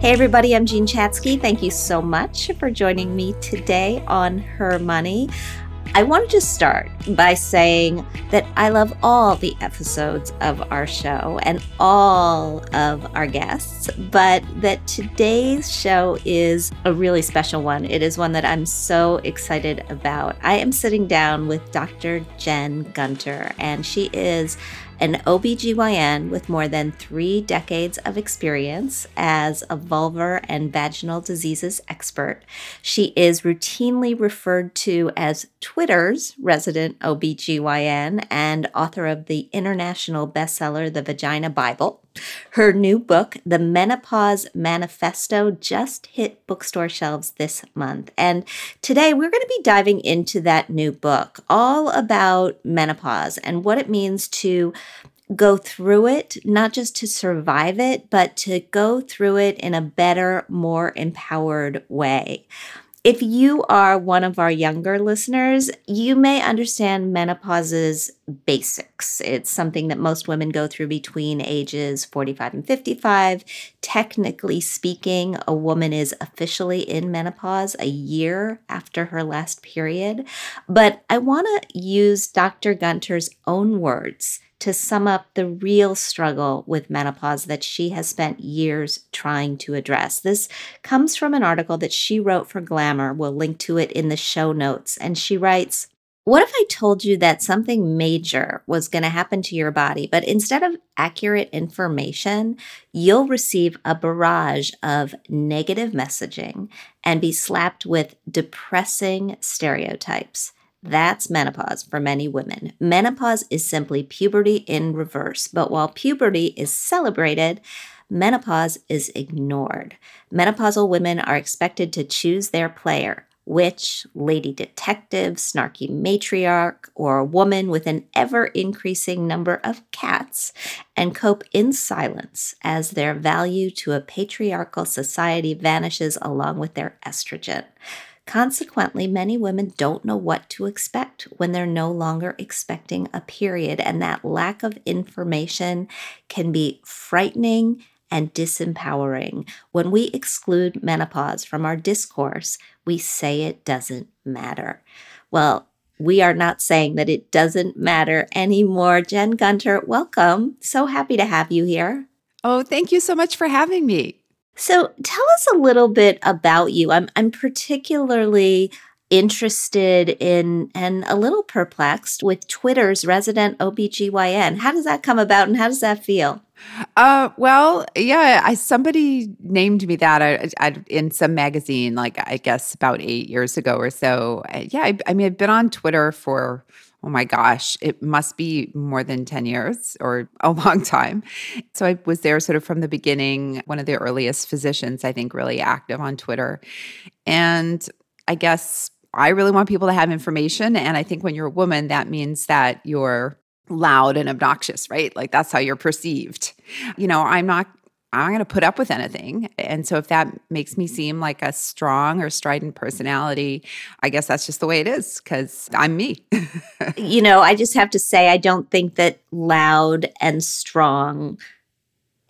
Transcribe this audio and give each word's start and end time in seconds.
Hey, 0.00 0.12
everybody, 0.12 0.56
I'm 0.56 0.64
Jean 0.64 0.86
Chatzky. 0.86 1.38
Thank 1.38 1.62
you 1.62 1.70
so 1.70 2.00
much 2.00 2.50
for 2.58 2.70
joining 2.70 3.14
me 3.14 3.34
today 3.42 4.02
on 4.06 4.38
Her 4.38 4.78
Money. 4.78 5.28
I 5.94 6.04
wanted 6.04 6.30
to 6.30 6.40
start 6.40 6.90
by 7.10 7.34
saying 7.34 8.06
that 8.30 8.46
I 8.56 8.70
love 8.70 8.96
all 9.02 9.36
the 9.36 9.54
episodes 9.60 10.32
of 10.40 10.72
our 10.72 10.86
show 10.86 11.38
and 11.42 11.62
all 11.78 12.64
of 12.74 13.14
our 13.14 13.26
guests, 13.26 13.90
but 14.10 14.42
that 14.62 14.86
today's 14.86 15.70
show 15.70 16.16
is 16.24 16.72
a 16.86 16.94
really 16.94 17.20
special 17.20 17.62
one. 17.62 17.84
It 17.84 18.02
is 18.02 18.16
one 18.16 18.32
that 18.32 18.46
I'm 18.46 18.64
so 18.64 19.16
excited 19.18 19.84
about. 19.90 20.34
I 20.42 20.54
am 20.54 20.72
sitting 20.72 21.08
down 21.08 21.46
with 21.46 21.72
Dr. 21.72 22.24
Jen 22.38 22.84
Gunter, 22.92 23.52
and 23.58 23.84
she 23.84 24.08
is 24.14 24.56
an 25.00 25.14
OBGYN 25.26 26.28
with 26.28 26.48
more 26.48 26.68
than 26.68 26.92
three 26.92 27.40
decades 27.40 27.98
of 27.98 28.18
experience 28.18 29.06
as 29.16 29.62
a 29.70 29.76
vulvar 29.76 30.44
and 30.48 30.72
vaginal 30.72 31.20
diseases 31.20 31.80
expert. 31.88 32.42
She 32.82 33.12
is 33.16 33.40
routinely 33.40 34.18
referred 34.18 34.74
to 34.76 35.10
as 35.16 35.46
Twitter's 35.60 36.34
resident 36.40 36.98
OBGYN 37.00 38.26
and 38.30 38.70
author 38.74 39.06
of 39.06 39.26
the 39.26 39.48
international 39.52 40.28
bestseller, 40.28 40.92
The 40.92 41.02
Vagina 41.02 41.50
Bible. 41.50 42.02
Her 42.50 42.72
new 42.72 42.98
book, 42.98 43.36
The 43.44 43.58
Menopause 43.58 44.46
Manifesto, 44.54 45.50
just 45.50 46.06
hit 46.06 46.46
bookstore 46.46 46.88
shelves 46.88 47.32
this 47.32 47.64
month. 47.74 48.10
And 48.16 48.44
today 48.82 49.12
we're 49.14 49.30
going 49.30 49.42
to 49.42 49.54
be 49.56 49.62
diving 49.62 50.00
into 50.00 50.40
that 50.42 50.70
new 50.70 50.92
book, 50.92 51.40
all 51.48 51.90
about 51.90 52.58
menopause 52.64 53.38
and 53.38 53.64
what 53.64 53.78
it 53.78 53.88
means 53.88 54.28
to 54.28 54.72
go 55.36 55.56
through 55.56 56.08
it, 56.08 56.36
not 56.44 56.72
just 56.72 56.96
to 56.96 57.06
survive 57.06 57.78
it, 57.78 58.10
but 58.10 58.36
to 58.36 58.60
go 58.70 59.00
through 59.00 59.36
it 59.36 59.56
in 59.58 59.74
a 59.74 59.80
better, 59.80 60.44
more 60.48 60.92
empowered 60.96 61.84
way. 61.88 62.46
If 63.02 63.22
you 63.22 63.64
are 63.64 63.96
one 63.96 64.24
of 64.24 64.38
our 64.38 64.50
younger 64.50 64.98
listeners, 64.98 65.70
you 65.86 66.14
may 66.14 66.42
understand 66.42 67.14
menopause's 67.14 68.10
basics. 68.32 69.20
It's 69.20 69.50
something 69.50 69.88
that 69.88 69.98
most 69.98 70.28
women 70.28 70.50
go 70.50 70.66
through 70.66 70.88
between 70.88 71.40
ages 71.40 72.04
45 72.04 72.54
and 72.54 72.66
55. 72.66 73.44
Technically 73.80 74.60
speaking, 74.60 75.36
a 75.46 75.54
woman 75.54 75.92
is 75.92 76.14
officially 76.20 76.80
in 76.80 77.10
menopause 77.10 77.76
a 77.78 77.86
year 77.86 78.60
after 78.68 79.06
her 79.06 79.22
last 79.22 79.62
period. 79.62 80.26
But 80.68 81.04
I 81.08 81.18
want 81.18 81.46
to 81.46 81.78
use 81.78 82.26
Dr. 82.26 82.74
Gunter's 82.74 83.30
own 83.46 83.80
words 83.80 84.40
to 84.60 84.74
sum 84.74 85.08
up 85.08 85.26
the 85.34 85.46
real 85.46 85.94
struggle 85.94 86.64
with 86.66 86.90
menopause 86.90 87.46
that 87.46 87.64
she 87.64 87.90
has 87.90 88.08
spent 88.08 88.40
years 88.40 89.00
trying 89.10 89.56
to 89.56 89.74
address. 89.74 90.20
This 90.20 90.48
comes 90.82 91.16
from 91.16 91.34
an 91.34 91.42
article 91.42 91.78
that 91.78 91.92
she 91.92 92.20
wrote 92.20 92.48
for 92.48 92.60
Glamour. 92.60 93.14
We'll 93.14 93.32
link 93.32 93.58
to 93.60 93.78
it 93.78 93.90
in 93.90 94.10
the 94.10 94.18
show 94.18 94.52
notes. 94.52 94.98
And 94.98 95.16
she 95.16 95.36
writes, 95.36 95.88
what 96.24 96.42
if 96.42 96.52
I 96.54 96.64
told 96.68 97.02
you 97.02 97.16
that 97.16 97.42
something 97.42 97.96
major 97.96 98.62
was 98.66 98.88
going 98.88 99.02
to 99.02 99.08
happen 99.08 99.40
to 99.42 99.54
your 99.56 99.70
body, 99.70 100.06
but 100.10 100.22
instead 100.24 100.62
of 100.62 100.76
accurate 100.96 101.48
information, 101.50 102.56
you'll 102.92 103.26
receive 103.26 103.78
a 103.84 103.94
barrage 103.94 104.70
of 104.82 105.14
negative 105.28 105.92
messaging 105.92 106.68
and 107.02 107.20
be 107.20 107.32
slapped 107.32 107.86
with 107.86 108.16
depressing 108.30 109.36
stereotypes? 109.40 110.52
That's 110.82 111.30
menopause 111.30 111.82
for 111.82 112.00
many 112.00 112.28
women. 112.28 112.74
Menopause 112.78 113.44
is 113.50 113.68
simply 113.68 114.02
puberty 114.02 114.56
in 114.66 114.94
reverse, 114.94 115.48
but 115.48 115.70
while 115.70 115.88
puberty 115.88 116.46
is 116.48 116.72
celebrated, 116.72 117.60
menopause 118.08 118.78
is 118.88 119.10
ignored. 119.14 119.96
Menopausal 120.32 120.88
women 120.88 121.18
are 121.18 121.36
expected 121.36 121.92
to 121.92 122.04
choose 122.04 122.50
their 122.50 122.68
player 122.68 123.26
witch, 123.50 124.06
lady 124.14 124.52
detective, 124.52 125.34
snarky 125.34 125.90
matriarch, 125.90 126.88
or 126.94 127.18
a 127.18 127.24
woman 127.24 127.68
with 127.68 127.86
an 127.88 128.04
ever 128.14 128.46
increasing 128.46 129.26
number 129.26 129.60
of 129.64 129.82
cats, 129.90 130.52
and 130.96 131.16
cope 131.16 131.42
in 131.52 131.72
silence 131.72 132.54
as 132.62 132.92
their 132.92 133.12
value 133.12 133.68
to 133.68 133.92
a 133.92 134.00
patriarchal 134.00 134.84
society 134.84 135.52
vanishes 135.52 136.16
along 136.22 136.58
with 136.58 136.74
their 136.74 136.96
estrogen. 137.04 137.64
Consequently, 138.24 139.08
many 139.08 139.36
women 139.36 139.72
don't 139.76 140.04
know 140.04 140.16
what 140.16 140.48
to 140.50 140.66
expect 140.66 141.24
when 141.36 141.50
they're 141.50 141.66
no 141.66 141.90
longer 141.90 142.36
expecting 142.38 143.08
a 143.12 143.20
period, 143.20 143.80
and 143.80 144.00
that 144.00 144.24
lack 144.24 144.62
of 144.62 144.78
information 144.86 145.88
can 146.28 146.52
be 146.52 146.80
frightening 146.84 147.82
and 148.10 148.34
disempowering. 148.34 149.48
When 149.72 149.90
we 149.90 150.04
exclude 150.08 150.82
menopause 150.82 151.44
from 151.44 151.64
our 151.64 151.76
discourse, 151.76 152.58
we 152.84 152.98
say 152.98 153.42
it 153.42 153.64
doesn't 153.64 154.08
matter. 154.24 154.82
Well, 155.30 155.66
we 155.98 156.22
are 156.22 156.34
not 156.34 156.62
saying 156.62 156.94
that 156.94 157.10
it 157.10 157.30
doesn't 157.30 157.76
matter 157.76 158.26
anymore. 158.34 159.02
Jen 159.02 159.32
Gunter, 159.32 159.82
welcome. 159.86 160.56
So 160.60 160.86
happy 160.86 161.16
to 161.16 161.26
have 161.26 161.52
you 161.52 161.64
here. 161.64 162.06
Oh, 162.42 162.62
thank 162.62 162.90
you 162.90 163.00
so 163.00 163.14
much 163.14 163.36
for 163.36 163.48
having 163.48 163.84
me. 163.84 164.16
So 164.56 164.92
tell 165.02 165.24
us 165.34 165.46
a 165.52 165.58
little 165.58 165.88
bit 165.88 166.18
about 166.22 166.72
you. 166.72 166.90
I'm 166.90 167.08
I'm 167.16 167.30
particularly 167.30 168.70
interested 169.10 170.10
in 170.20 170.70
and 170.74 171.04
a 171.06 171.16
little 171.16 171.42
perplexed 171.42 172.22
with 172.22 172.46
Twitter's 172.46 173.04
resident 173.04 173.58
OBGYN. 173.58 174.58
How 174.58 174.72
does 174.72 174.84
that 174.84 175.02
come 175.02 175.18
about 175.18 175.48
and 175.48 175.56
how 175.56 175.68
does 175.68 175.80
that 175.80 176.04
feel? 176.04 176.42
Uh, 176.96 177.30
well, 177.36 177.84
yeah, 177.96 178.42
I 178.44 178.54
somebody 178.54 179.34
named 179.40 179.86
me 179.86 179.96
that 179.96 180.22
I, 180.22 180.48
I, 180.58 180.76
in 180.88 181.10
some 181.10 181.34
magazine, 181.34 181.94
like 181.94 182.18
I 182.28 182.36
guess 182.36 182.74
about 182.74 183.00
eight 183.00 183.28
years 183.28 183.56
ago 183.56 183.76
or 183.76 183.90
so. 183.90 184.42
Yeah, 184.54 184.82
I, 184.82 184.98
I 185.06 185.14
mean, 185.14 185.26
I've 185.26 185.38
been 185.38 185.50
on 185.50 185.70
Twitter 185.70 186.12
for 186.12 186.64
oh 187.02 187.08
my 187.08 187.24
gosh, 187.24 187.76
it 187.80 188.02
must 188.02 188.36
be 188.36 188.70
more 188.74 189.02
than 189.02 189.24
10 189.24 189.46
years 189.46 189.96
or 190.00 190.28
a 190.40 190.50
long 190.50 190.82
time. 190.82 191.22
So 191.74 191.86
I 191.86 191.98
was 192.04 192.20
there 192.20 192.40
sort 192.40 192.56
of 192.56 192.64
from 192.64 192.80
the 192.80 192.88
beginning, 192.88 193.62
one 193.66 193.78
of 193.78 193.86
the 193.86 193.96
earliest 193.96 194.48
physicians, 194.48 195.04
I 195.04 195.12
think, 195.12 195.34
really 195.34 195.60
active 195.60 196.00
on 196.00 196.16
Twitter. 196.16 196.60
And 197.26 197.86
I 198.28 198.34
guess 198.34 198.90
I 199.14 199.28
really 199.28 199.50
want 199.50 199.68
people 199.68 199.88
to 199.88 199.94
have 199.94 200.10
information. 200.10 200.76
And 200.76 200.96
I 200.96 201.02
think 201.02 201.24
when 201.24 201.34
you're 201.34 201.46
a 201.46 201.50
woman, 201.50 201.88
that 201.88 202.08
means 202.08 202.46
that 202.46 202.80
you're 202.84 203.39
loud 203.70 204.16
and 204.16 204.28
obnoxious, 204.28 204.90
right? 204.90 205.14
Like 205.16 205.30
that's 205.30 205.52
how 205.52 205.58
you're 205.58 205.76
perceived. 205.76 206.52
You 206.96 207.06
know, 207.06 207.22
I'm 207.22 207.46
not 207.46 207.66
I'm 208.12 208.30
going 208.30 208.40
to 208.40 208.44
put 208.44 208.64
up 208.64 208.76
with 208.76 208.90
anything. 208.90 209.50
And 209.56 209.86
so 209.86 209.96
if 209.96 210.08
that 210.08 210.36
makes 210.50 210.76
me 210.76 210.88
seem 210.88 211.20
like 211.20 211.42
a 211.42 211.52
strong 211.52 212.20
or 212.20 212.28
strident 212.28 212.74
personality, 212.74 213.64
I 214.02 214.08
guess 214.08 214.26
that's 214.26 214.46
just 214.46 214.58
the 214.58 214.66
way 214.66 214.80
it 214.80 214.88
is 214.88 215.20
cuz 215.20 215.68
I'm 215.72 215.96
me. 215.96 216.24
you 216.96 217.22
know, 217.22 217.40
I 217.40 217.54
just 217.54 217.74
have 217.74 217.90
to 217.90 218.00
say 218.00 218.28
I 218.28 218.36
don't 218.36 218.68
think 218.70 218.96
that 218.96 219.20
loud 219.30 220.10
and 220.20 220.42
strong 220.42 221.38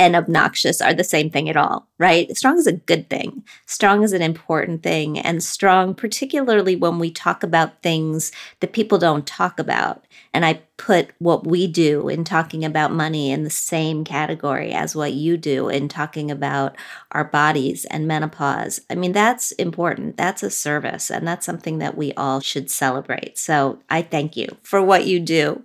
and 0.01 0.17
obnoxious 0.17 0.81
are 0.81 0.95
the 0.95 1.05
same 1.05 1.29
thing 1.29 1.51
at 1.51 1.59
all, 1.59 1.87
right? 1.99 2.35
Strong 2.35 2.57
is 2.57 2.67
a 2.67 2.73
good 2.73 3.11
thing. 3.11 3.45
Strong 3.67 4.03
is 4.03 4.15
an 4.15 4.23
important 4.23 4.83
thing. 4.83 5.19
And 5.19 5.43
strong, 5.43 5.95
particularly 5.95 6.75
when 6.75 6.99
we 6.99 7.11
talk 7.11 7.43
about 7.43 7.83
things 7.83 8.33
that 8.61 8.73
people 8.73 8.97
don't 8.97 9.27
talk 9.27 9.59
about. 9.59 10.07
And 10.33 10.47
I 10.47 10.63
put 10.79 11.11
what 11.19 11.47
we 11.47 11.67
do 11.67 12.09
in 12.09 12.25
talking 12.25 12.65
about 12.65 12.93
money 12.93 13.31
in 13.31 13.45
the 13.45 13.51
same 13.51 14.03
category 14.03 14.73
as 14.73 14.97
what 14.97 15.13
you 15.13 15.37
do 15.37 15.69
in 15.69 15.87
talking 15.87 16.31
about 16.31 16.77
our 17.13 17.25
bodies 17.25 17.85
and 17.85 18.09
menopause. 18.09 18.81
I 18.89 18.95
mean, 18.95 19.13
that's 19.13 19.53
important. 19.53 20.17
That's 20.17 20.43
a 20.43 20.51
service. 20.51 21.11
And 21.11 21.29
that's 21.29 21.45
something 21.45 21.77
that 21.81 21.95
we 21.99 22.15
all 22.15 22.41
should 22.41 22.71
celebrate. 22.71 23.37
So 23.37 23.81
I 23.91 24.01
thank 24.01 24.35
you 24.35 24.49
for 24.63 24.81
what 24.81 25.05
you 25.05 25.21
do. 25.21 25.63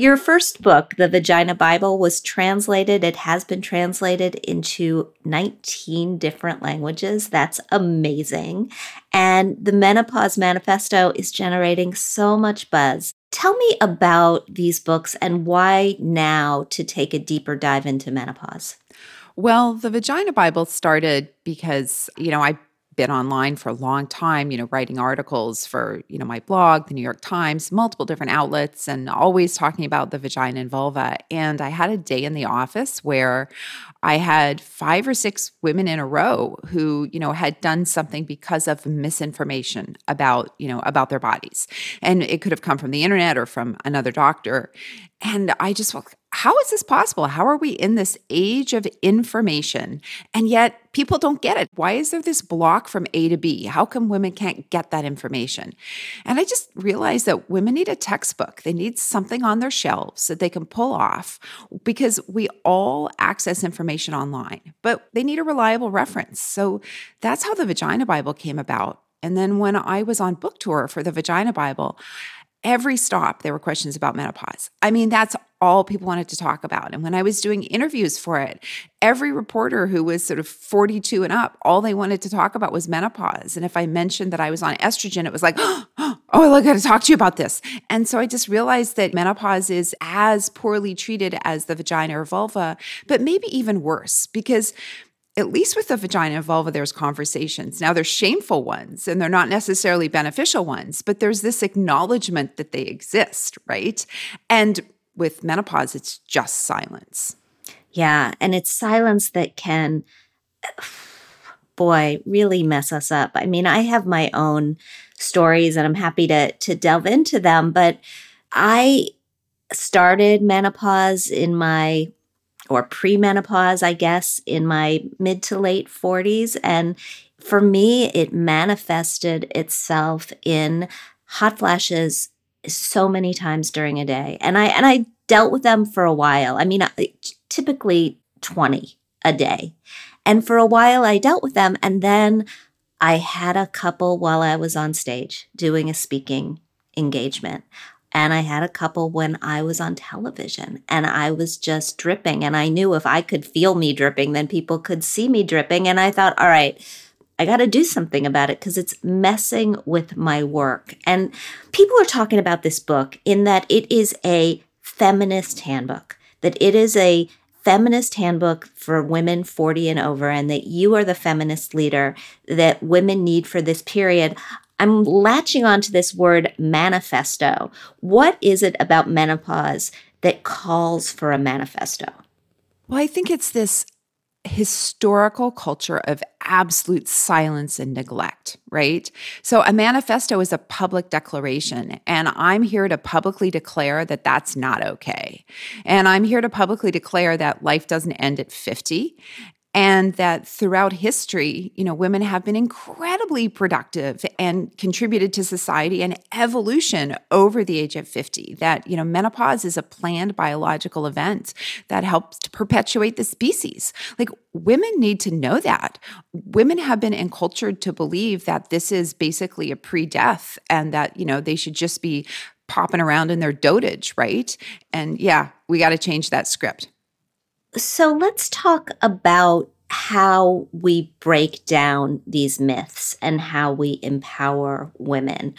Your 0.00 0.16
first 0.16 0.62
book, 0.62 0.94
The 0.96 1.08
Vagina 1.08 1.54
Bible, 1.54 1.98
was 1.98 2.22
translated. 2.22 3.04
It 3.04 3.16
has 3.16 3.44
been 3.44 3.60
translated 3.60 4.36
into 4.36 5.12
19 5.26 6.16
different 6.16 6.62
languages. 6.62 7.28
That's 7.28 7.60
amazing. 7.70 8.72
And 9.12 9.58
the 9.60 9.72
Menopause 9.72 10.38
Manifesto 10.38 11.12
is 11.16 11.30
generating 11.30 11.92
so 11.94 12.38
much 12.38 12.70
buzz. 12.70 13.12
Tell 13.30 13.54
me 13.54 13.76
about 13.82 14.46
these 14.46 14.80
books 14.80 15.16
and 15.16 15.44
why 15.44 15.96
now 15.98 16.64
to 16.70 16.82
take 16.82 17.12
a 17.12 17.18
deeper 17.18 17.54
dive 17.54 17.84
into 17.84 18.10
menopause. 18.10 18.78
Well, 19.36 19.74
the 19.74 19.90
Vagina 19.90 20.32
Bible 20.32 20.64
started 20.64 21.28
because, 21.44 22.08
you 22.16 22.30
know, 22.30 22.42
I 22.42 22.58
been 23.00 23.10
online 23.10 23.56
for 23.56 23.70
a 23.70 23.72
long 23.72 24.06
time, 24.06 24.50
you 24.50 24.58
know, 24.58 24.68
writing 24.70 24.98
articles 24.98 25.64
for, 25.64 26.02
you 26.08 26.18
know, 26.18 26.26
my 26.26 26.40
blog, 26.40 26.86
the 26.86 26.92
New 26.92 27.00
York 27.00 27.22
Times, 27.22 27.72
multiple 27.72 28.04
different 28.04 28.30
outlets, 28.30 28.86
and 28.86 29.08
always 29.08 29.54
talking 29.54 29.86
about 29.86 30.10
the 30.10 30.18
vagina 30.18 30.60
and 30.60 30.70
vulva. 30.70 31.16
And 31.30 31.62
I 31.62 31.70
had 31.70 31.88
a 31.88 31.96
day 31.96 32.22
in 32.22 32.34
the 32.34 32.44
office 32.44 33.02
where 33.02 33.48
I 34.02 34.18
had 34.18 34.60
five 34.60 35.08
or 35.08 35.14
six 35.14 35.52
women 35.62 35.88
in 35.88 35.98
a 35.98 36.04
row 36.04 36.58
who, 36.66 37.08
you 37.10 37.18
know, 37.18 37.32
had 37.32 37.58
done 37.62 37.86
something 37.86 38.24
because 38.24 38.68
of 38.68 38.84
misinformation 38.84 39.96
about, 40.06 40.54
you 40.58 40.68
know, 40.68 40.80
about 40.80 41.08
their 41.08 41.18
bodies. 41.18 41.66
And 42.02 42.22
it 42.22 42.42
could 42.42 42.52
have 42.52 42.60
come 42.60 42.76
from 42.76 42.90
the 42.90 43.02
internet 43.02 43.38
or 43.38 43.46
from 43.46 43.78
another 43.82 44.12
doctor. 44.12 44.70
And 45.22 45.54
I 45.58 45.72
just 45.72 45.94
how 46.32 46.56
is 46.60 46.70
this 46.70 46.82
possible? 46.84 47.26
How 47.26 47.44
are 47.46 47.56
we 47.56 47.70
in 47.70 47.96
this 47.96 48.16
age 48.30 48.72
of 48.72 48.86
information 49.02 50.00
and 50.32 50.48
yet 50.48 50.80
people 50.92 51.18
don't 51.18 51.42
get 51.42 51.56
it? 51.56 51.68
Why 51.74 51.92
is 51.92 52.12
there 52.12 52.22
this 52.22 52.40
block 52.40 52.86
from 52.86 53.06
A 53.14 53.28
to 53.28 53.36
B? 53.36 53.64
How 53.64 53.84
come 53.84 54.08
women 54.08 54.30
can't 54.30 54.68
get 54.70 54.92
that 54.92 55.04
information? 55.04 55.74
And 56.24 56.38
I 56.38 56.44
just 56.44 56.70
realized 56.76 57.26
that 57.26 57.50
women 57.50 57.74
need 57.74 57.88
a 57.88 57.96
textbook. 57.96 58.62
They 58.62 58.72
need 58.72 58.96
something 58.96 59.42
on 59.42 59.58
their 59.58 59.72
shelves 59.72 60.28
that 60.28 60.38
they 60.38 60.48
can 60.48 60.66
pull 60.66 60.92
off 60.92 61.40
because 61.82 62.20
we 62.28 62.48
all 62.64 63.10
access 63.18 63.64
information 63.64 64.14
online, 64.14 64.72
but 64.82 65.08
they 65.12 65.24
need 65.24 65.40
a 65.40 65.44
reliable 65.44 65.90
reference. 65.90 66.40
So 66.40 66.80
that's 67.20 67.42
how 67.42 67.54
the 67.54 67.66
Vagina 67.66 68.06
Bible 68.06 68.34
came 68.34 68.58
about. 68.58 69.02
And 69.20 69.36
then 69.36 69.58
when 69.58 69.74
I 69.74 70.04
was 70.04 70.20
on 70.20 70.34
book 70.34 70.58
tour 70.58 70.86
for 70.86 71.02
the 71.02 71.12
Vagina 71.12 71.52
Bible, 71.52 71.98
every 72.62 72.96
stop 72.96 73.42
there 73.42 73.52
were 73.52 73.58
questions 73.58 73.96
about 73.96 74.14
menopause. 74.14 74.70
I 74.80 74.90
mean, 74.90 75.08
that's 75.08 75.34
all 75.60 75.84
people 75.84 76.06
wanted 76.06 76.28
to 76.28 76.36
talk 76.36 76.64
about. 76.64 76.94
And 76.94 77.02
when 77.02 77.14
I 77.14 77.22
was 77.22 77.40
doing 77.40 77.64
interviews 77.64 78.18
for 78.18 78.38
it, 78.40 78.64
every 79.02 79.30
reporter 79.30 79.86
who 79.86 80.02
was 80.02 80.24
sort 80.24 80.38
of 80.38 80.48
42 80.48 81.22
and 81.22 81.32
up, 81.32 81.58
all 81.62 81.80
they 81.80 81.94
wanted 81.94 82.22
to 82.22 82.30
talk 82.30 82.54
about 82.54 82.72
was 82.72 82.88
menopause. 82.88 83.56
And 83.56 83.64
if 83.64 83.76
I 83.76 83.86
mentioned 83.86 84.32
that 84.32 84.40
I 84.40 84.50
was 84.50 84.62
on 84.62 84.76
estrogen, 84.76 85.26
it 85.26 85.32
was 85.32 85.42
like, 85.42 85.56
oh, 85.58 86.18
I 86.32 86.60
got 86.62 86.76
to 86.76 86.82
talk 86.82 87.02
to 87.04 87.12
you 87.12 87.14
about 87.14 87.36
this. 87.36 87.60
And 87.90 88.08
so 88.08 88.18
I 88.18 88.26
just 88.26 88.48
realized 88.48 88.96
that 88.96 89.12
menopause 89.12 89.68
is 89.68 89.94
as 90.00 90.48
poorly 90.48 90.94
treated 90.94 91.36
as 91.44 91.66
the 91.66 91.74
vagina 91.74 92.20
or 92.20 92.24
vulva, 92.24 92.76
but 93.06 93.20
maybe 93.20 93.46
even 93.56 93.82
worse 93.82 94.26
because 94.26 94.72
at 95.36 95.52
least 95.52 95.76
with 95.76 95.88
the 95.88 95.96
vagina 95.96 96.36
and 96.36 96.44
vulva, 96.44 96.70
there's 96.70 96.92
conversations. 96.92 97.80
Now, 97.80 97.92
there's 97.92 98.06
shameful 98.06 98.64
ones 98.64 99.06
and 99.06 99.20
they're 99.20 99.28
not 99.28 99.48
necessarily 99.48 100.08
beneficial 100.08 100.64
ones, 100.64 101.02
but 101.02 101.20
there's 101.20 101.40
this 101.40 101.62
acknowledgement 101.62 102.56
that 102.56 102.72
they 102.72 102.82
exist, 102.82 103.56
right? 103.66 104.04
And 104.48 104.80
with 105.16 105.44
menopause, 105.44 105.94
it's 105.94 106.18
just 106.18 106.56
silence. 106.62 107.36
Yeah. 107.92 108.32
And 108.40 108.54
it's 108.54 108.70
silence 108.70 109.30
that 109.30 109.56
can, 109.56 110.04
boy, 111.76 112.20
really 112.24 112.62
mess 112.62 112.92
us 112.92 113.10
up. 113.10 113.32
I 113.34 113.46
mean, 113.46 113.66
I 113.66 113.80
have 113.80 114.06
my 114.06 114.30
own 114.32 114.76
stories 115.18 115.76
and 115.76 115.86
I'm 115.86 115.94
happy 115.94 116.26
to, 116.28 116.52
to 116.52 116.74
delve 116.74 117.06
into 117.06 117.40
them, 117.40 117.72
but 117.72 117.98
I 118.52 119.08
started 119.72 120.42
menopause 120.42 121.28
in 121.28 121.54
my 121.54 122.12
or 122.68 122.86
premenopause, 122.86 123.82
I 123.82 123.92
guess, 123.92 124.40
in 124.46 124.64
my 124.64 125.04
mid 125.18 125.42
to 125.44 125.58
late 125.58 125.88
40s. 125.88 126.56
And 126.62 126.96
for 127.40 127.60
me, 127.60 128.10
it 128.10 128.32
manifested 128.32 129.50
itself 129.54 130.32
in 130.42 130.88
hot 131.24 131.58
flashes 131.58 132.28
so 132.66 133.08
many 133.08 133.32
times 133.34 133.70
during 133.70 133.98
a 133.98 134.04
day. 134.04 134.38
And 134.40 134.56
I 134.58 134.66
and 134.66 134.86
I 134.86 135.06
dealt 135.26 135.52
with 135.52 135.62
them 135.62 135.84
for 135.84 136.04
a 136.04 136.14
while. 136.14 136.56
I 136.56 136.64
mean, 136.64 136.82
typically 137.48 138.18
20 138.40 138.98
a 139.24 139.32
day. 139.32 139.74
And 140.26 140.46
for 140.46 140.56
a 140.56 140.66
while 140.66 141.04
I 141.04 141.18
dealt 141.18 141.42
with 141.42 141.54
them 141.54 141.76
and 141.82 142.02
then 142.02 142.46
I 143.00 143.16
had 143.16 143.56
a 143.56 143.66
couple 143.66 144.18
while 144.18 144.42
I 144.42 144.56
was 144.56 144.76
on 144.76 144.92
stage 144.92 145.48
doing 145.56 145.88
a 145.88 145.94
speaking 145.94 146.60
engagement. 146.96 147.64
And 148.12 148.34
I 148.34 148.40
had 148.40 148.62
a 148.62 148.68
couple 148.68 149.08
when 149.08 149.38
I 149.40 149.62
was 149.62 149.80
on 149.80 149.94
television 149.94 150.82
and 150.88 151.06
I 151.06 151.30
was 151.30 151.56
just 151.56 151.96
dripping. 151.96 152.44
And 152.44 152.56
I 152.56 152.68
knew 152.68 152.94
if 152.94 153.06
I 153.06 153.22
could 153.22 153.46
feel 153.46 153.74
me 153.76 153.92
dripping, 153.92 154.32
then 154.32 154.48
people 154.48 154.80
could 154.80 155.04
see 155.04 155.28
me 155.28 155.44
dripping. 155.44 155.86
And 155.86 156.00
I 156.00 156.10
thought, 156.10 156.38
all 156.38 156.48
right, 156.48 156.84
I 157.40 157.46
got 157.46 157.56
to 157.56 157.66
do 157.66 157.84
something 157.84 158.26
about 158.26 158.50
it 158.50 158.60
because 158.60 158.76
it's 158.76 159.02
messing 159.02 159.76
with 159.86 160.14
my 160.14 160.44
work. 160.44 160.94
And 161.06 161.32
people 161.72 161.98
are 161.98 162.04
talking 162.04 162.38
about 162.38 162.62
this 162.62 162.78
book 162.78 163.18
in 163.24 163.44
that 163.44 163.64
it 163.70 163.90
is 163.90 164.14
a 164.22 164.62
feminist 164.82 165.60
handbook, 165.60 166.18
that 166.42 166.60
it 166.60 166.74
is 166.74 166.98
a 166.98 167.30
feminist 167.62 168.16
handbook 168.16 168.66
for 168.74 169.02
women 169.02 169.42
40 169.42 169.88
and 169.88 169.98
over, 169.98 170.28
and 170.28 170.50
that 170.50 170.66
you 170.66 170.94
are 170.94 171.02
the 171.02 171.14
feminist 171.14 171.74
leader 171.74 172.14
that 172.46 172.82
women 172.82 173.24
need 173.24 173.46
for 173.46 173.62
this 173.62 173.80
period. 173.80 174.36
I'm 174.78 175.02
latching 175.02 175.64
onto 175.64 175.90
this 175.90 176.14
word 176.14 176.52
manifesto. 176.58 177.70
What 178.00 178.36
is 178.42 178.62
it 178.62 178.76
about 178.78 179.08
menopause 179.08 179.92
that 180.20 180.42
calls 180.42 181.10
for 181.10 181.32
a 181.32 181.38
manifesto? 181.38 182.12
Well, 182.86 183.00
I 183.00 183.06
think 183.06 183.30
it's 183.30 183.50
this 183.50 183.86
historical 184.44 185.50
culture 185.50 185.98
of 185.98 186.22
absolute 186.42 187.06
silence 187.06 187.78
and 187.78 187.92
neglect, 187.92 188.56
right? 188.70 189.10
So 189.42 189.62
a 189.62 189.72
manifesto 189.72 190.40
is 190.40 190.52
a 190.52 190.58
public 190.58 191.10
declaration, 191.10 192.00
and 192.06 192.28
I'm 192.28 192.62
here 192.62 192.88
to 192.88 192.96
publicly 192.96 193.50
declare 193.50 194.04
that 194.06 194.24
that's 194.24 194.56
not 194.56 194.84
okay. 194.84 195.44
And 195.84 196.08
I'm 196.08 196.24
here 196.24 196.40
to 196.40 196.48
publicly 196.48 196.90
declare 196.90 197.36
that 197.36 197.62
life 197.62 197.86
doesn't 197.86 198.12
end 198.12 198.40
at 198.40 198.50
50 198.50 199.16
and 199.72 200.14
that 200.14 200.48
throughout 200.48 200.94
history, 200.94 201.72
you 201.76 201.84
know, 201.84 201.94
women 201.94 202.22
have 202.22 202.44
been 202.44 202.56
incredibly 202.56 203.48
productive 203.48 204.24
and 204.38 204.76
contributed 204.76 205.32
to 205.34 205.44
society 205.44 206.02
and 206.02 206.18
evolution 206.32 207.16
over 207.30 207.64
the 207.64 207.78
age 207.78 207.94
of 207.94 208.08
50. 208.08 208.56
That, 208.58 208.86
you 208.86 208.96
know, 208.96 209.04
menopause 209.04 209.64
is 209.64 209.76
a 209.76 209.82
planned 209.82 210.34
biological 210.34 211.06
event 211.06 211.54
that 211.86 212.02
helps 212.02 212.38
to 212.40 212.50
perpetuate 212.50 213.16
the 213.16 213.22
species. 213.22 213.92
Like 214.18 214.30
women 214.52 214.90
need 214.96 215.20
to 215.20 215.30
know 215.30 215.60
that. 215.60 215.98
Women 216.32 216.78
have 216.78 216.98
been 216.98 217.14
encultured 217.14 217.80
to 217.82 217.92
believe 217.92 218.46
that 218.46 218.70
this 218.70 218.90
is 218.90 219.14
basically 219.14 219.70
a 219.70 219.76
pre-death 219.76 220.58
and 220.68 220.92
that, 220.92 221.16
you 221.16 221.24
know, 221.24 221.40
they 221.40 221.56
should 221.56 221.74
just 221.74 222.02
be 222.02 222.26
popping 222.66 223.00
around 223.00 223.30
in 223.30 223.38
their 223.38 223.52
dotage, 223.52 224.14
right? 224.16 224.56
And 224.92 225.20
yeah, 225.20 225.50
we 225.68 225.78
got 225.78 225.90
to 225.90 225.98
change 225.98 226.30
that 226.30 226.48
script. 226.48 226.88
So 227.76 228.12
let's 228.12 228.48
talk 228.48 228.90
about 229.00 229.70
how 229.92 230.68
we 230.72 231.12
break 231.18 231.64
down 231.66 232.22
these 232.24 232.60
myths 232.60 233.16
and 233.20 233.40
how 233.40 233.72
we 233.72 233.98
empower 234.02 234.90
women. 234.98 235.54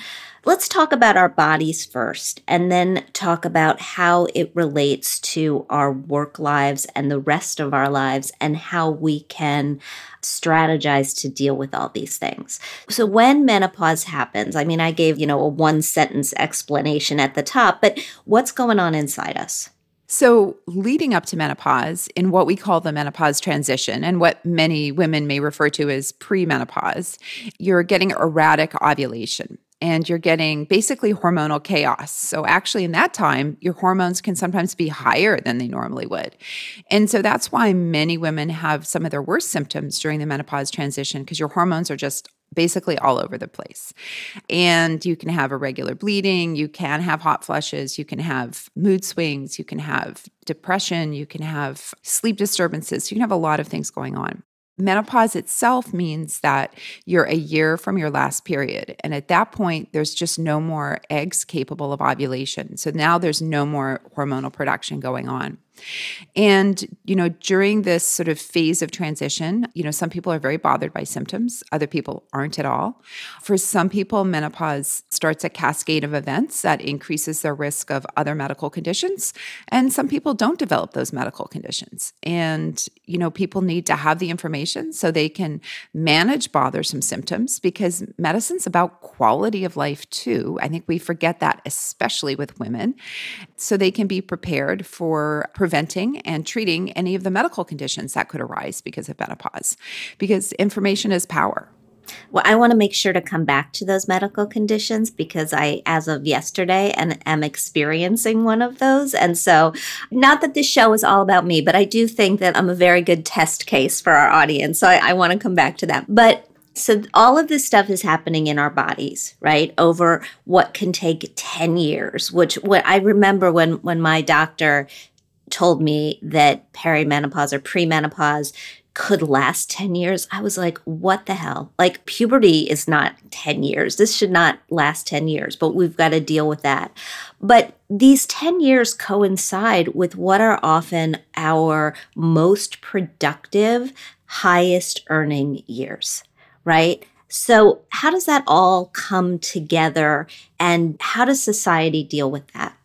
Let's 0.45 0.69
talk 0.69 0.93
about 0.93 1.17
our 1.17 1.27
bodies 1.27 1.85
first 1.85 2.41
and 2.47 2.71
then 2.71 3.05
talk 3.11 3.43
about 3.43 3.81
how 3.81 4.27
it 4.33 4.51
relates 4.53 5.19
to 5.21 5.65
our 5.69 5.91
work 5.91 6.39
lives 6.39 6.85
and 6.95 7.11
the 7.11 7.19
rest 7.19 7.59
of 7.59 7.73
our 7.73 7.89
lives 7.89 8.31
and 8.39 8.55
how 8.55 8.89
we 8.89 9.21
can 9.23 9.81
strategize 10.21 11.17
to 11.21 11.29
deal 11.29 11.55
with 11.55 11.75
all 11.75 11.89
these 11.89 12.17
things. 12.17 12.59
So 12.89 13.05
when 13.05 13.45
menopause 13.45 14.05
happens, 14.05 14.55
I 14.55 14.63
mean 14.63 14.79
I 14.79 14.91
gave, 14.91 15.19
you 15.19 15.27
know, 15.27 15.41
a 15.41 15.47
one 15.47 15.81
sentence 15.81 16.33
explanation 16.37 17.19
at 17.19 17.35
the 17.35 17.43
top, 17.43 17.81
but 17.81 17.99
what's 18.23 18.51
going 18.51 18.79
on 18.79 18.95
inside 18.95 19.37
us? 19.37 19.69
So, 20.11 20.57
leading 20.67 21.13
up 21.13 21.25
to 21.27 21.37
menopause, 21.37 22.09
in 22.17 22.31
what 22.31 22.45
we 22.45 22.57
call 22.57 22.81
the 22.81 22.91
menopause 22.91 23.39
transition, 23.39 24.03
and 24.03 24.19
what 24.19 24.45
many 24.45 24.91
women 24.91 25.25
may 25.25 25.39
refer 25.39 25.69
to 25.69 25.89
as 25.89 26.11
premenopause, 26.11 27.17
you're 27.59 27.81
getting 27.81 28.11
erratic 28.11 28.75
ovulation 28.81 29.57
and 29.79 30.09
you're 30.09 30.17
getting 30.17 30.65
basically 30.65 31.13
hormonal 31.13 31.63
chaos. 31.63 32.11
So, 32.11 32.45
actually, 32.45 32.83
in 32.83 32.91
that 32.91 33.13
time, 33.13 33.55
your 33.61 33.73
hormones 33.73 34.19
can 34.19 34.35
sometimes 34.35 34.75
be 34.75 34.89
higher 34.89 35.39
than 35.39 35.59
they 35.59 35.69
normally 35.69 36.07
would. 36.07 36.35
And 36.91 37.09
so, 37.09 37.21
that's 37.21 37.49
why 37.49 37.71
many 37.71 38.17
women 38.17 38.49
have 38.49 38.85
some 38.85 39.05
of 39.05 39.11
their 39.11 39.23
worst 39.23 39.49
symptoms 39.49 39.97
during 39.97 40.19
the 40.19 40.25
menopause 40.25 40.69
transition 40.69 41.23
because 41.23 41.39
your 41.39 41.47
hormones 41.47 41.89
are 41.89 41.95
just 41.95 42.27
basically 42.53 42.97
all 42.97 43.19
over 43.19 43.37
the 43.37 43.47
place. 43.47 43.93
And 44.49 45.03
you 45.05 45.15
can 45.15 45.29
have 45.29 45.51
irregular 45.51 45.95
bleeding, 45.95 46.55
you 46.55 46.67
can 46.67 47.01
have 47.01 47.21
hot 47.21 47.43
flushes, 47.43 47.97
you 47.97 48.05
can 48.05 48.19
have 48.19 48.69
mood 48.75 49.05
swings, 49.05 49.57
you 49.57 49.65
can 49.65 49.79
have 49.79 50.25
depression, 50.45 51.13
you 51.13 51.25
can 51.25 51.41
have 51.41 51.93
sleep 52.01 52.37
disturbances, 52.37 53.09
you 53.09 53.15
can 53.15 53.21
have 53.21 53.31
a 53.31 53.35
lot 53.35 53.59
of 53.59 53.67
things 53.67 53.89
going 53.89 54.17
on. 54.17 54.43
Menopause 54.77 55.35
itself 55.35 55.93
means 55.93 56.39
that 56.39 56.73
you're 57.05 57.25
a 57.25 57.35
year 57.35 57.77
from 57.77 57.97
your 57.97 58.09
last 58.09 58.45
period. 58.45 58.95
And 59.01 59.13
at 59.13 59.27
that 59.27 59.51
point, 59.51 59.93
there's 59.93 60.15
just 60.15 60.39
no 60.39 60.59
more 60.59 61.01
eggs 61.09 61.45
capable 61.45 61.93
of 61.93 62.01
ovulation. 62.01 62.77
So 62.77 62.89
now 62.89 63.17
there's 63.17 63.41
no 63.41 63.65
more 63.65 64.01
hormonal 64.15 64.51
production 64.51 64.99
going 64.99 65.27
on. 65.27 65.59
And, 66.35 66.85
you 67.05 67.15
know, 67.15 67.29
during 67.29 67.83
this 67.83 68.05
sort 68.05 68.27
of 68.27 68.39
phase 68.39 68.81
of 68.81 68.91
transition, 68.91 69.67
you 69.73 69.83
know, 69.83 69.91
some 69.91 70.09
people 70.09 70.31
are 70.31 70.39
very 70.39 70.57
bothered 70.57 70.93
by 70.93 71.03
symptoms, 71.03 71.63
other 71.71 71.87
people 71.87 72.23
aren't 72.33 72.59
at 72.59 72.65
all. 72.65 73.01
For 73.41 73.57
some 73.57 73.89
people, 73.89 74.23
menopause 74.23 75.03
starts 75.09 75.43
a 75.43 75.49
cascade 75.49 76.03
of 76.03 76.13
events 76.13 76.61
that 76.61 76.81
increases 76.81 77.41
their 77.41 77.55
risk 77.55 77.91
of 77.91 78.05
other 78.17 78.35
medical 78.35 78.69
conditions. 78.69 79.33
And 79.69 79.91
some 79.91 80.07
people 80.07 80.33
don't 80.33 80.59
develop 80.59 80.93
those 80.93 81.13
medical 81.13 81.45
conditions. 81.45 82.13
And, 82.23 82.85
you 83.05 83.17
know, 83.17 83.31
people 83.31 83.61
need 83.61 83.85
to 83.87 83.95
have 83.95 84.19
the 84.19 84.29
information 84.29 84.93
so 84.93 85.11
they 85.11 85.29
can 85.29 85.61
manage 85.93 86.51
bothersome 86.51 87.01
symptoms 87.01 87.59
because 87.59 88.03
medicine's 88.17 88.67
about 88.67 89.01
quality 89.01 89.65
of 89.65 89.77
life 89.77 90.09
too. 90.09 90.57
I 90.61 90.67
think 90.67 90.85
we 90.87 90.97
forget 90.97 91.39
that, 91.39 91.61
especially 91.65 92.35
with 92.35 92.59
women, 92.59 92.95
so 93.55 93.77
they 93.77 93.91
can 93.91 94.07
be 94.07 94.21
prepared 94.21 94.85
for 94.85 95.49
preventing 95.53 95.70
and 95.73 96.45
treating 96.45 96.91
any 96.93 97.15
of 97.15 97.23
the 97.23 97.31
medical 97.31 97.63
conditions 97.63 98.13
that 98.13 98.29
could 98.29 98.41
arise 98.41 98.81
because 98.81 99.09
of 99.09 99.19
menopause, 99.19 99.77
because 100.17 100.51
information 100.53 101.11
is 101.11 101.25
power. 101.25 101.69
Well, 102.31 102.43
I 102.45 102.55
want 102.55 102.71
to 102.71 102.77
make 102.77 102.93
sure 102.93 103.13
to 103.13 103.21
come 103.21 103.45
back 103.45 103.73
to 103.73 103.85
those 103.85 104.07
medical 104.07 104.45
conditions 104.45 105.09
because 105.09 105.53
I, 105.53 105.81
as 105.85 106.07
of 106.07 106.25
yesterday, 106.25 106.91
and 106.91 107.19
am 107.25 107.43
experiencing 107.43 108.43
one 108.43 108.61
of 108.61 108.79
those. 108.79 109.13
And 109.13 109.37
so, 109.37 109.73
not 110.09 110.41
that 110.41 110.53
this 110.53 110.67
show 110.67 110.93
is 110.93 111.03
all 111.03 111.21
about 111.21 111.45
me, 111.45 111.61
but 111.61 111.75
I 111.75 111.85
do 111.85 112.07
think 112.07 112.39
that 112.39 112.57
I'm 112.57 112.69
a 112.69 112.75
very 112.75 113.01
good 113.01 113.25
test 113.25 113.65
case 113.65 114.01
for 114.01 114.13
our 114.13 114.29
audience. 114.29 114.79
So 114.79 114.87
I, 114.87 115.11
I 115.11 115.13
want 115.13 115.33
to 115.33 115.39
come 115.39 115.55
back 115.55 115.77
to 115.77 115.85
that. 115.87 116.05
But 116.07 116.47
so 116.73 117.01
all 117.13 117.37
of 117.37 117.49
this 117.49 117.65
stuff 117.65 117.89
is 117.89 118.01
happening 118.01 118.47
in 118.47 118.57
our 118.57 118.69
bodies 118.69 119.35
right 119.41 119.73
over 119.77 120.25
what 120.45 120.73
can 120.73 120.93
take 120.93 121.33
10 121.35 121.75
years 121.75 122.31
which 122.31 122.55
what 122.55 122.85
i 122.87 122.95
remember 122.97 123.51
when 123.51 123.73
when 123.81 123.99
my 123.99 124.21
doctor 124.21 124.87
told 125.51 125.81
me 125.81 126.19
that 126.21 126.71
perimenopause 126.73 127.53
or 127.53 127.59
premenopause 127.59 128.53
could 128.93 129.21
last 129.21 129.69
10 129.69 129.95
years, 129.95 130.27
I 130.31 130.41
was 130.41 130.57
like, 130.57 130.77
what 130.79 131.25
the 131.25 131.35
hell? 131.35 131.71
Like, 131.79 132.05
puberty 132.05 132.69
is 132.69 132.87
not 132.87 133.15
10 133.31 133.63
years. 133.63 133.95
This 133.95 134.15
should 134.15 134.31
not 134.31 134.59
last 134.69 135.07
10 135.07 135.27
years, 135.29 135.55
but 135.55 135.73
we've 135.73 135.95
got 135.95 136.09
to 136.09 136.19
deal 136.19 136.47
with 136.47 136.61
that. 136.63 136.91
But 137.39 137.77
these 137.89 138.25
10 138.25 138.59
years 138.59 138.93
coincide 138.93 139.89
with 139.89 140.17
what 140.17 140.41
are 140.41 140.59
often 140.61 141.17
our 141.37 141.95
most 142.15 142.81
productive, 142.81 143.93
highest 144.25 145.03
earning 145.07 145.63
years, 145.67 146.23
right? 146.65 147.05
So, 147.29 147.79
how 147.89 148.11
does 148.11 148.25
that 148.25 148.43
all 148.45 148.87
come 148.87 149.39
together 149.39 150.27
and 150.59 150.97
how 150.99 151.23
does 151.23 151.41
society 151.41 152.03
deal 152.03 152.29
with 152.29 152.45
that? 152.51 152.77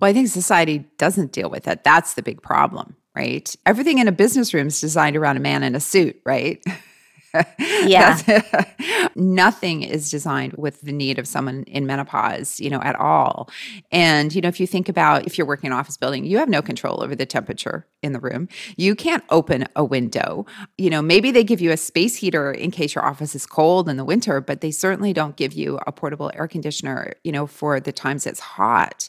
Well, 0.00 0.10
I 0.10 0.14
think 0.14 0.28
society 0.28 0.86
doesn't 0.98 1.32
deal 1.32 1.50
with 1.50 1.66
it. 1.66 1.84
That's 1.84 2.14
the 2.14 2.22
big 2.22 2.42
problem, 2.42 2.96
right? 3.16 3.54
Everything 3.66 3.98
in 3.98 4.08
a 4.08 4.12
business 4.12 4.54
room 4.54 4.68
is 4.68 4.80
designed 4.80 5.16
around 5.16 5.36
a 5.36 5.40
man 5.40 5.62
in 5.62 5.74
a 5.74 5.80
suit, 5.80 6.20
right? 6.24 6.62
Yeah. 7.58 8.18
nothing 9.16 9.82
is 9.82 10.10
designed 10.10 10.54
with 10.54 10.80
the 10.82 10.92
need 10.92 11.18
of 11.18 11.26
someone 11.26 11.64
in 11.64 11.86
menopause, 11.86 12.60
you 12.60 12.70
know, 12.70 12.80
at 12.82 12.96
all. 12.96 13.50
And, 13.90 14.34
you 14.34 14.40
know, 14.40 14.48
if 14.48 14.60
you 14.60 14.66
think 14.66 14.88
about 14.88 15.26
if 15.26 15.36
you're 15.36 15.46
working 15.46 15.68
in 15.68 15.72
an 15.72 15.78
office 15.78 15.96
building, 15.96 16.24
you 16.24 16.38
have 16.38 16.48
no 16.48 16.62
control 16.62 17.02
over 17.02 17.14
the 17.14 17.26
temperature 17.26 17.86
in 18.02 18.12
the 18.12 18.20
room. 18.20 18.48
You 18.76 18.94
can't 18.94 19.24
open 19.30 19.66
a 19.76 19.84
window. 19.84 20.46
You 20.76 20.90
know, 20.90 21.02
maybe 21.02 21.30
they 21.30 21.44
give 21.44 21.60
you 21.60 21.72
a 21.72 21.76
space 21.76 22.16
heater 22.16 22.52
in 22.52 22.70
case 22.70 22.94
your 22.94 23.04
office 23.04 23.34
is 23.34 23.46
cold 23.46 23.88
in 23.88 23.96
the 23.96 24.04
winter, 24.04 24.40
but 24.40 24.60
they 24.60 24.70
certainly 24.70 25.12
don't 25.12 25.36
give 25.36 25.52
you 25.52 25.78
a 25.86 25.92
portable 25.92 26.30
air 26.34 26.48
conditioner, 26.48 27.14
you 27.24 27.32
know, 27.32 27.46
for 27.46 27.80
the 27.80 27.92
times 27.92 28.26
it's 28.26 28.40
hot. 28.40 29.08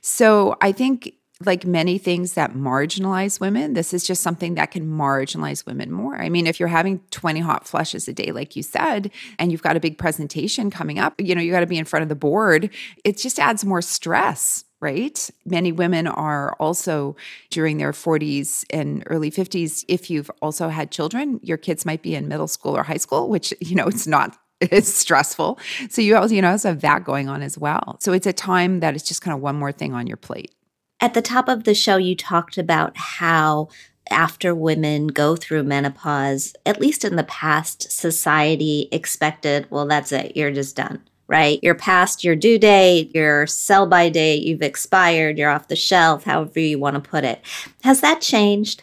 So 0.00 0.56
I 0.60 0.72
think 0.72 1.14
like 1.44 1.64
many 1.64 1.96
things 1.96 2.34
that 2.34 2.52
marginalize 2.52 3.40
women, 3.40 3.72
this 3.72 3.94
is 3.94 4.06
just 4.06 4.22
something 4.22 4.54
that 4.56 4.70
can 4.70 4.86
marginalize 4.86 5.64
women 5.64 5.90
more. 5.90 6.16
I 6.16 6.28
mean, 6.28 6.46
if 6.46 6.60
you're 6.60 6.68
having 6.68 7.00
20 7.10 7.40
hot 7.40 7.66
flushes 7.66 8.06
a 8.08 8.12
day, 8.12 8.30
like 8.32 8.56
you 8.56 8.62
said, 8.62 9.10
and 9.38 9.50
you've 9.50 9.62
got 9.62 9.76
a 9.76 9.80
big 9.80 9.96
presentation 9.96 10.70
coming 10.70 10.98
up, 10.98 11.14
you 11.18 11.34
know, 11.34 11.40
you 11.40 11.50
got 11.50 11.60
to 11.60 11.66
be 11.66 11.78
in 11.78 11.86
front 11.86 12.02
of 12.02 12.08
the 12.10 12.14
board, 12.14 12.70
it 13.04 13.16
just 13.16 13.38
adds 13.38 13.64
more 13.64 13.82
stress. 13.82 14.64
Right? 14.82 15.28
Many 15.44 15.72
women 15.72 16.06
are 16.06 16.54
also 16.54 17.14
during 17.50 17.76
their 17.76 17.92
40s 17.92 18.64
and 18.70 19.02
early 19.08 19.30
50s. 19.30 19.84
If 19.88 20.08
you've 20.08 20.30
also 20.40 20.70
had 20.70 20.90
children, 20.90 21.38
your 21.42 21.58
kids 21.58 21.84
might 21.84 22.00
be 22.00 22.14
in 22.14 22.28
middle 22.28 22.48
school 22.48 22.78
or 22.78 22.82
high 22.82 22.96
school, 22.96 23.28
which, 23.28 23.52
you 23.60 23.74
know, 23.74 23.86
it's 23.86 24.06
not 24.06 24.38
it's 24.62 24.92
stressful. 24.92 25.58
So 25.88 26.00
you 26.02 26.16
also, 26.16 26.34
you 26.34 26.40
know, 26.42 26.50
also 26.50 26.68
have 26.68 26.80
that 26.80 27.04
going 27.04 27.28
on 27.28 27.42
as 27.42 27.58
well. 27.58 27.98
So 28.00 28.12
it's 28.14 28.26
a 28.26 28.32
time 28.32 28.80
that 28.80 28.94
it's 28.94 29.06
just 29.06 29.20
kind 29.20 29.34
of 29.34 29.42
one 29.42 29.56
more 29.56 29.72
thing 29.72 29.92
on 29.92 30.06
your 30.06 30.16
plate. 30.16 30.54
At 31.00 31.14
the 31.14 31.22
top 31.22 31.48
of 31.48 31.64
the 31.64 31.74
show, 31.74 31.96
you 31.96 32.14
talked 32.14 32.58
about 32.58 32.96
how 32.96 33.68
after 34.10 34.54
women 34.54 35.06
go 35.06 35.36
through 35.36 35.62
menopause, 35.62 36.54
at 36.66 36.80
least 36.80 37.04
in 37.04 37.16
the 37.16 37.24
past, 37.24 37.90
society 37.90 38.88
expected, 38.92 39.70
well, 39.70 39.86
that's 39.86 40.12
it, 40.12 40.36
you're 40.36 40.50
just 40.50 40.76
done, 40.76 41.00
right? 41.28 41.60
You're 41.62 41.74
past 41.74 42.24
your 42.24 42.36
due 42.36 42.58
date, 42.58 43.14
your 43.14 43.46
sell 43.46 43.86
by 43.86 44.08
date, 44.08 44.42
you've 44.42 44.62
expired, 44.62 45.38
you're 45.38 45.50
off 45.50 45.68
the 45.68 45.76
shelf, 45.76 46.24
however 46.24 46.60
you 46.60 46.78
want 46.78 47.02
to 47.02 47.10
put 47.10 47.24
it. 47.24 47.40
Has 47.82 48.00
that 48.00 48.20
changed? 48.20 48.82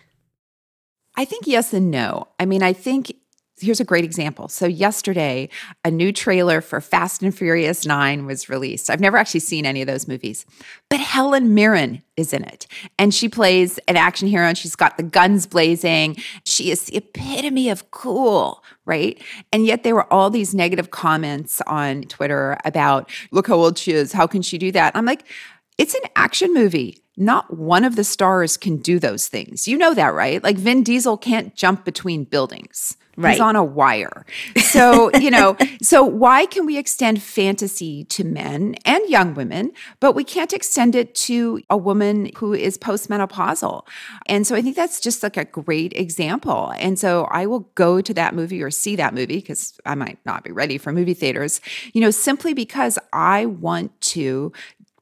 I 1.15 1.25
think 1.25 1.45
yes 1.45 1.73
and 1.73 1.91
no. 1.91 2.29
I 2.39 2.45
mean, 2.45 2.63
I 2.63 2.73
think 2.73 3.13
Here's 3.59 3.79
a 3.79 3.85
great 3.85 4.03
example. 4.03 4.49
So, 4.49 4.67
yesterday, 4.67 5.49
a 5.83 5.89
new 5.89 6.13
trailer 6.13 6.61
for 6.61 6.79
Fast 6.79 7.23
and 7.23 7.35
Furious 7.35 7.87
9 7.87 8.27
was 8.27 8.49
released. 8.49 8.87
I've 8.87 8.99
never 8.99 9.17
actually 9.17 9.39
seen 9.39 9.65
any 9.65 9.81
of 9.81 9.87
those 9.87 10.07
movies, 10.07 10.45
but 10.89 10.99
Helen 10.99 11.55
Mirren 11.55 12.03
is 12.17 12.33
in 12.33 12.43
it. 12.43 12.67
And 12.99 13.15
she 13.15 13.27
plays 13.27 13.79
an 13.87 13.97
action 13.97 14.27
hero 14.27 14.45
and 14.45 14.55
she's 14.55 14.75
got 14.75 14.97
the 14.97 15.03
guns 15.03 15.47
blazing. 15.47 16.17
She 16.45 16.69
is 16.69 16.83
the 16.83 16.97
epitome 16.97 17.69
of 17.69 17.89
cool, 17.89 18.63
right? 18.85 19.19
And 19.51 19.65
yet, 19.65 19.81
there 19.81 19.95
were 19.95 20.11
all 20.13 20.29
these 20.29 20.53
negative 20.53 20.91
comments 20.91 21.59
on 21.65 22.03
Twitter 22.03 22.59
about, 22.63 23.09
look 23.31 23.47
how 23.47 23.55
old 23.55 23.79
she 23.79 23.91
is. 23.91 24.13
How 24.13 24.27
can 24.27 24.43
she 24.43 24.59
do 24.59 24.71
that? 24.73 24.95
I'm 24.95 25.05
like, 25.05 25.23
it's 25.79 25.95
an 25.95 26.01
action 26.15 26.53
movie. 26.53 27.01
Not 27.17 27.57
one 27.57 27.83
of 27.83 27.95
the 27.95 28.03
stars 28.03 28.55
can 28.55 28.77
do 28.77 28.99
those 28.99 29.27
things. 29.27 29.67
You 29.67 29.79
know 29.79 29.95
that, 29.95 30.13
right? 30.13 30.43
Like 30.43 30.57
Vin 30.57 30.83
Diesel 30.83 31.17
can't 31.17 31.55
jump 31.55 31.85
between 31.85 32.23
buildings 32.23 32.95
Right. 33.17 33.31
He's 33.31 33.39
on 33.39 33.55
a 33.55 33.63
wire. 33.63 34.27
So, 34.57 35.09
you 35.17 35.31
know, 35.31 35.57
so 35.81 36.03
why 36.03 36.45
can 36.45 36.67
we 36.67 36.77
extend 36.77 37.23
fantasy 37.23 38.03
to 38.05 38.23
men 38.23 38.75
and 38.85 39.03
young 39.09 39.33
women, 39.33 39.71
but 39.99 40.13
we 40.13 40.23
can't 40.23 40.53
extend 40.53 40.93
it 40.93 41.15
to 41.15 41.59
a 41.67 41.75
woman 41.75 42.29
who 42.37 42.53
is 42.53 42.77
postmenopausal? 42.77 43.87
And 44.27 44.45
so 44.45 44.55
I 44.55 44.61
think 44.61 44.75
that's 44.75 44.99
just 44.99 45.23
like 45.23 45.35
a 45.35 45.45
great 45.45 45.93
example. 45.93 46.71
And 46.77 46.99
so 46.99 47.27
I 47.31 47.47
will 47.47 47.61
go 47.73 48.01
to 48.01 48.13
that 48.13 48.35
movie 48.35 48.61
or 48.61 48.69
see 48.69 48.95
that 48.97 49.15
movie 49.15 49.37
because 49.37 49.79
I 49.83 49.95
might 49.95 50.19
not 50.23 50.43
be 50.43 50.51
ready 50.51 50.77
for 50.77 50.91
movie 50.91 51.15
theaters, 51.15 51.59
you 51.93 52.01
know, 52.01 52.11
simply 52.11 52.53
because 52.53 52.99
I 53.11 53.47
want 53.47 53.99
to 54.01 54.53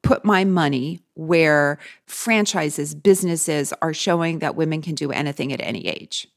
put 0.03 0.23
my 0.23 0.45
money 0.45 1.01
where 1.15 1.79
franchises, 2.05 2.95
businesses 2.95 3.73
are 3.81 3.93
showing 3.93 4.39
that 4.39 4.55
women 4.55 4.81
can 4.81 4.95
do 4.95 5.11
anything 5.11 5.51
at 5.51 5.59
any 5.59 5.87
age. 5.87 6.27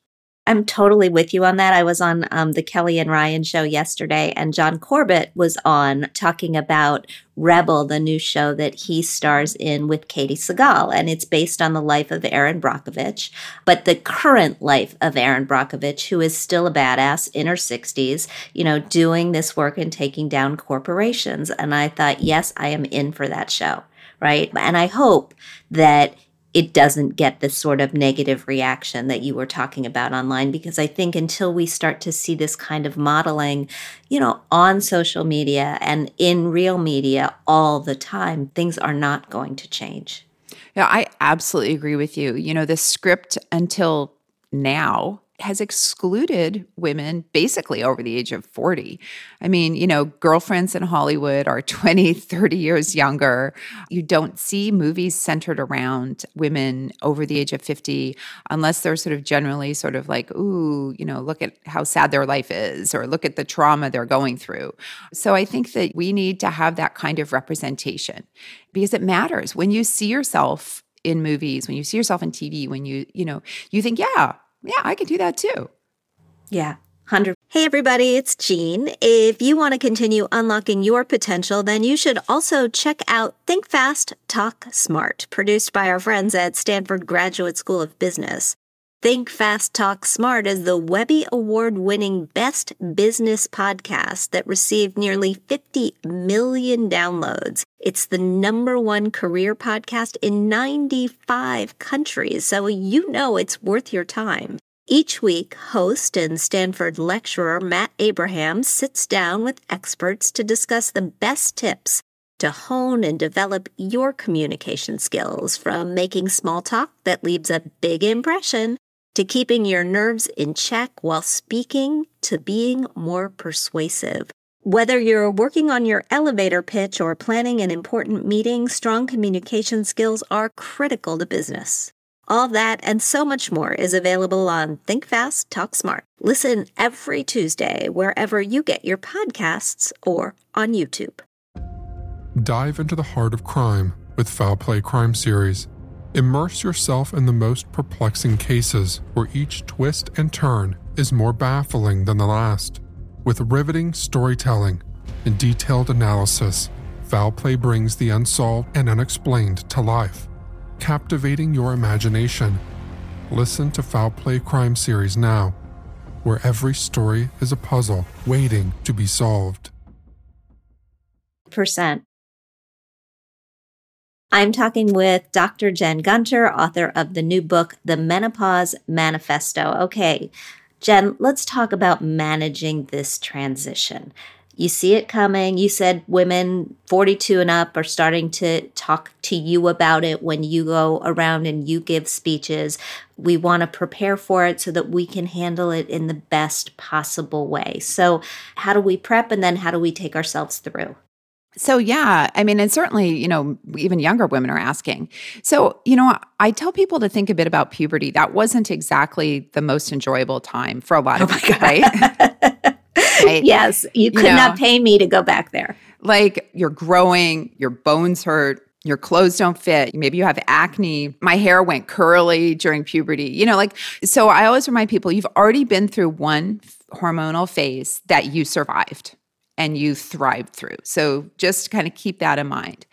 I'm 0.49 0.65
totally 0.65 1.11
with 1.11 1.35
you 1.35 1.45
on 1.45 1.57
that. 1.59 1.75
I 1.75 1.83
was 1.83 2.01
on 2.01 2.25
um, 2.31 2.53
the 2.53 2.63
Kelly 2.63 2.99
and 2.99 3.11
Ryan 3.11 3.43
show 3.43 3.65
yesterday, 3.65 4.33
and 4.35 4.55
John 4.55 4.79
Corbett 4.79 5.31
was 5.35 5.59
on 5.63 6.09
talking 6.15 6.57
about 6.57 7.07
Rebel, 7.37 7.85
the 7.85 8.01
new 8.01 8.19
show 8.19 8.55
that 8.55 8.75
he 8.75 9.03
stars 9.03 9.55
in 9.57 9.89
with 9.89 10.09
Katey 10.09 10.39
Sagal. 10.39 10.95
And 10.95 11.11
it's 11.11 11.27
based 11.27 11.61
on 11.61 11.75
the 11.75 11.83
life 11.83 12.11
of 12.11 12.25
Erin 12.25 12.63
Brockovich, 12.63 13.31
but 13.67 13.85
the 13.85 13.95
current 13.95 14.63
life 14.63 14.97
of 15.03 15.19
Erin 15.19 15.47
Brockovich, 15.47 16.09
who 16.09 16.23
is 16.23 16.35
still 16.35 16.67
a 16.67 16.73
badass 16.73 17.31
in 17.35 17.47
her 17.47 17.55
60s, 17.55 18.27
you 18.55 18.65
know, 18.65 18.79
doing 18.79 19.33
this 19.33 19.55
work 19.55 19.77
and 19.77 19.93
taking 19.93 20.31
down 20.31 20.57
corporations. 20.57 21.51
And 21.51 21.75
I 21.75 21.89
thought, 21.89 22.23
yes, 22.23 22.55
I 22.57 22.69
am 22.69 22.87
in 22.87 23.13
for 23.13 23.29
that 23.29 23.51
show, 23.51 23.83
right? 24.19 24.51
And 24.57 24.79
I 24.79 24.87
hope 24.87 25.35
that 25.71 26.15
it 26.55 26.73
doesn't 26.73 27.17
get 27.17 27.41
this 27.41 27.57
sort 27.57 27.81
of 27.81 27.93
negative 27.93 28.49
reaction 28.49 29.09
that 29.09 29.23
you 29.23 29.35
were 29.35 29.47
talking 29.47 29.85
about 29.85 30.13
online 30.13 30.51
because 30.51 30.79
I 30.79 30.87
think 30.87 31.15
until 31.15 31.53
we 31.53 31.67
start 31.67 32.01
to 32.03 32.13
see 32.13 32.35
this 32.35 32.57
kind 32.57 32.87
of 32.87 32.97
modeling, 32.97 33.69
you 34.09 34.19
know, 34.19 34.41
on 34.51 34.81
social 34.81 35.25
media 35.25 35.77
and 35.81 36.11
in 36.17 36.49
real 36.49 36.79
media 36.79 37.35
all 37.47 37.81
the 37.81 37.95
time, 37.95 38.47
things 38.49 38.79
are 38.79 38.95
not 38.95 39.29
going 39.31 39.57
to 39.57 39.69
change. 39.69 40.27
Yeah, 40.75 40.87
I 40.87 41.07
absolutely 41.21 41.75
agree 41.75 41.97
with 41.97 42.17
you. 42.17 42.35
You 42.35 42.55
know, 42.55 42.65
the 42.65 42.77
script 42.77 43.37
until 43.53 44.15
now 44.51 45.21
has 45.41 45.61
excluded 45.61 46.67
women 46.77 47.25
basically 47.33 47.83
over 47.83 48.03
the 48.03 48.17
age 48.17 48.33
of 48.33 48.45
40. 48.47 48.99
I 49.41 49.47
mean, 49.47 49.77
you 49.77 49.87
know, 49.87 50.07
girlfriends 50.07 50.75
in 50.75 50.83
Hollywood 50.83 51.47
are 51.47 51.63
20, 51.79 52.13
30 52.13 52.57
years 52.57 52.97
younger. 52.97 53.55
You 53.89 54.03
don't 54.03 54.39
see 54.39 54.73
movies 54.73 55.15
centered 55.15 55.61
around 55.61 56.25
women 56.35 56.93
over 57.03 57.25
the 57.25 57.39
age 57.39 57.53
of 57.53 57.63
50 57.63 58.17
unless 58.51 58.81
they're 58.81 58.97
sort 58.97 59.15
of 59.15 59.23
generally 59.23 59.75
sort 59.75 59.95
of 59.95 60.09
like, 60.09 60.35
ooh, 60.35 60.95
you 60.99 61.05
know, 61.05 61.21
look 61.21 61.41
at 61.41 61.57
how 61.67 61.85
sad 61.85 62.11
their 62.11 62.27
life 62.27 62.51
is 62.51 62.95
or 62.95 63.07
look 63.07 63.25
at 63.25 63.37
the 63.37 63.45
trauma 63.45 63.91
they're 63.91 64.05
going 64.05 64.37
through. 64.37 64.75
So 65.13 65.35
I 65.35 65.45
think 65.45 65.73
that 65.73 65.95
we 65.95 66.13
need 66.13 66.41
to 66.41 66.51
have 66.51 66.75
that 66.77 66.95
kind 66.95 67.21
of 67.21 67.33
representation 67.33 68.27
because 68.73 68.93
it 68.93 69.03
matters. 69.03 69.55
When 69.55 69.71
you 69.71 69.85
see 69.85 70.07
yourself 70.07 70.83
in 71.05 71.23
movies, 71.23 71.69
when 71.69 71.77
you 71.77 71.85
see 71.85 71.97
yourself 71.97 72.25
in 72.25 72.33
TV, 72.33 72.69
when 72.69 72.85
you, 72.85 73.07
you 73.15 73.25
know, 73.25 73.41
you 73.71 73.83
think, 73.83 74.01
yeah, 74.01 74.35
yeah, 74.63 74.81
I 74.83 74.95
can 74.95 75.07
do 75.07 75.19
that 75.19 75.37
too. 75.37 75.71
Yeah. 76.51 76.77
100. 77.09 77.35
Hey 77.49 77.65
everybody, 77.65 78.17
it's 78.17 78.35
Jean. 78.37 78.91
If 79.01 79.41
you 79.41 79.57
want 79.57 79.73
to 79.73 79.79
continue 79.79 80.29
unlocking 80.31 80.83
your 80.83 81.05
potential, 81.05 81.63
then 81.63 81.83
you 81.83 81.97
should 81.97 82.19
also 82.29 82.69
check 82.69 83.01
out 83.09 83.35
Think 83.47 83.67
Fast, 83.67 84.13
Talk 84.29 84.67
Smart, 84.71 85.27
produced 85.31 85.73
by 85.73 85.89
our 85.89 85.99
friends 85.99 86.35
at 86.35 86.55
Stanford 86.55 87.07
Graduate 87.07 87.57
School 87.57 87.81
of 87.81 87.99
Business. 87.99 88.57
Think 89.01 89.31
Fast, 89.31 89.75
Talk 89.75 90.05
Smart 90.05 90.45
is 90.45 90.65
the 90.65 90.77
Webby 90.77 91.25
Award 91.31 91.79
winning 91.79 92.25
best 92.35 92.73
business 92.97 93.47
podcast 93.47 94.31
that 94.31 94.45
received 94.45 94.99
nearly 94.99 95.35
50 95.35 95.95
million 96.05 96.91
downloads. 96.91 97.63
It's 97.79 98.07
the 98.07 98.19
number 98.19 98.77
one 98.77 99.13
career 99.13 99.55
podcast 99.55 100.17
in 100.21 100.49
95 100.49 101.79
countries, 101.79 102.45
so 102.45 102.67
you 102.67 103.09
know 103.09 103.37
it's 103.37 103.63
worth 103.63 103.93
your 103.93 104.05
time. 104.05 104.59
Each 104.89 105.23
week, 105.23 105.55
host 105.55 106.17
and 106.17 106.41
Stanford 106.41 106.99
lecturer 106.99 107.61
Matt 107.61 107.93
Abraham 108.01 108.65
sits 108.65 109.07
down 109.07 109.45
with 109.45 109.61
experts 109.71 110.33
to 110.33 110.43
discuss 110.43 110.91
the 110.91 111.03
best 111.03 111.57
tips 111.57 112.03
to 112.41 112.51
hone 112.51 113.05
and 113.05 113.17
develop 113.17 113.69
your 113.77 114.13
communication 114.13 114.99
skills 114.99 115.57
from 115.57 115.95
making 115.95 116.29
small 116.31 116.63
talk 116.63 116.91
that 117.05 117.23
leaves 117.23 117.49
a 117.49 117.63
big 117.81 118.03
impression 118.03 118.77
to 119.19 119.25
keeping 119.25 119.65
your 119.65 119.83
nerves 119.83 120.29
in 120.37 120.55
check 120.55 120.93
while 121.03 121.23
speaking 121.23 122.07
to 122.21 122.39
being 122.39 122.87
more 122.95 123.29
persuasive. 123.29 124.31
Whether 124.63 125.01
you're 125.01 125.29
working 125.29 125.73
on 125.73 125.85
your 125.85 126.05
elevator 126.09 126.63
pitch 126.63 127.01
or 127.01 127.17
planning 127.17 127.61
an 127.61 127.73
important 127.73 128.25
meeting, 128.25 128.69
strong 128.69 129.09
communication 129.09 129.83
skills 129.83 130.23
are 130.31 130.51
critical 130.51 131.19
to 131.19 131.27
business. 131.27 131.91
All 132.29 132.47
that 132.47 132.79
and 132.85 133.03
so 133.03 133.25
much 133.25 133.51
more 133.51 133.73
is 133.73 133.93
available 133.93 134.49
on 134.49 134.77
Think 134.87 135.05
Fast, 135.05 135.51
Talk 135.51 135.75
Smart. 135.75 136.05
Listen 136.21 136.67
every 136.77 137.25
Tuesday 137.25 137.89
wherever 137.89 138.41
you 138.41 138.63
get 138.63 138.85
your 138.85 138.99
podcasts 138.99 139.93
or 140.07 140.37
on 140.55 140.75
YouTube. 140.75 141.19
Dive 142.41 142.79
into 142.79 142.95
the 142.95 143.03
heart 143.03 143.35
of 143.35 143.43
crime 143.43 143.95
with 144.15 144.29
Foul 144.29 144.55
Play 144.55 144.81
Crime 144.81 145.13
Series. 145.13 145.67
Immerse 146.19 146.65
yourself 146.65 147.15
in 147.15 147.27
the 147.27 147.33
most 147.33 147.71
perplexing 147.71 148.37
cases 148.39 149.03
where 149.15 149.29
each 149.33 149.65
twist 149.67 150.11
and 150.17 150.33
turn 150.33 150.77
is 150.97 151.13
more 151.13 151.33
baffling 151.33 152.05
than 152.05 152.17
the 152.17 152.27
last. 152.27 152.81
With 153.23 153.53
riveting 153.53 153.93
storytelling 153.93 154.83
and 155.27 155.39
detailed 155.39 155.91
analysis, 155.91 156.71
Foul 157.05 157.31
Play 157.31 157.55
brings 157.55 157.95
the 157.95 158.11
unsolved 158.11 158.77
and 158.77 158.89
unexplained 158.89 159.71
to 159.71 159.81
life, 159.81 160.27
captivating 160.81 161.55
your 161.55 161.73
imagination. 161.73 162.59
Listen 163.31 163.71
to 163.71 163.81
Foul 163.81 164.11
Play 164.11 164.41
Crime 164.41 164.75
Series 164.75 165.17
now, 165.17 165.55
where 166.25 166.41
every 166.43 166.75
story 166.75 167.31
is 167.41 167.53
a 167.53 167.57
puzzle 167.57 168.05
waiting 168.27 168.73
to 168.83 168.93
be 168.93 169.07
solved. 169.07 169.71
Percent. 171.49 172.08
I'm 174.31 174.53
talking 174.53 174.93
with 174.93 175.31
Dr. 175.33 175.71
Jen 175.71 175.99
Gunter, 175.99 176.53
author 176.53 176.93
of 176.95 177.15
the 177.15 177.23
new 177.23 177.41
book, 177.41 177.77
The 177.83 177.97
Menopause 177.97 178.75
Manifesto. 178.87 179.75
Okay, 179.81 180.31
Jen, 180.81 181.17
let's 181.19 181.47
talk 181.47 181.73
about 181.73 182.03
managing 182.03 182.85
this 182.85 183.19
transition. 183.19 184.13
You 184.55 184.69
see 184.69 184.95
it 184.95 185.09
coming. 185.09 185.57
You 185.57 185.71
said 185.71 186.03
women 186.07 186.77
42 186.89 187.41
and 187.41 187.51
up 187.51 187.75
are 187.77 187.85
starting 187.85 188.31
to 188.33 188.63
talk 188.71 189.13
to 189.23 189.37
you 189.37 189.67
about 189.69 190.05
it 190.05 190.23
when 190.23 190.43
you 190.43 190.65
go 190.65 191.01
around 191.05 191.47
and 191.47 191.67
you 191.67 191.81
give 191.81 192.07
speeches. 192.07 192.77
We 193.17 193.37
want 193.37 193.63
to 193.63 193.67
prepare 193.67 194.19
for 194.19 194.45
it 194.45 194.61
so 194.61 194.71
that 194.73 194.91
we 194.91 195.07
can 195.07 195.27
handle 195.27 195.71
it 195.71 195.89
in 195.89 196.07
the 196.07 196.15
best 196.15 196.77
possible 196.77 197.47
way. 197.47 197.79
So, 197.79 198.21
how 198.57 198.75
do 198.75 198.81
we 198.81 198.97
prep 198.97 199.31
and 199.31 199.43
then 199.43 199.57
how 199.57 199.71
do 199.71 199.79
we 199.79 199.93
take 199.93 200.15
ourselves 200.15 200.59
through? 200.59 200.97
So, 201.57 201.79
yeah, 201.79 202.31
I 202.35 202.45
mean, 202.45 202.61
and 202.61 202.71
certainly, 202.71 203.09
you 203.09 203.27
know, 203.27 203.59
even 203.77 203.99
younger 203.99 204.27
women 204.27 204.51
are 204.51 204.59
asking. 204.59 205.09
So, 205.43 205.81
you 205.85 205.97
know, 205.97 206.17
I 206.39 206.51
tell 206.51 206.73
people 206.73 207.01
to 207.01 207.09
think 207.09 207.31
a 207.31 207.35
bit 207.35 207.47
about 207.47 207.71
puberty. 207.71 208.11
That 208.11 208.33
wasn't 208.33 208.71
exactly 208.71 209.49
the 209.55 209.63
most 209.63 209.91
enjoyable 209.91 210.41
time 210.41 210.81
for 210.81 210.97
a 210.97 211.01
lot 211.01 211.21
of 211.21 211.31
oh 211.33 211.39
people, 211.39 211.59
right? 211.61 211.83
right? 213.25 213.45
Yes, 213.45 213.87
you 213.95 214.13
could 214.13 214.25
you 214.25 214.31
know, 214.31 214.37
not 214.37 214.59
pay 214.59 214.79
me 214.79 214.99
to 214.99 215.07
go 215.07 215.23
back 215.23 215.51
there. 215.51 215.77
Like 216.01 216.49
you're 216.53 216.71
growing, 216.71 217.51
your 217.57 217.71
bones 217.71 218.23
hurt, 218.23 218.69
your 218.85 218.97
clothes 218.97 219.37
don't 219.37 219.59
fit. 219.59 219.95
Maybe 219.95 220.17
you 220.17 220.25
have 220.25 220.39
acne. 220.47 221.15
My 221.21 221.37
hair 221.37 221.63
went 221.63 221.89
curly 221.89 222.55
during 222.55 222.85
puberty. 222.85 223.31
You 223.31 223.47
know, 223.47 223.57
like, 223.57 223.77
so 224.05 224.29
I 224.29 224.47
always 224.47 224.69
remind 224.69 224.91
people 224.91 225.11
you've 225.11 225.27
already 225.37 225.65
been 225.65 225.89
through 225.89 226.11
one 226.11 226.61
hormonal 226.93 227.49
phase 227.49 228.01
that 228.07 228.27
you 228.27 228.45
survived 228.45 229.17
and 229.59 229.77
you 229.77 229.95
thrived 229.95 230.55
through. 230.55 230.77
So 230.85 231.29
just 231.37 231.71
kind 231.71 231.87
of 231.87 231.95
keep 231.95 232.21
that 232.21 232.39
in 232.39 232.47
mind. 232.47 232.87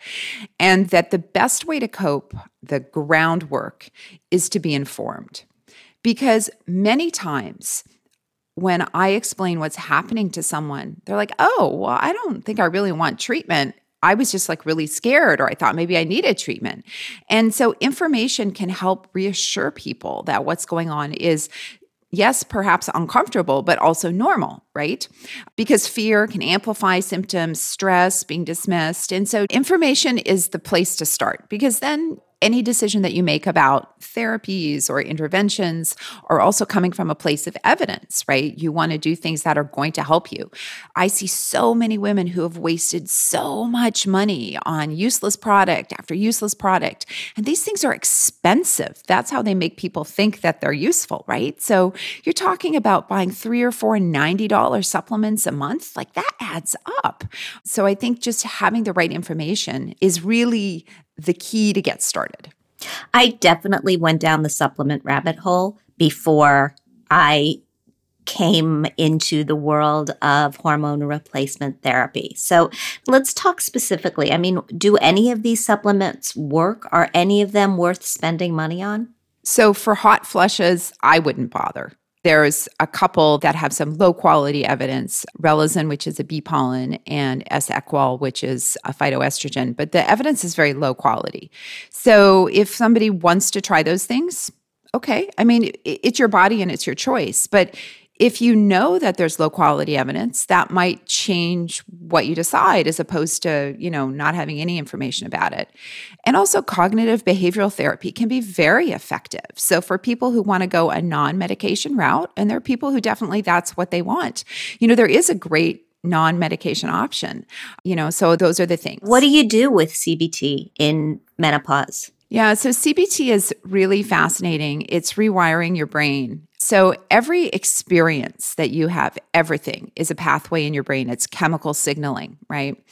And 0.58 0.88
that 0.88 1.12
the 1.12 1.18
best 1.18 1.64
way 1.64 1.78
to 1.78 1.88
cope, 1.88 2.34
the 2.62 2.80
groundwork, 2.80 3.88
is 4.30 4.50
to 4.50 4.58
be 4.58 4.74
informed. 4.74 5.44
Because 6.02 6.50
many 6.66 7.10
times, 7.10 7.84
when 8.56 8.86
I 8.92 9.10
explain 9.10 9.60
what's 9.60 9.76
happening 9.76 10.30
to 10.30 10.42
someone, 10.42 11.00
they're 11.04 11.16
like, 11.16 11.32
oh, 11.38 11.70
well, 11.72 11.98
I 12.00 12.12
don't 12.12 12.44
think 12.44 12.58
I 12.58 12.64
really 12.64 12.92
want 12.92 13.20
treatment. 13.20 13.76
I 14.02 14.14
was 14.14 14.30
just 14.30 14.48
like 14.48 14.66
really 14.66 14.86
scared, 14.86 15.40
or 15.40 15.48
I 15.48 15.54
thought 15.54 15.74
maybe 15.74 15.96
I 15.96 16.04
needed 16.04 16.36
treatment. 16.36 16.84
And 17.28 17.54
so, 17.54 17.74
information 17.80 18.52
can 18.52 18.68
help 18.68 19.08
reassure 19.14 19.70
people 19.70 20.22
that 20.24 20.44
what's 20.44 20.66
going 20.66 20.90
on 20.90 21.12
is 21.12 21.48
yes, 22.16 22.42
perhaps 22.42 22.88
uncomfortable, 22.94 23.62
but 23.62 23.78
also 23.78 24.10
normal, 24.10 24.64
right? 24.74 25.06
Because 25.56 25.86
fear 25.86 26.26
can 26.26 26.42
amplify 26.42 27.00
symptoms, 27.00 27.60
stress, 27.60 28.24
being 28.24 28.44
dismissed. 28.44 29.12
And 29.12 29.28
so 29.28 29.46
information 29.50 30.18
is 30.18 30.48
the 30.48 30.58
place 30.58 30.96
to 30.96 31.06
start 31.06 31.48
because 31.48 31.80
then 31.80 32.18
any 32.42 32.60
decision 32.60 33.00
that 33.00 33.14
you 33.14 33.22
make 33.22 33.46
about 33.46 33.98
therapies 34.00 34.90
or 34.90 35.00
interventions 35.00 35.96
are 36.28 36.40
also 36.40 36.66
coming 36.66 36.92
from 36.92 37.10
a 37.10 37.14
place 37.14 37.46
of 37.46 37.56
evidence, 37.64 38.24
right? 38.28 38.58
You 38.58 38.70
want 38.72 38.92
to 38.92 38.98
do 38.98 39.16
things 39.16 39.42
that 39.44 39.56
are 39.56 39.64
going 39.64 39.92
to 39.92 40.02
help 40.02 40.30
you. 40.30 40.50
I 40.94 41.06
see 41.06 41.26
so 41.26 41.74
many 41.74 41.96
women 41.96 42.26
who 42.26 42.42
have 42.42 42.58
wasted 42.58 43.08
so 43.08 43.64
much 43.64 44.06
money 44.06 44.58
on 44.66 44.90
useless 44.90 45.34
product 45.34 45.94
after 45.94 46.14
useless 46.14 46.52
product. 46.52 47.06
And 47.36 47.46
these 47.46 47.64
things 47.64 47.84
are 47.84 47.94
expensive. 47.94 49.02
That's 49.06 49.30
how 49.30 49.40
they 49.40 49.54
make 49.54 49.78
people 49.78 50.04
think 50.04 50.42
that 50.42 50.60
they're 50.60 50.72
useful, 50.72 51.24
right? 51.26 51.60
So 51.62 51.94
you're 52.24 52.34
talking 52.34 52.76
about 52.76 53.08
buying 53.08 53.30
three 53.30 53.62
or 53.62 53.72
four 53.72 53.96
$90 53.96 54.84
supplements 54.84 55.46
a 55.46 55.52
month. 55.52 55.96
Like 55.96 56.12
that 56.12 56.32
adds 56.38 56.76
up. 57.02 57.24
So 57.64 57.86
I 57.86 57.94
think 57.94 58.20
just 58.20 58.42
having 58.42 58.84
the 58.84 58.92
right 58.92 59.10
information 59.10 59.94
is 60.02 60.22
really 60.22 60.86
the 61.16 61.34
key 61.34 61.72
to 61.72 61.82
get 61.82 62.02
started? 62.02 62.52
I 63.12 63.28
definitely 63.28 63.96
went 63.96 64.20
down 64.20 64.42
the 64.42 64.48
supplement 64.48 65.04
rabbit 65.04 65.38
hole 65.38 65.78
before 65.96 66.74
I 67.10 67.62
came 68.26 68.84
into 68.96 69.44
the 69.44 69.56
world 69.56 70.10
of 70.20 70.56
hormone 70.56 71.04
replacement 71.04 71.82
therapy. 71.82 72.34
So 72.36 72.70
let's 73.06 73.32
talk 73.32 73.60
specifically. 73.60 74.32
I 74.32 74.36
mean, 74.36 74.60
do 74.76 74.96
any 74.96 75.30
of 75.30 75.42
these 75.42 75.64
supplements 75.64 76.36
work? 76.36 76.88
Are 76.90 77.08
any 77.14 77.40
of 77.40 77.52
them 77.52 77.76
worth 77.76 78.04
spending 78.04 78.54
money 78.54 78.82
on? 78.82 79.14
So 79.44 79.72
for 79.72 79.94
hot 79.94 80.26
flushes, 80.26 80.92
I 81.02 81.20
wouldn't 81.20 81.50
bother. 81.50 81.92
There's 82.26 82.68
a 82.80 82.88
couple 82.88 83.38
that 83.38 83.54
have 83.54 83.72
some 83.72 83.96
low 83.98 84.12
quality 84.12 84.64
evidence 84.64 85.24
Relizen, 85.40 85.88
which 85.88 86.08
is 86.08 86.18
a 86.18 86.24
bee 86.24 86.40
pollen, 86.40 86.94
and 87.06 87.44
S-equol, 87.52 88.18
which 88.18 88.42
is 88.42 88.76
a 88.82 88.92
phytoestrogen, 88.92 89.76
but 89.76 89.92
the 89.92 90.10
evidence 90.10 90.42
is 90.42 90.56
very 90.56 90.74
low 90.74 90.92
quality. 90.92 91.52
So 91.88 92.48
if 92.48 92.68
somebody 92.74 93.10
wants 93.10 93.52
to 93.52 93.60
try 93.60 93.84
those 93.84 94.06
things, 94.06 94.50
okay. 94.92 95.30
I 95.38 95.44
mean, 95.44 95.70
it's 95.84 96.18
your 96.18 96.26
body 96.26 96.62
and 96.62 96.72
it's 96.72 96.84
your 96.84 96.96
choice. 96.96 97.46
But 97.46 97.76
if 98.18 98.40
you 98.40 98.56
know 98.56 98.98
that 98.98 99.16
there's 99.16 99.38
low 99.38 99.50
quality 99.50 99.96
evidence 99.96 100.46
that 100.46 100.70
might 100.70 101.06
change 101.06 101.80
what 101.98 102.26
you 102.26 102.34
decide 102.34 102.86
as 102.86 102.98
opposed 102.98 103.42
to 103.42 103.74
you 103.78 103.90
know 103.90 104.08
not 104.08 104.34
having 104.34 104.60
any 104.60 104.78
information 104.78 105.26
about 105.26 105.52
it. 105.52 105.70
And 106.24 106.36
also 106.36 106.62
cognitive 106.62 107.24
behavioral 107.24 107.72
therapy 107.72 108.12
can 108.12 108.28
be 108.28 108.40
very 108.40 108.90
effective. 108.90 109.46
So 109.54 109.80
for 109.80 109.98
people 109.98 110.32
who 110.32 110.42
want 110.42 110.62
to 110.62 110.66
go 110.66 110.90
a 110.90 111.00
non-medication 111.00 111.96
route 111.96 112.30
and 112.36 112.50
there 112.50 112.56
are 112.56 112.60
people 112.60 112.90
who 112.90 113.00
definitely 113.00 113.40
that's 113.40 113.76
what 113.76 113.90
they 113.90 114.02
want 114.02 114.44
you 114.78 114.88
know 114.88 114.94
there 114.94 115.06
is 115.06 115.28
a 115.28 115.34
great 115.34 115.86
non-medication 116.02 116.88
option 116.88 117.44
you 117.82 117.96
know 117.96 118.10
so 118.10 118.36
those 118.36 118.60
are 118.60 118.66
the 118.66 118.76
things. 118.76 119.00
What 119.02 119.20
do 119.20 119.28
you 119.28 119.48
do 119.48 119.70
with 119.70 119.92
cbt 119.92 120.70
in 120.78 121.20
menopause? 121.38 122.12
Yeah, 122.28 122.54
so 122.54 122.70
CBT 122.70 123.28
is 123.28 123.54
really 123.62 124.02
fascinating. 124.02 124.86
It's 124.88 125.12
rewiring 125.12 125.76
your 125.76 125.86
brain 125.86 126.48
so, 126.58 126.94
every 127.10 127.48
experience 127.48 128.54
that 128.54 128.70
you 128.70 128.88
have, 128.88 129.18
everything 129.34 129.92
is 129.94 130.10
a 130.10 130.14
pathway 130.14 130.64
in 130.64 130.72
your 130.72 130.82
brain. 130.82 131.10
It's 131.10 131.26
chemical 131.26 131.74
signaling, 131.74 132.38
right? 132.48 132.82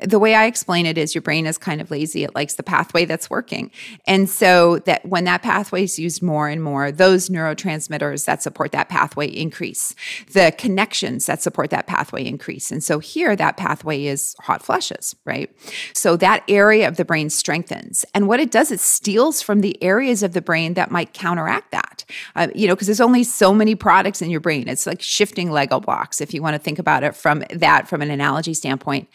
The 0.00 0.18
way 0.18 0.34
I 0.34 0.44
explain 0.44 0.84
it 0.84 0.98
is 0.98 1.14
your 1.14 1.22
brain 1.22 1.46
is 1.46 1.56
kind 1.56 1.80
of 1.80 1.90
lazy. 1.90 2.24
It 2.24 2.34
likes 2.34 2.56
the 2.56 2.62
pathway 2.62 3.06
that's 3.06 3.30
working. 3.30 3.70
And 4.06 4.28
so, 4.28 4.80
that 4.80 5.06
when 5.06 5.24
that 5.24 5.42
pathway 5.42 5.84
is 5.84 5.98
used 5.98 6.22
more 6.22 6.48
and 6.48 6.62
more, 6.62 6.92
those 6.92 7.30
neurotransmitters 7.30 8.26
that 8.26 8.42
support 8.42 8.72
that 8.72 8.90
pathway 8.90 9.28
increase, 9.28 9.94
the 10.32 10.52
connections 10.58 11.24
that 11.24 11.40
support 11.40 11.70
that 11.70 11.86
pathway 11.86 12.22
increase. 12.26 12.70
And 12.70 12.84
so, 12.84 12.98
here 12.98 13.34
that 13.34 13.56
pathway 13.56 14.04
is 14.04 14.36
hot 14.40 14.62
flushes, 14.62 15.16
right? 15.24 15.50
So, 15.94 16.16
that 16.16 16.44
area 16.48 16.86
of 16.86 16.98
the 16.98 17.04
brain 17.06 17.30
strengthens. 17.30 18.04
And 18.12 18.28
what 18.28 18.40
it 18.40 18.50
does, 18.50 18.70
it 18.70 18.80
steals 18.80 19.40
from 19.40 19.62
the 19.62 19.82
areas 19.82 20.22
of 20.22 20.34
the 20.34 20.42
brain 20.42 20.74
that 20.74 20.90
might 20.90 21.14
counteract 21.14 21.72
that. 21.72 22.04
Uh, 22.34 22.48
you 22.54 22.68
know, 22.68 22.74
because 22.74 22.88
there's 22.88 23.05
only 23.06 23.24
so 23.24 23.54
many 23.54 23.74
products 23.74 24.20
in 24.20 24.28
your 24.28 24.40
brain. 24.40 24.68
It's 24.68 24.86
like 24.86 25.00
shifting 25.00 25.50
Lego 25.50 25.80
blocks, 25.80 26.20
if 26.20 26.34
you 26.34 26.42
want 26.42 26.54
to 26.54 26.58
think 26.58 26.78
about 26.78 27.04
it 27.04 27.14
from 27.14 27.44
that, 27.50 27.88
from 27.88 28.02
an 28.02 28.10
analogy 28.10 28.52
standpoint. 28.52 29.08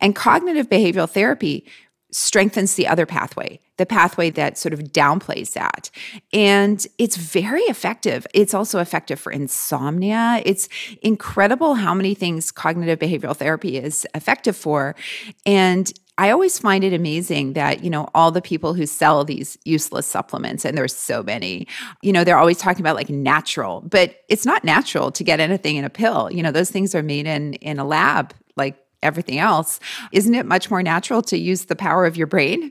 And 0.00 0.16
cognitive 0.16 0.68
behavioral 0.68 1.08
therapy 1.08 1.66
strengthens 2.10 2.76
the 2.76 2.86
other 2.86 3.06
pathway, 3.06 3.60
the 3.76 3.84
pathway 3.84 4.30
that 4.30 4.56
sort 4.56 4.72
of 4.72 4.80
downplays 4.84 5.52
that. 5.52 5.90
And 6.32 6.86
it's 6.96 7.16
very 7.16 7.62
effective. 7.62 8.26
It's 8.32 8.54
also 8.54 8.78
effective 8.78 9.20
for 9.20 9.32
insomnia. 9.32 10.40
It's 10.46 10.68
incredible 11.02 11.74
how 11.74 11.92
many 11.92 12.14
things 12.14 12.50
cognitive 12.50 12.98
behavioral 12.98 13.36
therapy 13.36 13.76
is 13.76 14.06
effective 14.14 14.56
for. 14.56 14.94
And 15.44 15.92
I 16.16 16.30
always 16.30 16.58
find 16.58 16.84
it 16.84 16.92
amazing 16.92 17.54
that, 17.54 17.82
you 17.82 17.90
know, 17.90 18.08
all 18.14 18.30
the 18.30 18.40
people 18.40 18.74
who 18.74 18.86
sell 18.86 19.24
these 19.24 19.58
useless 19.64 20.06
supplements, 20.06 20.64
and 20.64 20.78
there's 20.78 20.94
so 20.94 21.22
many, 21.24 21.66
you 22.02 22.12
know, 22.12 22.22
they're 22.22 22.38
always 22.38 22.58
talking 22.58 22.82
about 22.82 22.94
like 22.94 23.10
natural, 23.10 23.80
but 23.80 24.22
it's 24.28 24.46
not 24.46 24.62
natural 24.62 25.10
to 25.10 25.24
get 25.24 25.40
anything 25.40 25.76
in 25.76 25.84
a 25.84 25.90
pill. 25.90 26.30
You 26.30 26.42
know, 26.42 26.52
those 26.52 26.70
things 26.70 26.94
are 26.94 27.02
made 27.02 27.26
in 27.26 27.54
in 27.54 27.78
a 27.78 27.84
lab 27.84 28.32
like 28.56 28.76
everything 29.02 29.38
else. 29.38 29.80
Isn't 30.12 30.34
it 30.34 30.46
much 30.46 30.70
more 30.70 30.82
natural 30.82 31.20
to 31.22 31.36
use 31.36 31.64
the 31.64 31.76
power 31.76 32.06
of 32.06 32.16
your 32.16 32.26
brain? 32.28 32.70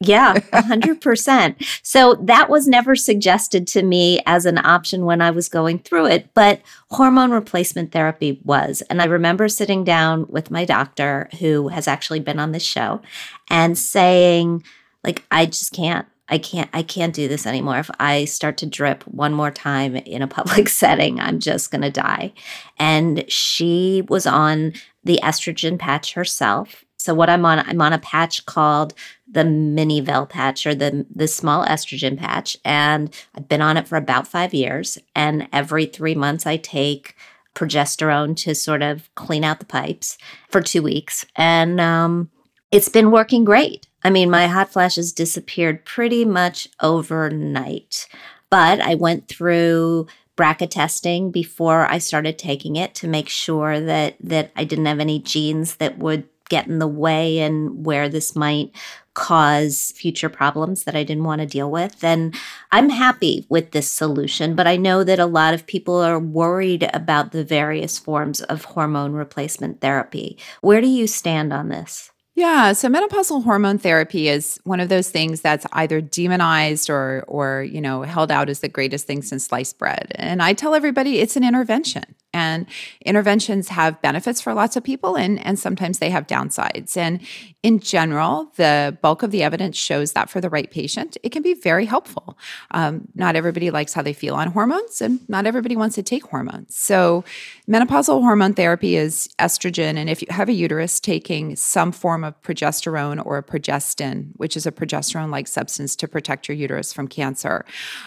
Yeah, 0.00 0.34
100%. 0.52 1.80
so 1.82 2.14
that 2.22 2.50
was 2.50 2.68
never 2.68 2.94
suggested 2.94 3.66
to 3.68 3.82
me 3.82 4.20
as 4.26 4.44
an 4.44 4.58
option 4.58 5.06
when 5.06 5.22
I 5.22 5.30
was 5.30 5.48
going 5.48 5.78
through 5.78 6.06
it, 6.06 6.28
but 6.34 6.60
hormone 6.90 7.30
replacement 7.30 7.92
therapy 7.92 8.38
was. 8.44 8.82
And 8.90 9.00
I 9.00 9.06
remember 9.06 9.48
sitting 9.48 9.84
down 9.84 10.26
with 10.28 10.50
my 10.50 10.66
doctor, 10.66 11.30
who 11.40 11.68
has 11.68 11.88
actually 11.88 12.20
been 12.20 12.38
on 12.38 12.52
this 12.52 12.62
show, 12.62 13.00
and 13.48 13.78
saying, 13.78 14.64
like, 15.02 15.24
I 15.30 15.46
just 15.46 15.72
can't. 15.72 16.06
I 16.28 16.38
can't 16.38 16.68
I 16.72 16.82
can't 16.82 17.14
do 17.14 17.28
this 17.28 17.46
anymore. 17.46 17.78
If 17.78 17.88
I 18.00 18.24
start 18.24 18.56
to 18.58 18.66
drip 18.66 19.04
one 19.04 19.32
more 19.32 19.52
time 19.52 19.94
in 19.94 20.22
a 20.22 20.26
public 20.38 20.68
setting, 20.68 21.20
I'm 21.20 21.38
just 21.38 21.70
going 21.70 21.82
to 21.82 21.90
die. 21.90 22.32
And 22.78 23.24
she 23.30 24.02
was 24.08 24.26
on 24.26 24.72
the 25.04 25.20
estrogen 25.22 25.78
patch 25.78 26.14
herself. 26.14 26.84
So 26.96 27.14
what 27.14 27.30
I'm 27.30 27.44
on 27.44 27.60
I'm 27.60 27.80
on 27.80 27.92
a 27.92 27.98
patch 28.00 28.44
called 28.46 28.92
the 29.30 29.42
Minivelle 29.42 30.28
patch 30.28 30.66
or 30.66 30.74
the 30.74 31.06
the 31.14 31.28
small 31.28 31.64
estrogen 31.66 32.16
patch 32.16 32.56
and 32.64 33.14
I've 33.34 33.48
been 33.48 33.62
on 33.62 33.76
it 33.76 33.88
for 33.88 33.96
about 33.96 34.28
5 34.28 34.54
years 34.54 34.98
and 35.14 35.48
every 35.52 35.86
3 35.86 36.14
months 36.14 36.46
I 36.46 36.56
take 36.56 37.16
progesterone 37.54 38.36
to 38.36 38.54
sort 38.54 38.82
of 38.82 39.12
clean 39.14 39.42
out 39.42 39.58
the 39.58 39.66
pipes 39.66 40.16
for 40.48 40.60
2 40.60 40.82
weeks 40.82 41.24
and 41.34 41.80
um, 41.80 42.30
it's 42.70 42.88
been 42.88 43.10
working 43.10 43.44
great. 43.44 43.86
I 44.04 44.10
mean, 44.10 44.30
my 44.30 44.46
hot 44.46 44.72
flashes 44.72 45.12
disappeared 45.12 45.84
pretty 45.84 46.24
much 46.24 46.68
overnight. 46.80 48.06
But 48.50 48.80
I 48.80 48.94
went 48.94 49.28
through 49.28 50.06
BRCA 50.36 50.70
testing 50.70 51.30
before 51.30 51.86
I 51.86 51.98
started 51.98 52.38
taking 52.38 52.76
it 52.76 52.94
to 52.96 53.08
make 53.08 53.28
sure 53.28 53.80
that 53.80 54.16
that 54.20 54.52
I 54.54 54.64
didn't 54.64 54.86
have 54.86 55.00
any 55.00 55.18
genes 55.18 55.76
that 55.76 55.98
would 55.98 56.28
get 56.48 56.66
in 56.68 56.78
the 56.78 56.86
way 56.86 57.40
and 57.40 57.84
where 57.84 58.08
this 58.08 58.36
might 58.36 58.70
cause 59.16 59.94
future 59.96 60.28
problems 60.28 60.84
that 60.84 60.94
I 60.94 61.02
didn't 61.02 61.24
want 61.24 61.40
to 61.40 61.46
deal 61.46 61.70
with. 61.70 62.04
And 62.04 62.34
I'm 62.70 62.90
happy 62.90 63.46
with 63.48 63.70
this 63.70 63.90
solution, 63.90 64.54
but 64.54 64.66
I 64.66 64.76
know 64.76 65.02
that 65.04 65.18
a 65.18 65.24
lot 65.24 65.54
of 65.54 65.66
people 65.66 65.96
are 65.96 66.18
worried 66.18 66.88
about 66.92 67.32
the 67.32 67.42
various 67.42 67.98
forms 67.98 68.42
of 68.42 68.64
hormone 68.64 69.14
replacement 69.14 69.80
therapy. 69.80 70.38
Where 70.60 70.82
do 70.82 70.86
you 70.86 71.06
stand 71.06 71.50
on 71.50 71.70
this? 71.70 72.12
Yeah, 72.36 72.74
so 72.74 72.90
menopausal 72.90 73.44
hormone 73.44 73.78
therapy 73.78 74.28
is 74.28 74.60
one 74.64 74.78
of 74.78 74.90
those 74.90 75.08
things 75.08 75.40
that's 75.40 75.64
either 75.72 76.02
demonized 76.02 76.90
or 76.90 77.24
or 77.26 77.62
you 77.62 77.80
know 77.80 78.02
held 78.02 78.30
out 78.30 78.50
as 78.50 78.60
the 78.60 78.68
greatest 78.68 79.06
thing 79.06 79.22
since 79.22 79.46
sliced 79.46 79.78
bread. 79.78 80.12
And 80.16 80.42
I 80.42 80.52
tell 80.52 80.74
everybody 80.74 81.18
it's 81.18 81.36
an 81.36 81.44
intervention. 81.44 82.04
And 82.34 82.66
interventions 83.00 83.68
have 83.68 84.02
benefits 84.02 84.42
for 84.42 84.52
lots 84.52 84.76
of 84.76 84.84
people 84.84 85.16
and 85.16 85.42
and 85.46 85.58
sometimes 85.58 85.98
they 85.98 86.10
have 86.10 86.26
downsides. 86.26 86.94
And 86.94 87.22
in 87.66 87.80
general, 87.80 88.52
the 88.54 88.96
bulk 89.02 89.24
of 89.24 89.32
the 89.32 89.42
evidence 89.42 89.76
shows 89.76 90.12
that 90.12 90.30
for 90.30 90.40
the 90.40 90.48
right 90.48 90.70
patient, 90.70 91.16
it 91.24 91.30
can 91.30 91.42
be 91.42 91.52
very 91.52 91.84
helpful. 91.84 92.38
Um, 92.70 93.08
not 93.16 93.34
everybody 93.34 93.72
likes 93.72 93.92
how 93.92 94.02
they 94.02 94.12
feel 94.12 94.36
on 94.36 94.52
hormones, 94.52 95.00
and 95.00 95.28
not 95.28 95.46
everybody 95.46 95.74
wants 95.74 95.96
to 95.96 96.04
take 96.04 96.24
hormones. 96.28 96.76
So, 96.76 97.24
menopausal 97.68 98.20
hormone 98.20 98.54
therapy 98.54 98.94
is 98.94 99.28
estrogen, 99.40 99.96
and 99.96 100.08
if 100.08 100.22
you 100.22 100.28
have 100.30 100.48
a 100.48 100.52
uterus, 100.52 101.00
taking 101.00 101.56
some 101.56 101.90
form 101.90 102.22
of 102.22 102.40
progesterone 102.42 103.20
or 103.26 103.36
a 103.36 103.42
progestin, 103.42 104.28
which 104.36 104.56
is 104.56 104.64
a 104.64 104.70
progesterone 104.70 105.32
like 105.32 105.48
substance 105.48 105.96
to 105.96 106.06
protect 106.06 106.46
your 106.46 106.56
uterus 106.56 106.92
from 106.92 107.08
cancer. 107.08 107.64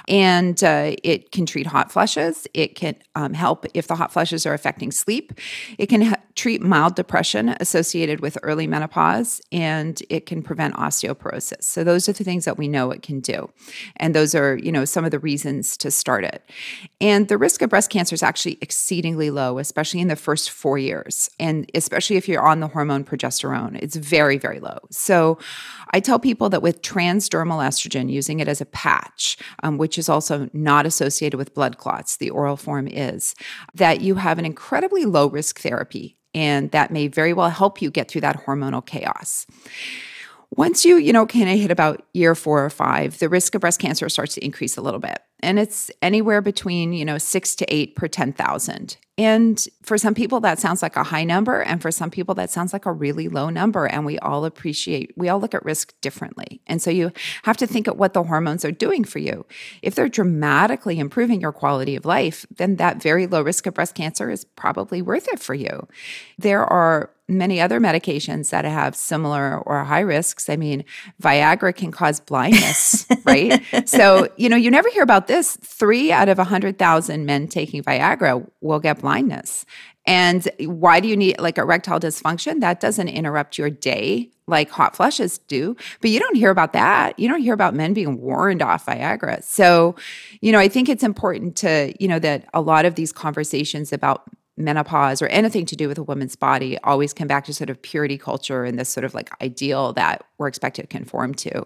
And 0.08 0.64
uh, 0.64 0.96
it 1.04 1.34
can 1.34 1.46
treat 1.46 1.68
hot 1.68 1.92
flushes. 1.92 2.48
It 2.54 2.76
can 2.76 2.96
um, 3.16 3.34
help 3.34 3.66
if 3.74 3.88
the 3.88 3.98
hot 3.98 4.14
flushes 4.14 4.46
are 4.46 4.54
affecting 4.54 4.94
sleep. 4.94 5.34
It 5.78 5.88
can 5.88 6.02
ha- 6.04 6.22
treat 6.36 6.62
mild 6.62 6.96
depression 6.96 7.50
associated 7.60 8.22
with 8.22 8.38
early 8.42 8.66
menopause. 8.66 9.42
And 9.52 10.02
it 10.10 10.26
can 10.26 10.42
prevent 10.42 10.76
osteoporosis. 10.76 11.64
So 11.64 11.84
those 11.84 12.08
are 12.08 12.14
the 12.14 12.24
things 12.24 12.46
that 12.46 12.58
we 12.58 12.68
know 12.68 12.92
it 12.92 13.02
can 13.02 13.20
do. 13.20 13.50
And 13.98 14.14
those 14.14 14.36
are, 14.36 14.58
you 14.58 14.72
know, 14.72 14.86
some 14.86 15.06
of 15.06 15.12
the 15.12 15.20
reasons 15.20 15.76
to 15.78 15.92
start 15.92 16.24
it. 16.24 16.44
And 17.02 17.28
the 17.28 17.38
risk 17.38 17.62
of 17.62 17.70
breast 17.70 17.90
cancer 17.90 18.14
is 18.14 18.24
actually 18.24 18.58
exceedingly 18.62 19.32
low, 19.32 19.58
especially 19.58 20.02
in 20.02 20.08
the 20.08 20.16
first 20.16 20.50
4 20.52 20.78
years. 20.78 21.30
And 21.40 21.70
especially 21.74 22.18
if 22.18 22.28
you're 22.28 22.46
on 22.46 22.60
the 22.60 22.68
hormone 22.68 23.04
progesterone, 23.04 23.80
it's 23.82 23.96
very 23.96 24.38
very 24.38 24.60
low. 24.60 24.80
So 24.92 25.40
I 25.92 26.00
tell 26.00 26.20
people 26.20 26.50
that 26.50 26.62
with 26.62 26.82
transdermal 26.82 27.66
estrogen 27.66 28.12
using 28.12 28.40
it 28.40 28.48
as 28.48 28.62
a 28.62 28.66
patch, 28.66 29.38
um, 29.64 29.78
which 29.78 29.98
is 29.98 30.10
also 30.10 30.50
not 30.54 30.86
associated 30.86 31.38
with 31.38 31.54
blood 31.56 31.78
clots, 31.78 32.18
the 32.18 32.30
oral 32.30 32.58
form 32.58 32.88
is, 32.88 33.36
that 33.74 34.02
you 34.02 34.16
have 34.16 34.38
an 34.38 34.46
incredibly 34.46 35.06
low 35.06 35.28
risk 35.28 35.60
therapy 35.60 36.19
and 36.34 36.72
that 36.72 36.92
may 36.92 37.08
very 37.08 37.34
well 37.34 37.50
help 37.50 37.82
you 37.82 37.90
get 37.92 38.10
through 38.10 38.22
that 38.22 38.46
hormonal 38.46 38.86
chaos. 38.86 39.46
Once 40.56 40.84
you, 40.84 40.98
you 40.98 41.14
know, 41.14 41.26
kind 41.26 41.50
of 41.50 41.60
hit 41.60 41.72
about 41.72 42.04
year 42.14 42.34
four 42.34 42.64
or 42.64 42.70
five, 42.70 43.20
the 43.20 43.30
risk 43.30 43.54
of 43.54 43.62
breast 43.62 43.80
cancer 43.80 44.10
starts 44.10 44.34
to 44.34 44.44
increase 44.44 44.78
a 44.78 44.82
little 44.82 45.00
bit. 45.00 45.20
And 45.42 45.60
it's 45.60 45.90
anywhere 46.02 46.42
between, 46.42 46.94
you 46.94 47.06
know, 47.06 47.18
six 47.18 47.56
to 47.56 47.74
eight 47.74 47.96
per 47.96 48.08
10,000. 48.08 48.98
And 49.20 49.68
for 49.84 49.98
some 49.98 50.16
people, 50.16 50.40
that 50.40 50.60
sounds 50.60 50.82
like 50.82 50.96
a 50.96 51.04
high 51.04 51.26
number. 51.26 51.62
And 51.62 51.82
for 51.82 51.92
some 51.92 52.10
people, 52.10 52.34
that 52.36 52.50
sounds 52.50 52.72
like 52.72 52.86
a 52.86 52.94
really 52.94 53.28
low 53.28 53.50
number. 53.50 53.86
And 53.86 54.06
we 54.06 54.18
all 54.20 54.46
appreciate, 54.46 55.14
we 55.18 55.28
all 55.28 55.42
look 55.42 55.54
at 55.54 55.66
risk 55.66 55.94
differently. 56.00 56.62
And 56.68 56.82
so 56.82 56.90
you 56.90 57.12
have 57.44 57.58
to 57.58 57.68
think 57.68 57.90
at 57.90 57.98
what 57.98 58.14
the 58.14 58.24
hormones 58.24 58.64
are 58.64 58.72
doing 58.72 59.04
for 59.04 59.20
you. 59.20 59.46
If 59.82 59.94
they're 59.94 60.08
dramatically 60.08 61.00
improving 61.00 61.42
your 61.42 61.52
quality 61.52 61.98
of 61.98 62.06
life, 62.06 62.46
then 62.56 62.78
that 62.78 63.02
very 63.02 63.28
low 63.28 63.42
risk 63.42 63.66
of 63.66 63.74
breast 63.74 63.94
cancer 63.94 64.30
is 64.30 64.46
probably 64.46 65.02
worth 65.02 65.28
it 65.28 65.40
for 65.40 65.54
you. 65.54 65.86
There 66.38 66.64
are 66.64 67.12
many 67.30 67.62
other 67.62 67.80
medications 67.80 68.50
that 68.50 68.66
have 68.66 68.96
similar 68.96 69.60
or 69.60 69.84
high 69.84 70.00
risks. 70.00 70.50
I 70.50 70.56
mean, 70.56 70.84
Viagra 71.22 71.76
can 71.76 71.92
cause 71.92 72.20
blindness, 72.20 73.06
right? 73.24 73.64
So, 73.88 74.30
you 74.36 74.50
know, 74.50 74.56
you 74.56 74.72
never 74.72 74.90
hear 74.90 75.04
about 75.04 75.28
this. 75.30 75.56
Three 75.64 76.12
out 76.12 76.28
of 76.28 76.38
100,000 76.38 77.26
men 77.26 77.48
taking 77.48 77.82
Viagra 77.82 78.46
will 78.60 78.80
get 78.80 79.00
blindness. 79.00 79.66
And 80.06 80.50
why 80.60 81.00
do 81.00 81.08
you 81.08 81.16
need 81.16 81.40
like 81.40 81.58
erectile 81.58 82.00
dysfunction? 82.00 82.60
That 82.60 82.82
doesn't 82.82 83.08
interrupt 83.08 83.58
your 83.58 83.70
day 83.70 84.32
like 84.48 84.70
hot 84.70 84.96
flushes 84.96 85.38
do, 85.38 85.78
but 86.02 86.10
you 86.10 86.20
don't 86.20 86.36
hear 86.36 86.50
about 86.50 86.74
that. 86.74 87.18
You 87.20 87.30
don't 87.30 87.42
hear 87.42 87.54
about 87.54 87.76
men 87.76 87.94
being 87.94 88.20
warned 88.20 88.64
off 88.64 88.88
Viagra. 88.88 89.44
So, 89.44 89.96
you 90.42 90.52
know, 90.52 90.60
I 90.60 90.68
think 90.68 90.90
it's 90.90 91.04
important 91.04 91.56
to, 91.58 91.94
you 92.00 92.08
know, 92.08 92.20
that 92.20 92.50
a 92.54 92.60
lot 92.60 92.86
of 92.86 92.96
these 92.96 93.14
conversations 93.14 93.94
about 93.94 94.24
menopause 94.60 95.22
or 95.22 95.28
anything 95.28 95.66
to 95.66 95.76
do 95.76 95.88
with 95.88 95.98
a 95.98 96.04
woman's 96.04 96.36
body 96.36 96.78
always 96.84 97.14
come 97.14 97.28
back 97.28 97.46
to 97.46 97.54
sort 97.54 97.70
of 97.70 97.82
purity 97.82 98.18
culture 98.18 98.64
and 98.64 98.78
this 98.78 98.90
sort 98.90 99.04
of 99.04 99.14
like 99.14 99.30
ideal 99.42 99.94
that 99.94 100.24
we're 100.38 100.48
expected 100.48 100.84
to 100.84 100.88
conform 100.88 101.34
to. 101.34 101.66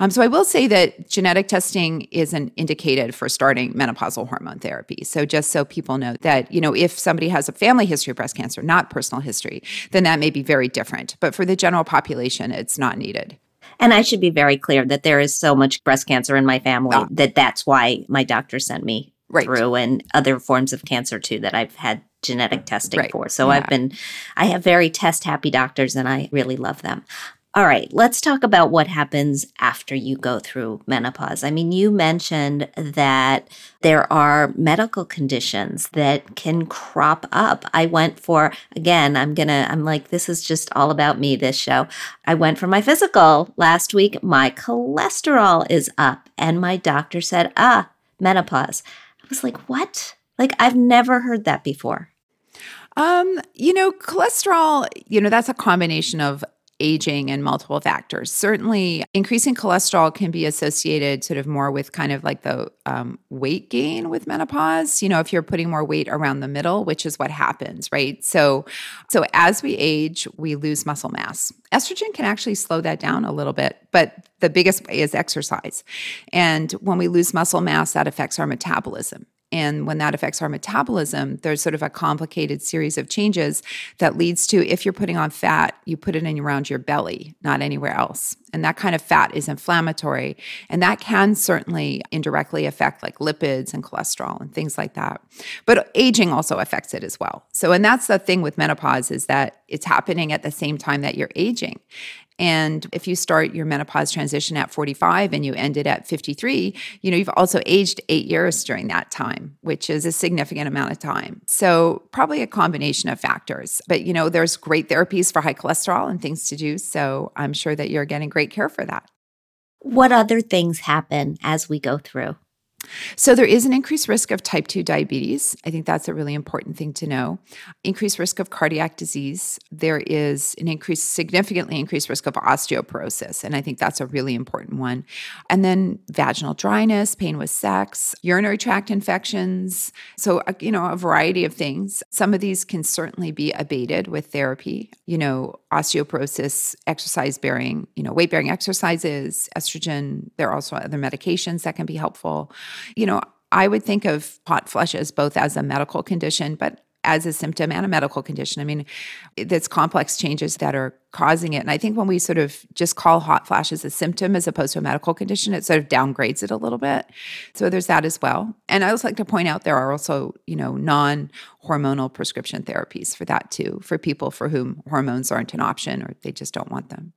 Um, 0.00 0.10
so 0.10 0.22
I 0.22 0.26
will 0.26 0.44
say 0.44 0.66
that 0.66 1.08
genetic 1.08 1.48
testing 1.48 2.02
isn't 2.10 2.52
indicated 2.56 3.14
for 3.14 3.28
starting 3.28 3.72
menopausal 3.74 4.28
hormone 4.28 4.58
therapy. 4.58 5.04
So 5.04 5.24
just 5.24 5.50
so 5.50 5.64
people 5.64 5.98
know 5.98 6.16
that, 6.20 6.52
you 6.52 6.60
know, 6.60 6.74
if 6.74 6.98
somebody 6.98 7.28
has 7.28 7.48
a 7.48 7.52
family 7.52 7.86
history 7.86 8.10
of 8.10 8.16
breast 8.16 8.36
cancer, 8.36 8.62
not 8.62 8.90
personal 8.90 9.20
history, 9.20 9.62
then 9.92 10.04
that 10.04 10.18
may 10.18 10.30
be 10.30 10.42
very 10.42 10.68
different. 10.68 11.16
But 11.20 11.34
for 11.34 11.44
the 11.44 11.56
general 11.56 11.84
population, 11.84 12.52
it's 12.52 12.78
not 12.78 12.98
needed. 12.98 13.38
And 13.80 13.92
I 13.92 14.02
should 14.02 14.20
be 14.20 14.30
very 14.30 14.56
clear 14.56 14.84
that 14.84 15.02
there 15.02 15.20
is 15.20 15.36
so 15.36 15.54
much 15.54 15.82
breast 15.84 16.06
cancer 16.06 16.36
in 16.36 16.46
my 16.46 16.58
family 16.58 16.96
oh. 16.96 17.08
that 17.10 17.34
that's 17.34 17.66
why 17.66 18.04
my 18.08 18.24
doctor 18.24 18.58
sent 18.58 18.84
me 18.84 19.12
right. 19.28 19.44
through 19.44 19.74
and 19.74 20.04
other 20.14 20.38
forms 20.38 20.72
of 20.72 20.84
cancer 20.84 21.18
too 21.18 21.40
that 21.40 21.54
I've 21.54 21.74
had 21.74 22.02
genetic 22.22 22.64
testing 22.64 23.00
right. 23.00 23.12
for. 23.12 23.28
So 23.28 23.48
yeah. 23.48 23.56
I've 23.56 23.66
been, 23.68 23.92
I 24.36 24.46
have 24.46 24.64
very 24.64 24.90
test 24.90 25.24
happy 25.24 25.50
doctors 25.50 25.96
and 25.96 26.08
I 26.08 26.28
really 26.32 26.56
love 26.56 26.82
them. 26.82 27.04
All 27.54 27.66
right, 27.66 27.92
let's 27.92 28.22
talk 28.22 28.42
about 28.44 28.70
what 28.70 28.86
happens 28.86 29.44
after 29.60 29.94
you 29.94 30.16
go 30.16 30.38
through 30.38 30.80
menopause. 30.86 31.44
I 31.44 31.50
mean, 31.50 31.70
you 31.70 31.90
mentioned 31.90 32.66
that 32.76 33.46
there 33.82 34.10
are 34.10 34.54
medical 34.56 35.04
conditions 35.04 35.90
that 35.90 36.34
can 36.34 36.64
crop 36.64 37.26
up. 37.30 37.66
I 37.74 37.84
went 37.84 38.18
for, 38.18 38.54
again, 38.74 39.18
I'm 39.18 39.34
gonna, 39.34 39.66
I'm 39.68 39.84
like, 39.84 40.08
this 40.08 40.30
is 40.30 40.42
just 40.42 40.72
all 40.74 40.90
about 40.90 41.20
me, 41.20 41.36
this 41.36 41.58
show. 41.58 41.88
I 42.24 42.32
went 42.32 42.58
for 42.58 42.68
my 42.68 42.80
physical 42.80 43.52
last 43.58 43.92
week. 43.92 44.22
My 44.22 44.48
cholesterol 44.48 45.70
is 45.70 45.90
up, 45.98 46.30
and 46.38 46.58
my 46.58 46.78
doctor 46.78 47.20
said, 47.20 47.52
ah, 47.58 47.90
menopause. 48.18 48.82
I 49.22 49.26
was 49.28 49.44
like, 49.44 49.58
what? 49.68 50.14
Like, 50.38 50.54
I've 50.58 50.74
never 50.74 51.20
heard 51.20 51.44
that 51.44 51.64
before. 51.64 52.11
Um, 52.96 53.40
you 53.54 53.72
know, 53.72 53.92
cholesterol, 53.92 54.86
you 55.06 55.20
know, 55.20 55.30
that's 55.30 55.48
a 55.48 55.54
combination 55.54 56.20
of 56.20 56.44
aging 56.82 57.30
and 57.30 57.42
multiple 57.44 57.80
factors. 57.80 58.32
Certainly, 58.32 59.04
increasing 59.14 59.54
cholesterol 59.54 60.12
can 60.12 60.30
be 60.30 60.44
associated 60.44 61.24
sort 61.24 61.38
of 61.38 61.46
more 61.46 61.70
with 61.70 61.92
kind 61.92 62.12
of 62.12 62.24
like 62.24 62.42
the 62.42 62.70
um, 62.84 63.18
weight 63.30 63.70
gain 63.70 64.10
with 64.10 64.26
menopause. 64.26 65.02
You 65.02 65.08
know, 65.08 65.20
if 65.20 65.32
you're 65.32 65.42
putting 65.42 65.70
more 65.70 65.84
weight 65.84 66.08
around 66.08 66.40
the 66.40 66.48
middle, 66.48 66.84
which 66.84 67.06
is 67.06 67.18
what 67.18 67.30
happens, 67.30 67.88
right? 67.92 68.22
So, 68.24 68.66
so 69.10 69.24
as 69.32 69.62
we 69.62 69.76
age, 69.76 70.26
we 70.36 70.56
lose 70.56 70.84
muscle 70.84 71.10
mass. 71.10 71.52
Estrogen 71.72 72.12
can 72.12 72.24
actually 72.24 72.56
slow 72.56 72.80
that 72.80 73.00
down 73.00 73.24
a 73.24 73.32
little 73.32 73.52
bit, 73.52 73.78
but 73.92 74.26
the 74.40 74.50
biggest 74.50 74.86
way 74.86 75.00
is 75.00 75.14
exercise. 75.14 75.84
And 76.32 76.72
when 76.72 76.98
we 76.98 77.08
lose 77.08 77.32
muscle 77.32 77.60
mass, 77.60 77.92
that 77.92 78.08
affects 78.08 78.38
our 78.38 78.46
metabolism. 78.46 79.26
And 79.52 79.86
when 79.86 79.98
that 79.98 80.14
affects 80.14 80.40
our 80.40 80.48
metabolism, 80.48 81.36
there's 81.42 81.60
sort 81.60 81.74
of 81.74 81.82
a 81.82 81.90
complicated 81.90 82.62
series 82.62 82.96
of 82.96 83.08
changes 83.08 83.62
that 83.98 84.16
leads 84.16 84.46
to 84.48 84.66
if 84.66 84.84
you're 84.84 84.94
putting 84.94 85.18
on 85.18 85.30
fat, 85.30 85.76
you 85.84 85.96
put 85.96 86.16
it 86.16 86.24
in 86.24 86.40
around 86.40 86.70
your 86.70 86.78
belly, 86.78 87.34
not 87.42 87.60
anywhere 87.60 87.94
else. 87.94 88.34
And 88.54 88.64
that 88.64 88.76
kind 88.76 88.94
of 88.94 89.02
fat 89.02 89.34
is 89.34 89.48
inflammatory. 89.48 90.36
And 90.68 90.82
that 90.82 91.00
can 91.00 91.34
certainly 91.34 92.02
indirectly 92.10 92.66
affect 92.66 93.02
like 93.02 93.18
lipids 93.18 93.74
and 93.74 93.84
cholesterol 93.84 94.40
and 94.40 94.52
things 94.52 94.76
like 94.78 94.94
that. 94.94 95.20
But 95.66 95.90
aging 95.94 96.32
also 96.32 96.58
affects 96.58 96.94
it 96.94 97.04
as 97.04 97.20
well. 97.20 97.44
So, 97.52 97.72
and 97.72 97.84
that's 97.84 98.06
the 98.06 98.18
thing 98.18 98.42
with 98.42 98.58
menopause 98.58 99.10
is 99.10 99.26
that 99.26 99.62
it's 99.68 99.86
happening 99.86 100.32
at 100.32 100.42
the 100.42 100.50
same 100.50 100.78
time 100.78 101.02
that 101.02 101.16
you're 101.16 101.30
aging. 101.36 101.80
And 102.42 102.88
if 102.90 103.06
you 103.06 103.14
start 103.14 103.54
your 103.54 103.64
menopause 103.64 104.10
transition 104.10 104.56
at 104.56 104.72
45 104.72 105.32
and 105.32 105.46
you 105.46 105.54
end 105.54 105.76
it 105.76 105.86
at 105.86 106.08
53, 106.08 106.74
you 107.00 107.10
know, 107.12 107.16
you've 107.16 107.30
also 107.36 107.60
aged 107.66 108.00
eight 108.08 108.26
years 108.26 108.64
during 108.64 108.88
that 108.88 109.12
time, 109.12 109.56
which 109.60 109.88
is 109.88 110.04
a 110.04 110.10
significant 110.10 110.66
amount 110.66 110.90
of 110.90 110.98
time. 110.98 111.40
So, 111.46 112.02
probably 112.10 112.42
a 112.42 112.48
combination 112.48 113.08
of 113.10 113.20
factors. 113.20 113.80
But, 113.86 114.02
you 114.02 114.12
know, 114.12 114.28
there's 114.28 114.56
great 114.56 114.88
therapies 114.88 115.32
for 115.32 115.40
high 115.40 115.54
cholesterol 115.54 116.10
and 116.10 116.20
things 116.20 116.48
to 116.48 116.56
do. 116.56 116.78
So, 116.78 117.30
I'm 117.36 117.52
sure 117.52 117.76
that 117.76 117.90
you're 117.90 118.06
getting 118.06 118.28
great 118.28 118.50
care 118.50 118.68
for 118.68 118.84
that. 118.86 119.08
What 119.78 120.10
other 120.10 120.40
things 120.40 120.80
happen 120.80 121.36
as 121.44 121.68
we 121.68 121.78
go 121.78 121.96
through? 121.98 122.34
So, 123.16 123.34
there 123.34 123.46
is 123.46 123.64
an 123.64 123.72
increased 123.72 124.08
risk 124.08 124.30
of 124.30 124.42
type 124.42 124.66
2 124.66 124.82
diabetes. 124.82 125.56
I 125.64 125.70
think 125.70 125.86
that's 125.86 126.08
a 126.08 126.14
really 126.14 126.34
important 126.34 126.76
thing 126.76 126.92
to 126.94 127.06
know. 127.06 127.38
Increased 127.84 128.18
risk 128.18 128.38
of 128.38 128.50
cardiac 128.50 128.96
disease. 128.96 129.58
There 129.70 130.00
is 130.00 130.54
an 130.58 130.68
increased, 130.68 131.12
significantly 131.12 131.78
increased 131.78 132.08
risk 132.08 132.26
of 132.26 132.34
osteoporosis. 132.34 133.44
And 133.44 133.54
I 133.54 133.60
think 133.60 133.78
that's 133.78 134.00
a 134.00 134.06
really 134.06 134.34
important 134.34 134.78
one. 134.78 135.04
And 135.48 135.64
then 135.64 135.98
vaginal 136.10 136.54
dryness, 136.54 137.14
pain 137.14 137.38
with 137.38 137.50
sex, 137.50 138.14
urinary 138.22 138.58
tract 138.58 138.90
infections. 138.90 139.92
So, 140.16 140.40
uh, 140.40 140.52
you 140.60 140.72
know, 140.72 140.86
a 140.86 140.96
variety 140.96 141.44
of 141.44 141.54
things. 141.54 142.02
Some 142.10 142.34
of 142.34 142.40
these 142.40 142.64
can 142.64 142.84
certainly 142.84 143.32
be 143.32 143.52
abated 143.52 144.08
with 144.08 144.26
therapy. 144.26 144.90
You 145.06 145.18
know, 145.18 145.56
osteoporosis, 145.72 146.74
exercise 146.86 147.38
bearing, 147.38 147.86
you 147.96 148.02
know, 148.02 148.12
weight 148.12 148.30
bearing 148.30 148.50
exercises, 148.50 149.48
estrogen. 149.56 150.30
There 150.36 150.48
are 150.48 150.54
also 150.54 150.76
other 150.76 150.98
medications 150.98 151.62
that 151.62 151.76
can 151.76 151.86
be 151.86 151.94
helpful. 151.94 152.52
You 152.96 153.06
know, 153.06 153.20
I 153.50 153.68
would 153.68 153.82
think 153.82 154.04
of 154.04 154.40
hot 154.46 154.68
flushes 154.68 155.10
both 155.10 155.36
as 155.36 155.56
a 155.56 155.62
medical 155.62 156.02
condition, 156.02 156.54
but 156.54 156.80
as 157.04 157.26
a 157.26 157.32
symptom 157.32 157.72
and 157.72 157.84
a 157.84 157.88
medical 157.88 158.22
condition. 158.22 158.62
I 158.62 158.64
mean, 158.64 158.86
it's 159.36 159.66
complex 159.66 160.16
changes 160.16 160.58
that 160.58 160.74
are 160.74 160.94
causing 161.10 161.52
it. 161.52 161.58
And 161.58 161.70
I 161.70 161.76
think 161.76 161.96
when 161.96 162.06
we 162.06 162.18
sort 162.18 162.38
of 162.38 162.64
just 162.74 162.96
call 162.96 163.20
hot 163.20 163.46
flashes 163.46 163.84
a 163.84 163.90
symptom 163.90 164.36
as 164.36 164.46
opposed 164.46 164.72
to 164.74 164.78
a 164.78 164.82
medical 164.82 165.12
condition, 165.12 165.52
it 165.52 165.64
sort 165.64 165.80
of 165.80 165.88
downgrades 165.88 166.42
it 166.42 166.50
a 166.50 166.56
little 166.56 166.78
bit. 166.78 167.06
So 167.54 167.68
there's 167.68 167.88
that 167.88 168.04
as 168.04 168.22
well. 168.22 168.54
And 168.68 168.84
I 168.84 168.88
always 168.88 169.04
like 169.04 169.16
to 169.16 169.24
point 169.24 169.48
out 169.48 169.64
there 169.64 169.76
are 169.76 169.90
also, 169.90 170.34
you 170.46 170.56
know, 170.56 170.76
non-hormonal 170.76 172.12
prescription 172.12 172.62
therapies 172.62 173.16
for 173.16 173.24
that 173.24 173.50
too, 173.50 173.80
for 173.82 173.98
people 173.98 174.30
for 174.30 174.48
whom 174.48 174.82
hormones 174.88 175.32
aren't 175.32 175.54
an 175.54 175.60
option 175.60 176.02
or 176.02 176.14
they 176.22 176.32
just 176.32 176.54
don't 176.54 176.70
want 176.70 176.88
them. 176.90 177.12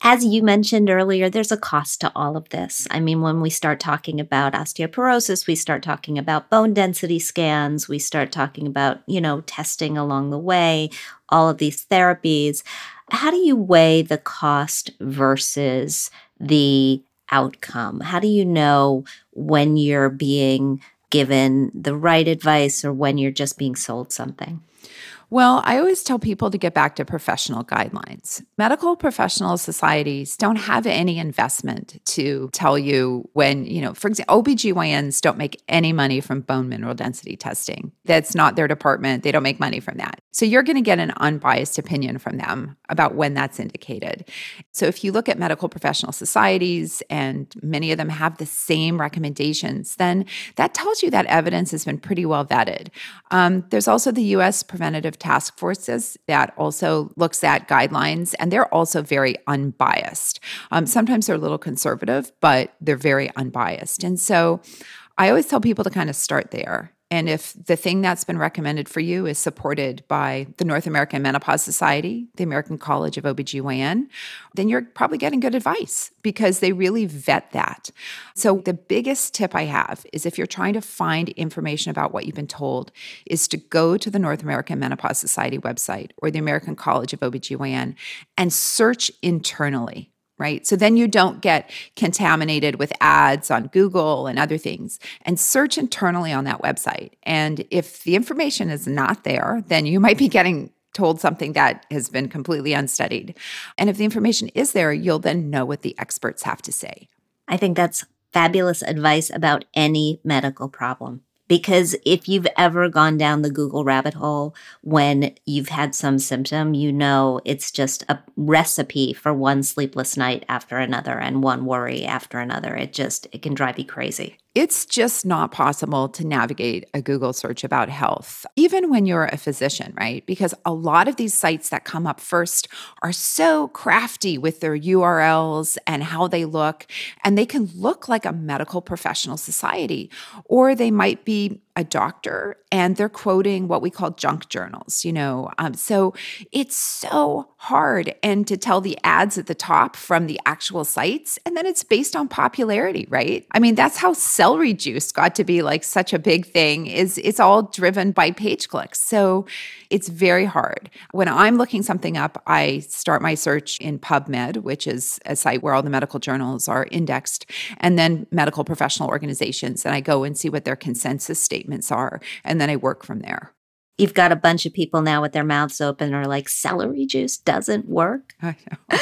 As 0.00 0.24
you 0.24 0.44
mentioned 0.44 0.88
earlier, 0.88 1.28
there's 1.28 1.50
a 1.50 1.56
cost 1.56 2.00
to 2.00 2.12
all 2.14 2.36
of 2.36 2.48
this. 2.50 2.86
I 2.90 3.00
mean, 3.00 3.20
when 3.20 3.40
we 3.40 3.50
start 3.50 3.80
talking 3.80 4.20
about 4.20 4.52
osteoporosis, 4.52 5.46
we 5.48 5.56
start 5.56 5.82
talking 5.82 6.16
about 6.18 6.50
bone 6.50 6.72
density 6.72 7.18
scans, 7.18 7.88
we 7.88 7.98
start 7.98 8.30
talking 8.30 8.66
about, 8.68 9.00
you 9.06 9.20
know, 9.20 9.40
testing 9.42 9.98
along 9.98 10.30
the 10.30 10.38
way, 10.38 10.90
all 11.30 11.48
of 11.48 11.58
these 11.58 11.84
therapies. 11.86 12.62
How 13.10 13.30
do 13.30 13.38
you 13.38 13.56
weigh 13.56 14.02
the 14.02 14.18
cost 14.18 14.92
versus 15.00 16.10
the 16.38 17.02
outcome? 17.30 18.00
How 18.00 18.20
do 18.20 18.28
you 18.28 18.44
know 18.44 19.04
when 19.32 19.76
you're 19.76 20.10
being 20.10 20.80
given 21.10 21.72
the 21.74 21.96
right 21.96 22.28
advice 22.28 22.84
or 22.84 22.92
when 22.92 23.18
you're 23.18 23.32
just 23.32 23.58
being 23.58 23.74
sold 23.74 24.12
something? 24.12 24.62
Well, 25.30 25.60
I 25.64 25.78
always 25.78 26.02
tell 26.02 26.18
people 26.18 26.50
to 26.50 26.56
get 26.56 26.72
back 26.72 26.96
to 26.96 27.04
professional 27.04 27.62
guidelines. 27.62 28.42
Medical 28.56 28.96
professional 28.96 29.58
societies 29.58 30.38
don't 30.38 30.56
have 30.56 30.86
any 30.86 31.18
investment 31.18 32.00
to 32.06 32.48
tell 32.54 32.78
you 32.78 33.28
when, 33.34 33.66
you 33.66 33.82
know, 33.82 33.92
for 33.92 34.08
example, 34.08 34.42
OBGYNs 34.42 35.20
don't 35.20 35.36
make 35.36 35.60
any 35.68 35.92
money 35.92 36.22
from 36.22 36.40
bone 36.40 36.70
mineral 36.70 36.94
density 36.94 37.36
testing. 37.36 37.92
That's 38.06 38.34
not 38.34 38.56
their 38.56 38.66
department. 38.66 39.22
They 39.22 39.30
don't 39.30 39.42
make 39.42 39.60
money 39.60 39.80
from 39.80 39.98
that. 39.98 40.18
So 40.30 40.46
you're 40.46 40.62
going 40.62 40.76
to 40.76 40.82
get 40.82 40.98
an 40.98 41.12
unbiased 41.18 41.78
opinion 41.78 42.16
from 42.18 42.38
them 42.38 42.78
about 42.88 43.14
when 43.14 43.34
that's 43.34 43.60
indicated. 43.60 44.26
So 44.72 44.86
if 44.86 45.04
you 45.04 45.12
look 45.12 45.28
at 45.28 45.38
medical 45.38 45.68
professional 45.68 46.12
societies 46.12 47.02
and 47.10 47.52
many 47.60 47.92
of 47.92 47.98
them 47.98 48.08
have 48.08 48.38
the 48.38 48.46
same 48.46 48.98
recommendations, 48.98 49.96
then 49.96 50.24
that 50.56 50.72
tells 50.72 51.02
you 51.02 51.10
that 51.10 51.26
evidence 51.26 51.70
has 51.72 51.84
been 51.84 51.98
pretty 51.98 52.24
well 52.24 52.46
vetted. 52.46 52.88
Um, 53.30 53.66
there's 53.68 53.88
also 53.88 54.10
the 54.10 54.22
US 54.22 54.62
Preventative 54.62 55.17
task 55.18 55.58
forces 55.58 56.16
that 56.26 56.54
also 56.56 57.10
looks 57.16 57.42
at 57.44 57.68
guidelines, 57.68 58.34
and 58.38 58.52
they're 58.52 58.72
also 58.72 59.02
very 59.02 59.36
unbiased. 59.46 60.40
Um, 60.70 60.86
sometimes 60.86 61.26
they're 61.26 61.36
a 61.36 61.38
little 61.38 61.58
conservative, 61.58 62.32
but 62.40 62.74
they're 62.80 62.96
very 62.96 63.30
unbiased. 63.36 64.04
And 64.04 64.18
so 64.18 64.60
I 65.16 65.28
always 65.28 65.46
tell 65.46 65.60
people 65.60 65.84
to 65.84 65.90
kind 65.90 66.08
of 66.08 66.16
start 66.16 66.50
there 66.50 66.92
and 67.10 67.28
if 67.28 67.54
the 67.54 67.76
thing 67.76 68.02
that's 68.02 68.24
been 68.24 68.38
recommended 68.38 68.86
for 68.86 69.00
you 69.00 69.24
is 69.24 69.38
supported 69.38 70.04
by 70.08 70.46
the 70.58 70.64
North 70.64 70.86
American 70.86 71.22
Menopause 71.22 71.62
Society, 71.62 72.28
the 72.36 72.44
American 72.44 72.76
College 72.76 73.16
of 73.16 73.24
OBGYN, 73.24 74.08
then 74.54 74.68
you're 74.68 74.82
probably 74.82 75.16
getting 75.16 75.40
good 75.40 75.54
advice 75.54 76.10
because 76.22 76.58
they 76.58 76.72
really 76.72 77.06
vet 77.06 77.50
that. 77.52 77.90
So 78.34 78.58
the 78.58 78.74
biggest 78.74 79.32
tip 79.32 79.54
I 79.54 79.62
have 79.62 80.04
is 80.12 80.26
if 80.26 80.36
you're 80.36 80.46
trying 80.46 80.74
to 80.74 80.82
find 80.82 81.30
information 81.30 81.90
about 81.90 82.12
what 82.12 82.26
you've 82.26 82.34
been 82.34 82.46
told 82.46 82.92
is 83.24 83.48
to 83.48 83.56
go 83.56 83.96
to 83.96 84.10
the 84.10 84.18
North 84.18 84.42
American 84.42 84.78
Menopause 84.78 85.18
Society 85.18 85.58
website 85.58 86.10
or 86.18 86.30
the 86.30 86.38
American 86.38 86.76
College 86.76 87.14
of 87.14 87.20
OBGYN 87.20 87.94
and 88.36 88.52
search 88.52 89.10
internally 89.22 90.10
right? 90.38 90.66
So 90.66 90.76
then 90.76 90.96
you 90.96 91.08
don't 91.08 91.40
get 91.40 91.70
contaminated 91.96 92.76
with 92.78 92.92
ads 93.00 93.50
on 93.50 93.66
Google 93.66 94.26
and 94.26 94.38
other 94.38 94.56
things. 94.56 94.98
And 95.22 95.38
search 95.38 95.76
internally 95.76 96.32
on 96.32 96.44
that 96.44 96.62
website. 96.62 97.12
And 97.24 97.66
if 97.70 98.04
the 98.04 98.14
information 98.14 98.70
is 98.70 98.86
not 98.86 99.24
there, 99.24 99.62
then 99.66 99.84
you 99.84 100.00
might 100.00 100.18
be 100.18 100.28
getting 100.28 100.70
told 100.94 101.20
something 101.20 101.52
that 101.52 101.86
has 101.90 102.08
been 102.08 102.28
completely 102.28 102.72
unstudied. 102.72 103.36
And 103.76 103.90
if 103.90 103.96
the 103.96 104.04
information 104.04 104.48
is 104.48 104.72
there, 104.72 104.92
you'll 104.92 105.18
then 105.18 105.50
know 105.50 105.64
what 105.64 105.82
the 105.82 105.96
experts 105.98 106.44
have 106.44 106.62
to 106.62 106.72
say. 106.72 107.08
I 107.46 107.56
think 107.56 107.76
that's 107.76 108.04
fabulous 108.32 108.82
advice 108.82 109.30
about 109.30 109.64
any 109.74 110.20
medical 110.24 110.68
problem. 110.68 111.22
Because 111.48 111.96
if 112.04 112.28
you've 112.28 112.46
ever 112.56 112.88
gone 112.88 113.16
down 113.16 113.42
the 113.42 113.50
Google 113.50 113.84
rabbit 113.84 114.14
hole 114.14 114.54
when 114.82 115.34
you've 115.46 115.70
had 115.70 115.94
some 115.94 116.18
symptom, 116.18 116.74
you 116.74 116.92
know 116.92 117.40
it's 117.44 117.70
just 117.70 118.04
a 118.08 118.18
recipe 118.36 119.14
for 119.14 119.32
one 119.32 119.62
sleepless 119.62 120.16
night 120.16 120.44
after 120.48 120.76
another 120.76 121.18
and 121.18 121.42
one 121.42 121.64
worry 121.64 122.04
after 122.04 122.38
another. 122.38 122.76
It 122.76 122.92
just, 122.92 123.26
it 123.32 123.42
can 123.42 123.54
drive 123.54 123.78
you 123.78 123.86
crazy. 123.86 124.36
It's 124.58 124.86
just 124.86 125.24
not 125.24 125.52
possible 125.52 126.08
to 126.08 126.26
navigate 126.26 126.90
a 126.92 127.00
Google 127.00 127.32
search 127.32 127.62
about 127.62 127.88
health, 127.88 128.44
even 128.56 128.90
when 128.90 129.06
you're 129.06 129.26
a 129.26 129.36
physician, 129.36 129.94
right? 129.96 130.26
Because 130.26 130.52
a 130.66 130.72
lot 130.72 131.06
of 131.06 131.14
these 131.14 131.32
sites 131.32 131.68
that 131.68 131.84
come 131.84 132.08
up 132.08 132.18
first 132.18 132.66
are 133.00 133.12
so 133.12 133.68
crafty 133.68 134.36
with 134.36 134.58
their 134.58 134.76
URLs 134.76 135.78
and 135.86 136.02
how 136.02 136.26
they 136.26 136.44
look, 136.44 136.88
and 137.22 137.38
they 137.38 137.46
can 137.46 137.70
look 137.76 138.08
like 138.08 138.24
a 138.24 138.32
medical 138.32 138.82
professional 138.82 139.36
society, 139.36 140.10
or 140.46 140.74
they 140.74 140.90
might 140.90 141.24
be 141.24 141.60
a 141.78 141.84
doctor 141.84 142.56
and 142.72 142.96
they're 142.96 143.08
quoting 143.08 143.68
what 143.68 143.80
we 143.80 143.88
call 143.88 144.10
junk 144.10 144.48
journals, 144.48 145.04
you 145.04 145.12
know. 145.12 145.48
Um, 145.58 145.74
so 145.74 146.12
it's 146.50 146.76
so 146.76 147.48
hard 147.56 148.14
and 148.22 148.46
to 148.46 148.56
tell 148.56 148.80
the 148.80 148.98
ads 149.04 149.38
at 149.38 149.46
the 149.46 149.54
top 149.54 149.96
from 149.96 150.26
the 150.26 150.40
actual 150.44 150.84
sites. 150.84 151.38
And 151.46 151.56
then 151.56 151.66
it's 151.66 151.82
based 151.82 152.14
on 152.16 152.28
popularity, 152.28 153.06
right? 153.08 153.46
I 153.52 153.60
mean, 153.60 153.76
that's 153.76 153.96
how 153.96 154.12
celery 154.12 154.74
juice 154.74 155.12
got 155.12 155.34
to 155.36 155.44
be 155.44 155.62
like 155.62 155.84
such 155.84 156.12
a 156.12 156.18
big 156.18 156.46
thing 156.46 156.86
is 156.86 157.16
it's 157.18 157.40
all 157.40 157.62
driven 157.62 158.10
by 158.10 158.32
page 158.32 158.68
clicks. 158.68 159.00
So 159.00 159.46
it's 159.88 160.08
very 160.08 160.44
hard. 160.44 160.90
When 161.12 161.28
I'm 161.28 161.56
looking 161.56 161.82
something 161.82 162.16
up, 162.16 162.42
I 162.46 162.80
start 162.80 163.22
my 163.22 163.34
search 163.34 163.78
in 163.78 163.98
PubMed, 163.98 164.58
which 164.58 164.86
is 164.86 165.18
a 165.24 165.34
site 165.36 165.62
where 165.62 165.74
all 165.74 165.82
the 165.82 165.90
medical 165.90 166.20
journals 166.20 166.68
are 166.68 166.86
indexed, 166.90 167.46
and 167.78 167.98
then 167.98 168.26
medical 168.30 168.64
professional 168.64 169.08
organizations. 169.08 169.86
And 169.86 169.94
I 169.94 170.00
go 170.00 170.24
and 170.24 170.36
see 170.36 170.50
what 170.50 170.64
their 170.64 170.76
consensus 170.76 171.42
statements 171.68 171.92
are. 171.92 172.20
And 172.44 172.60
then 172.60 172.70
I 172.70 172.76
work 172.76 173.04
from 173.04 173.20
there 173.20 173.52
you've 174.00 174.14
got 174.14 174.30
a 174.30 174.36
bunch 174.36 174.64
of 174.64 174.72
people 174.72 175.02
now 175.02 175.20
with 175.20 175.32
their 175.32 175.44
mouths 175.44 175.80
open 175.80 176.14
or 176.14 176.24
like 176.24 176.48
celery 176.48 177.04
juice 177.04 177.36
doesn't 177.36 177.88
work. 177.88 178.32
I 178.42 178.54
know. 178.70 178.98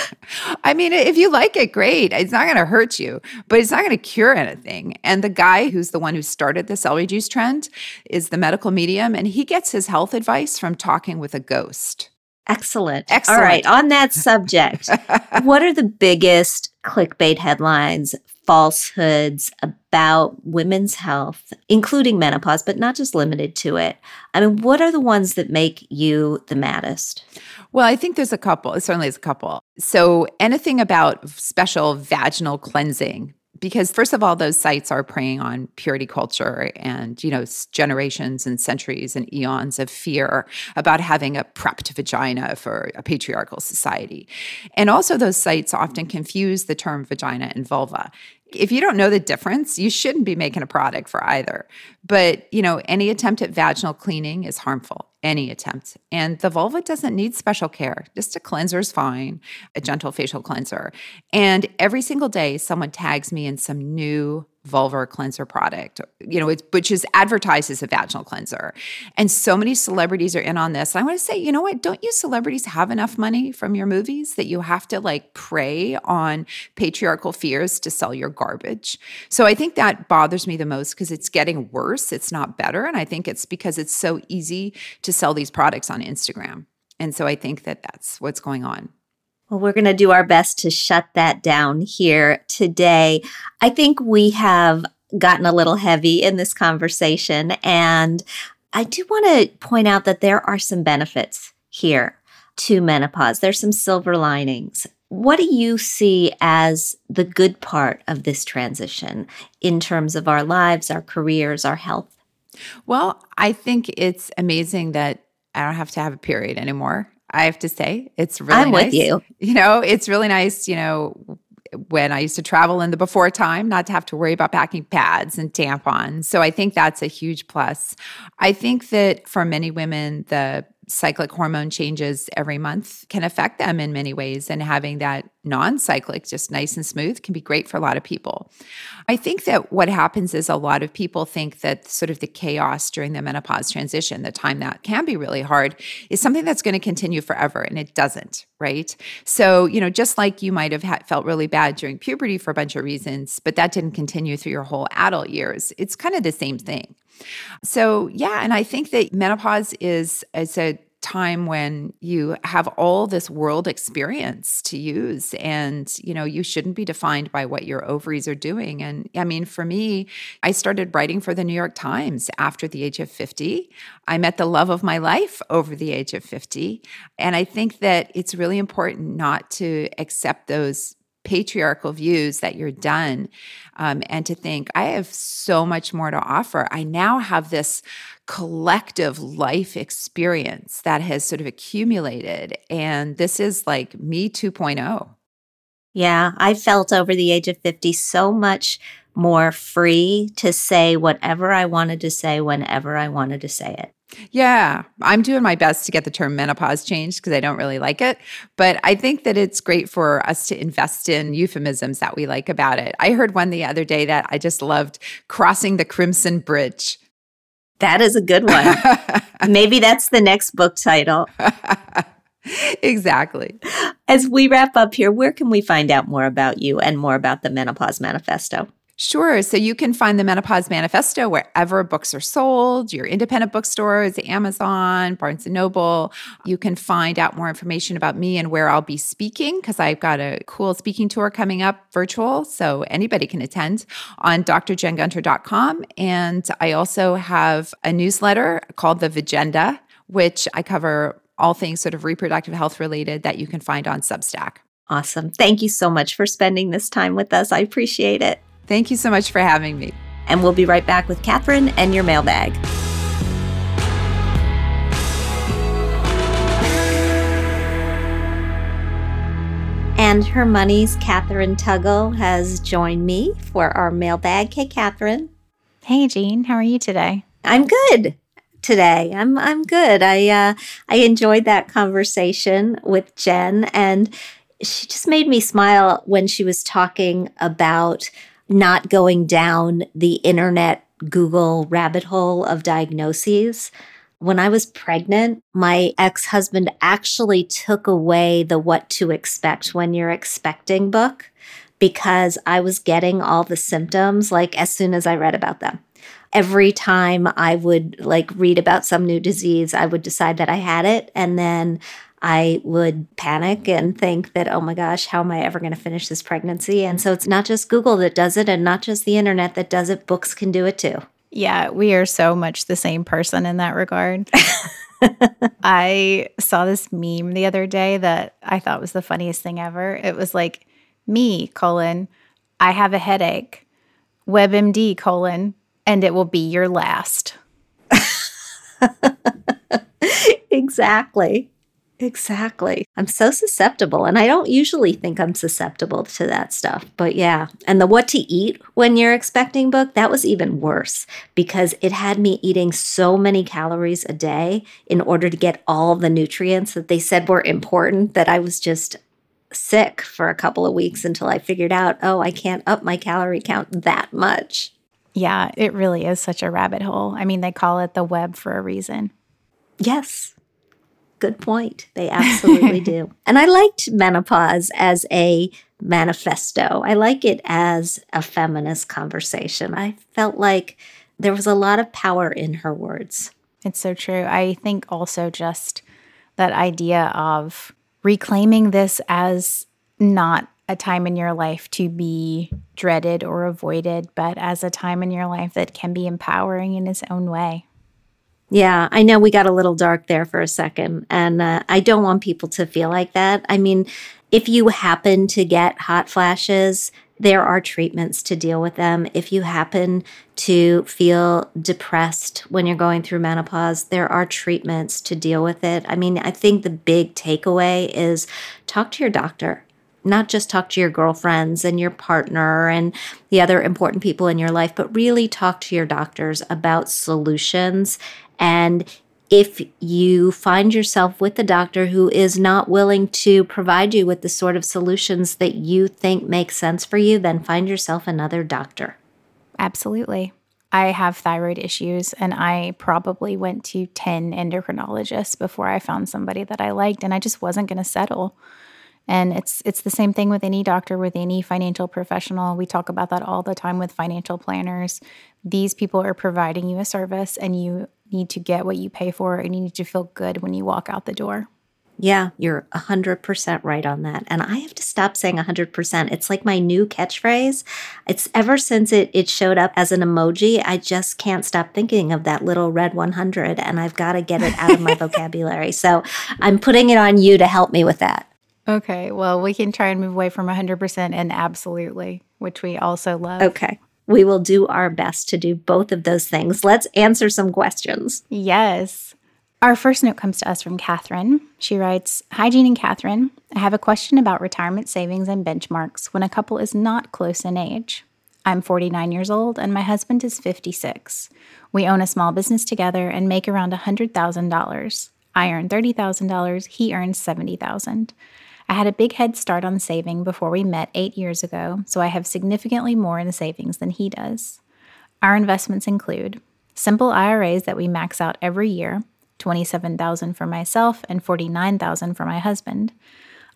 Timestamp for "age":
172.82-172.98, 175.92-176.12, 197.32-197.48, 497.56-498.04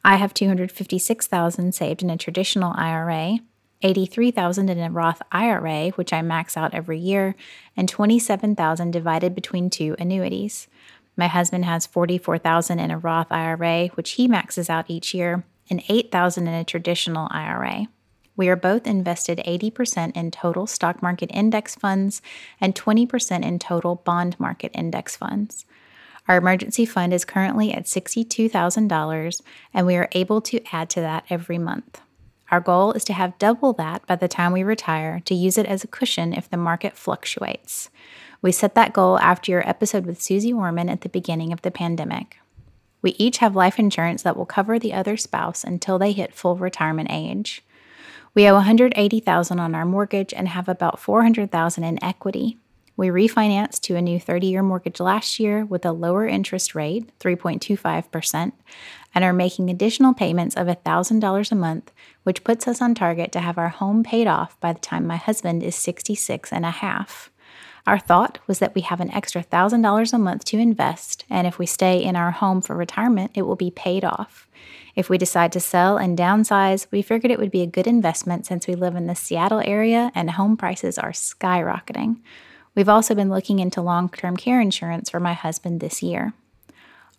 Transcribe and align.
I 0.04 0.16
have 0.16 0.32
256,000 0.32 1.74
saved 1.74 2.02
in 2.02 2.10
a 2.10 2.16
traditional 2.16 2.72
IRA, 2.76 3.38
83,000 3.82 4.68
in 4.68 4.78
a 4.78 4.90
Roth 4.90 5.22
IRA, 5.32 5.88
which 5.90 6.12
I 6.12 6.22
max 6.22 6.56
out 6.56 6.74
every 6.74 6.98
year, 6.98 7.34
and 7.76 7.88
27,000 7.88 8.90
divided 8.90 9.34
between 9.34 9.70
two 9.70 9.96
annuities. 9.98 10.68
My 11.16 11.26
husband 11.26 11.64
has 11.64 11.86
44,000 11.86 12.78
in 12.78 12.90
a 12.90 12.98
Roth 12.98 13.30
IRA, 13.30 13.88
which 13.88 14.12
he 14.12 14.28
maxes 14.28 14.70
out 14.70 14.86
each 14.88 15.12
year, 15.12 15.44
and 15.68 15.82
8,000 15.88 16.46
in 16.46 16.54
a 16.54 16.64
traditional 16.64 17.28
IRA. 17.30 17.88
We 18.36 18.48
are 18.48 18.56
both 18.56 18.86
invested 18.86 19.42
80% 19.46 20.16
in 20.16 20.30
total 20.30 20.66
stock 20.66 21.02
market 21.02 21.30
index 21.32 21.74
funds 21.74 22.22
and 22.60 22.74
20% 22.74 23.44
in 23.44 23.58
total 23.58 23.96
bond 23.96 24.38
market 24.40 24.70
index 24.74 25.14
funds. 25.16 25.66
Our 26.26 26.38
emergency 26.38 26.86
fund 26.86 27.12
is 27.12 27.24
currently 27.24 27.72
at 27.72 27.84
$62,000, 27.84 29.42
and 29.74 29.86
we 29.86 29.96
are 29.96 30.08
able 30.12 30.40
to 30.42 30.60
add 30.72 30.88
to 30.90 31.00
that 31.00 31.24
every 31.28 31.58
month. 31.58 32.00
Our 32.50 32.60
goal 32.60 32.92
is 32.92 33.04
to 33.04 33.12
have 33.12 33.38
double 33.38 33.72
that 33.74 34.04
by 34.06 34.16
the 34.16 34.26
time 34.26 34.52
we 34.52 34.62
retire 34.64 35.20
to 35.26 35.34
use 35.34 35.56
it 35.56 35.66
as 35.66 35.84
a 35.84 35.88
cushion 35.88 36.32
if 36.32 36.50
the 36.50 36.56
market 36.56 36.96
fluctuates. 36.96 37.90
We 38.42 38.50
set 38.50 38.74
that 38.74 38.92
goal 38.92 39.18
after 39.20 39.52
your 39.52 39.68
episode 39.68 40.04
with 40.04 40.20
Suze 40.20 40.50
Orman 40.50 40.88
at 40.88 41.02
the 41.02 41.08
beginning 41.08 41.52
of 41.52 41.62
the 41.62 41.70
pandemic. 41.70 42.38
We 43.02 43.12
each 43.12 43.38
have 43.38 43.54
life 43.54 43.78
insurance 43.78 44.22
that 44.22 44.36
will 44.36 44.46
cover 44.46 44.78
the 44.78 44.92
other 44.92 45.16
spouse 45.16 45.62
until 45.62 45.98
they 45.98 46.12
hit 46.12 46.34
full 46.34 46.56
retirement 46.56 47.08
age. 47.10 47.62
We 48.34 48.46
owe 48.48 48.54
180,000 48.54 49.58
on 49.58 49.74
our 49.74 49.84
mortgage 49.84 50.32
and 50.34 50.48
have 50.48 50.68
about 50.68 51.00
400,000 51.00 51.84
in 51.84 52.02
equity. 52.02 52.58
We 53.00 53.08
refinanced 53.08 53.80
to 53.84 53.96
a 53.96 54.02
new 54.02 54.20
30-year 54.20 54.62
mortgage 54.62 55.00
last 55.00 55.40
year 55.40 55.64
with 55.64 55.86
a 55.86 55.90
lower 55.92 56.26
interest 56.26 56.74
rate, 56.74 57.10
3.25%, 57.18 58.52
and 59.14 59.24
are 59.24 59.32
making 59.32 59.70
additional 59.70 60.12
payments 60.12 60.54
of 60.54 60.66
$1,000 60.66 61.50
a 61.50 61.54
month, 61.54 61.92
which 62.24 62.44
puts 62.44 62.68
us 62.68 62.82
on 62.82 62.94
target 62.94 63.32
to 63.32 63.40
have 63.40 63.56
our 63.56 63.70
home 63.70 64.04
paid 64.04 64.26
off 64.26 64.60
by 64.60 64.74
the 64.74 64.80
time 64.80 65.06
my 65.06 65.16
husband 65.16 65.62
is 65.62 65.74
66 65.76 66.52
and 66.52 66.66
a 66.66 66.70
half. 66.70 67.30
Our 67.86 67.98
thought 67.98 68.38
was 68.46 68.58
that 68.58 68.74
we 68.74 68.82
have 68.82 69.00
an 69.00 69.10
extra 69.12 69.42
$1,000 69.42 70.12
a 70.12 70.18
month 70.18 70.44
to 70.44 70.58
invest, 70.58 71.24
and 71.30 71.46
if 71.46 71.58
we 71.58 71.64
stay 71.64 72.04
in 72.04 72.16
our 72.16 72.32
home 72.32 72.60
for 72.60 72.76
retirement, 72.76 73.30
it 73.32 73.46
will 73.46 73.56
be 73.56 73.70
paid 73.70 74.04
off. 74.04 74.46
If 74.94 75.08
we 75.08 75.16
decide 75.16 75.52
to 75.52 75.60
sell 75.60 75.96
and 75.96 76.18
downsize, 76.18 76.86
we 76.90 77.00
figured 77.00 77.32
it 77.32 77.38
would 77.38 77.50
be 77.50 77.62
a 77.62 77.66
good 77.66 77.86
investment 77.86 78.44
since 78.44 78.66
we 78.66 78.74
live 78.74 78.94
in 78.94 79.06
the 79.06 79.14
Seattle 79.14 79.62
area 79.64 80.12
and 80.14 80.32
home 80.32 80.58
prices 80.58 80.98
are 80.98 81.12
skyrocketing. 81.12 82.18
We've 82.74 82.88
also 82.88 83.14
been 83.14 83.30
looking 83.30 83.58
into 83.58 83.82
long 83.82 84.08
term 84.08 84.36
care 84.36 84.60
insurance 84.60 85.10
for 85.10 85.20
my 85.20 85.32
husband 85.32 85.80
this 85.80 86.02
year. 86.02 86.32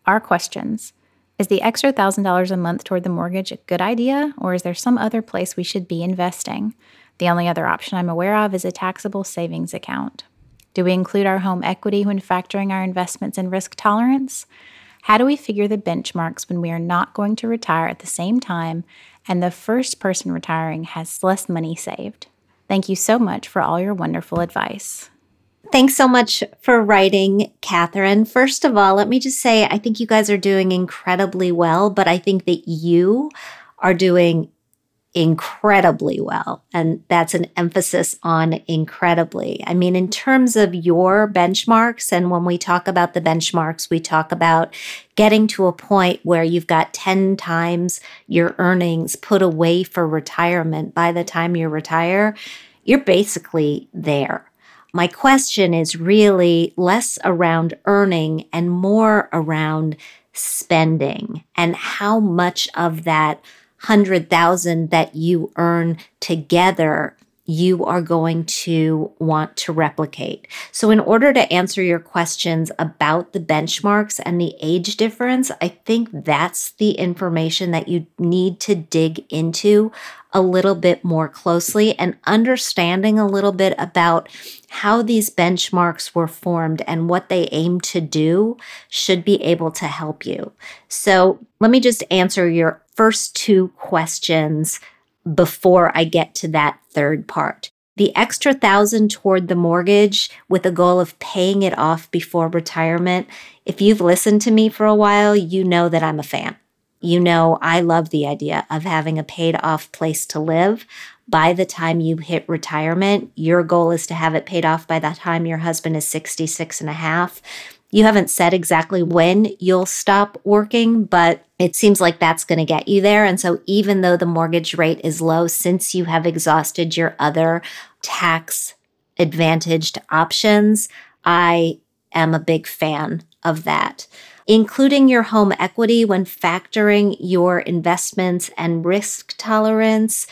Our 0.05 0.19
questions 0.19 0.93
Is 1.37 1.47
the 1.47 1.61
extra 1.61 1.91
$1,000 1.91 2.51
a 2.51 2.57
month 2.57 2.83
toward 2.83 3.03
the 3.03 3.09
mortgage 3.09 3.51
a 3.51 3.57
good 3.67 3.81
idea, 3.81 4.33
or 4.37 4.53
is 4.53 4.63
there 4.63 4.73
some 4.73 4.97
other 4.97 5.21
place 5.21 5.55
we 5.55 5.63
should 5.63 5.87
be 5.87 6.03
investing? 6.03 6.73
The 7.17 7.29
only 7.29 7.47
other 7.47 7.67
option 7.67 7.97
I'm 7.97 8.09
aware 8.09 8.35
of 8.35 8.53
is 8.55 8.65
a 8.65 8.71
taxable 8.71 9.23
savings 9.23 9.73
account. 9.73 10.23
Do 10.73 10.85
we 10.85 10.93
include 10.93 11.25
our 11.25 11.39
home 11.39 11.63
equity 11.63 12.05
when 12.05 12.21
factoring 12.21 12.71
our 12.71 12.83
investments 12.83 13.37
and 13.37 13.51
risk 13.51 13.75
tolerance? 13.75 14.45
How 15.03 15.17
do 15.17 15.25
we 15.25 15.35
figure 15.35 15.67
the 15.67 15.77
benchmarks 15.77 16.47
when 16.47 16.61
we 16.61 16.71
are 16.71 16.79
not 16.79 17.13
going 17.13 17.35
to 17.37 17.47
retire 17.47 17.87
at 17.87 17.99
the 17.99 18.07
same 18.07 18.39
time 18.39 18.83
and 19.27 19.43
the 19.43 19.51
first 19.51 19.99
person 19.99 20.31
retiring 20.31 20.85
has 20.85 21.23
less 21.23 21.49
money 21.49 21.75
saved? 21.75 22.27
Thank 22.67 22.87
you 22.87 22.95
so 22.95 23.19
much 23.19 23.47
for 23.47 23.61
all 23.61 23.79
your 23.79 23.93
wonderful 23.93 24.39
advice. 24.39 25.09
Thanks 25.71 25.95
so 25.95 26.05
much 26.05 26.43
for 26.59 26.83
writing, 26.83 27.53
Catherine. 27.61 28.25
First 28.25 28.65
of 28.65 28.75
all, 28.75 28.95
let 28.95 29.07
me 29.07 29.19
just 29.19 29.39
say 29.39 29.65
I 29.65 29.77
think 29.77 30.01
you 30.01 30.05
guys 30.05 30.29
are 30.29 30.37
doing 30.37 30.73
incredibly 30.73 31.49
well, 31.49 31.89
but 31.89 32.09
I 32.09 32.17
think 32.17 32.45
that 32.45 32.67
you 32.67 33.31
are 33.79 33.93
doing 33.93 34.49
incredibly 35.13 36.19
well. 36.19 36.63
And 36.73 37.03
that's 37.07 37.33
an 37.33 37.47
emphasis 37.55 38.17
on 38.21 38.61
incredibly. 38.67 39.63
I 39.65 39.73
mean, 39.73 39.95
in 39.95 40.09
terms 40.09 40.57
of 40.57 40.75
your 40.75 41.25
benchmarks, 41.27 42.11
and 42.11 42.29
when 42.29 42.43
we 42.43 42.57
talk 42.57 42.87
about 42.87 43.13
the 43.13 43.21
benchmarks, 43.21 43.89
we 43.89 44.01
talk 44.01 44.33
about 44.33 44.73
getting 45.15 45.47
to 45.47 45.67
a 45.67 45.73
point 45.73 46.19
where 46.23 46.43
you've 46.43 46.67
got 46.67 46.93
10 46.93 47.37
times 47.37 48.01
your 48.27 48.55
earnings 48.57 49.15
put 49.15 49.41
away 49.41 49.83
for 49.83 50.05
retirement 50.05 50.93
by 50.93 51.13
the 51.13 51.23
time 51.23 51.55
you 51.55 51.69
retire. 51.69 52.35
You're 52.83 52.99
basically 52.99 53.87
there. 53.93 54.50
My 54.93 55.07
question 55.07 55.73
is 55.73 55.95
really 55.95 56.73
less 56.75 57.17
around 57.23 57.75
earning 57.85 58.47
and 58.51 58.69
more 58.69 59.29
around 59.31 59.95
spending 60.33 61.43
and 61.55 61.75
how 61.75 62.19
much 62.19 62.67
of 62.75 63.03
that 63.05 63.41
100,000 63.85 64.89
that 64.89 65.15
you 65.15 65.51
earn 65.55 65.97
together 66.19 67.15
you 67.51 67.83
are 67.83 68.01
going 68.01 68.45
to 68.45 69.11
want 69.19 69.57
to 69.57 69.73
replicate. 69.73 70.47
So, 70.71 70.89
in 70.89 71.01
order 71.01 71.33
to 71.33 71.51
answer 71.51 71.83
your 71.83 71.99
questions 71.99 72.71
about 72.79 73.33
the 73.33 73.41
benchmarks 73.41 74.21
and 74.23 74.39
the 74.39 74.55
age 74.61 74.95
difference, 74.95 75.51
I 75.59 75.67
think 75.67 76.09
that's 76.13 76.71
the 76.71 76.91
information 76.91 77.71
that 77.71 77.89
you 77.89 78.07
need 78.17 78.61
to 78.61 78.75
dig 78.75 79.25
into 79.29 79.91
a 80.31 80.41
little 80.41 80.75
bit 80.75 81.03
more 81.03 81.27
closely 81.27 81.97
and 81.99 82.15
understanding 82.23 83.19
a 83.19 83.27
little 83.27 83.51
bit 83.51 83.75
about 83.77 84.29
how 84.69 85.01
these 85.01 85.29
benchmarks 85.29 86.15
were 86.15 86.29
formed 86.29 86.81
and 86.87 87.09
what 87.09 87.27
they 87.27 87.49
aim 87.51 87.81
to 87.81 87.99
do 87.99 88.55
should 88.87 89.25
be 89.25 89.43
able 89.43 89.71
to 89.71 89.87
help 89.87 90.25
you. 90.25 90.53
So, 90.87 91.45
let 91.59 91.69
me 91.69 91.81
just 91.81 92.01
answer 92.09 92.49
your 92.49 92.81
first 92.95 93.35
two 93.35 93.69
questions 93.75 94.79
before 95.33 95.91
I 95.95 96.03
get 96.03 96.35
to 96.35 96.47
that 96.49 96.79
third 96.89 97.27
part. 97.27 97.71
The 97.97 98.15
extra 98.15 98.53
thousand 98.53 99.11
toward 99.11 99.47
the 99.47 99.55
mortgage 99.55 100.29
with 100.47 100.65
a 100.65 100.71
goal 100.71 100.99
of 100.99 101.19
paying 101.19 101.61
it 101.61 101.77
off 101.77 102.09
before 102.09 102.47
retirement. 102.47 103.27
If 103.65 103.81
you've 103.81 104.01
listened 104.01 104.41
to 104.43 104.51
me 104.51 104.69
for 104.69 104.85
a 104.85 104.95
while, 104.95 105.35
you 105.35 105.63
know 105.63 105.89
that 105.89 106.01
I'm 106.01 106.19
a 106.19 106.23
fan. 106.23 106.55
You 107.01 107.19
know, 107.19 107.57
I 107.61 107.81
love 107.81 108.09
the 108.09 108.27
idea 108.27 108.65
of 108.69 108.83
having 108.83 109.17
a 109.17 109.23
paid 109.23 109.57
off 109.61 109.91
place 109.91 110.25
to 110.27 110.39
live. 110.39 110.85
By 111.27 111.51
the 111.53 111.65
time 111.65 111.99
you 111.99 112.17
hit 112.17 112.47
retirement, 112.47 113.31
your 113.35 113.63
goal 113.63 113.91
is 113.91 114.05
to 114.07 114.13
have 114.13 114.35
it 114.35 114.45
paid 114.45 114.65
off 114.65 114.87
by 114.87 114.99
the 114.99 115.09
time 115.09 115.45
your 115.45 115.59
husband 115.59 115.97
is 115.97 116.07
66 116.07 116.79
and 116.79 116.89
a 116.89 116.93
half. 116.93 117.41
You 117.91 118.05
haven't 118.05 118.29
said 118.29 118.53
exactly 118.53 119.03
when 119.03 119.53
you'll 119.59 119.85
stop 119.85 120.39
working, 120.45 121.03
but 121.03 121.45
it 121.59 121.75
seems 121.75 121.99
like 121.99 122.19
that's 122.19 122.45
going 122.45 122.59
to 122.59 122.65
get 122.65 122.87
you 122.87 123.01
there. 123.01 123.25
And 123.25 123.39
so, 123.39 123.61
even 123.65 124.01
though 124.01 124.17
the 124.17 124.25
mortgage 124.25 124.75
rate 124.75 125.01
is 125.03 125.21
low, 125.21 125.47
since 125.47 125.93
you 125.93 126.05
have 126.05 126.25
exhausted 126.25 126.95
your 126.95 127.15
other 127.19 127.61
tax 128.01 128.75
advantaged 129.19 129.99
options, 130.09 130.87
I 131.25 131.79
am 132.13 132.33
a 132.33 132.39
big 132.39 132.65
fan 132.65 133.23
of 133.43 133.65
that. 133.65 134.07
Including 134.47 135.07
your 135.07 135.23
home 135.23 135.53
equity 135.59 136.03
when 136.03 136.25
factoring 136.25 137.15
your 137.19 137.59
investments 137.59 138.49
and 138.57 138.85
risk 138.85 139.35
tolerance, 139.37 140.27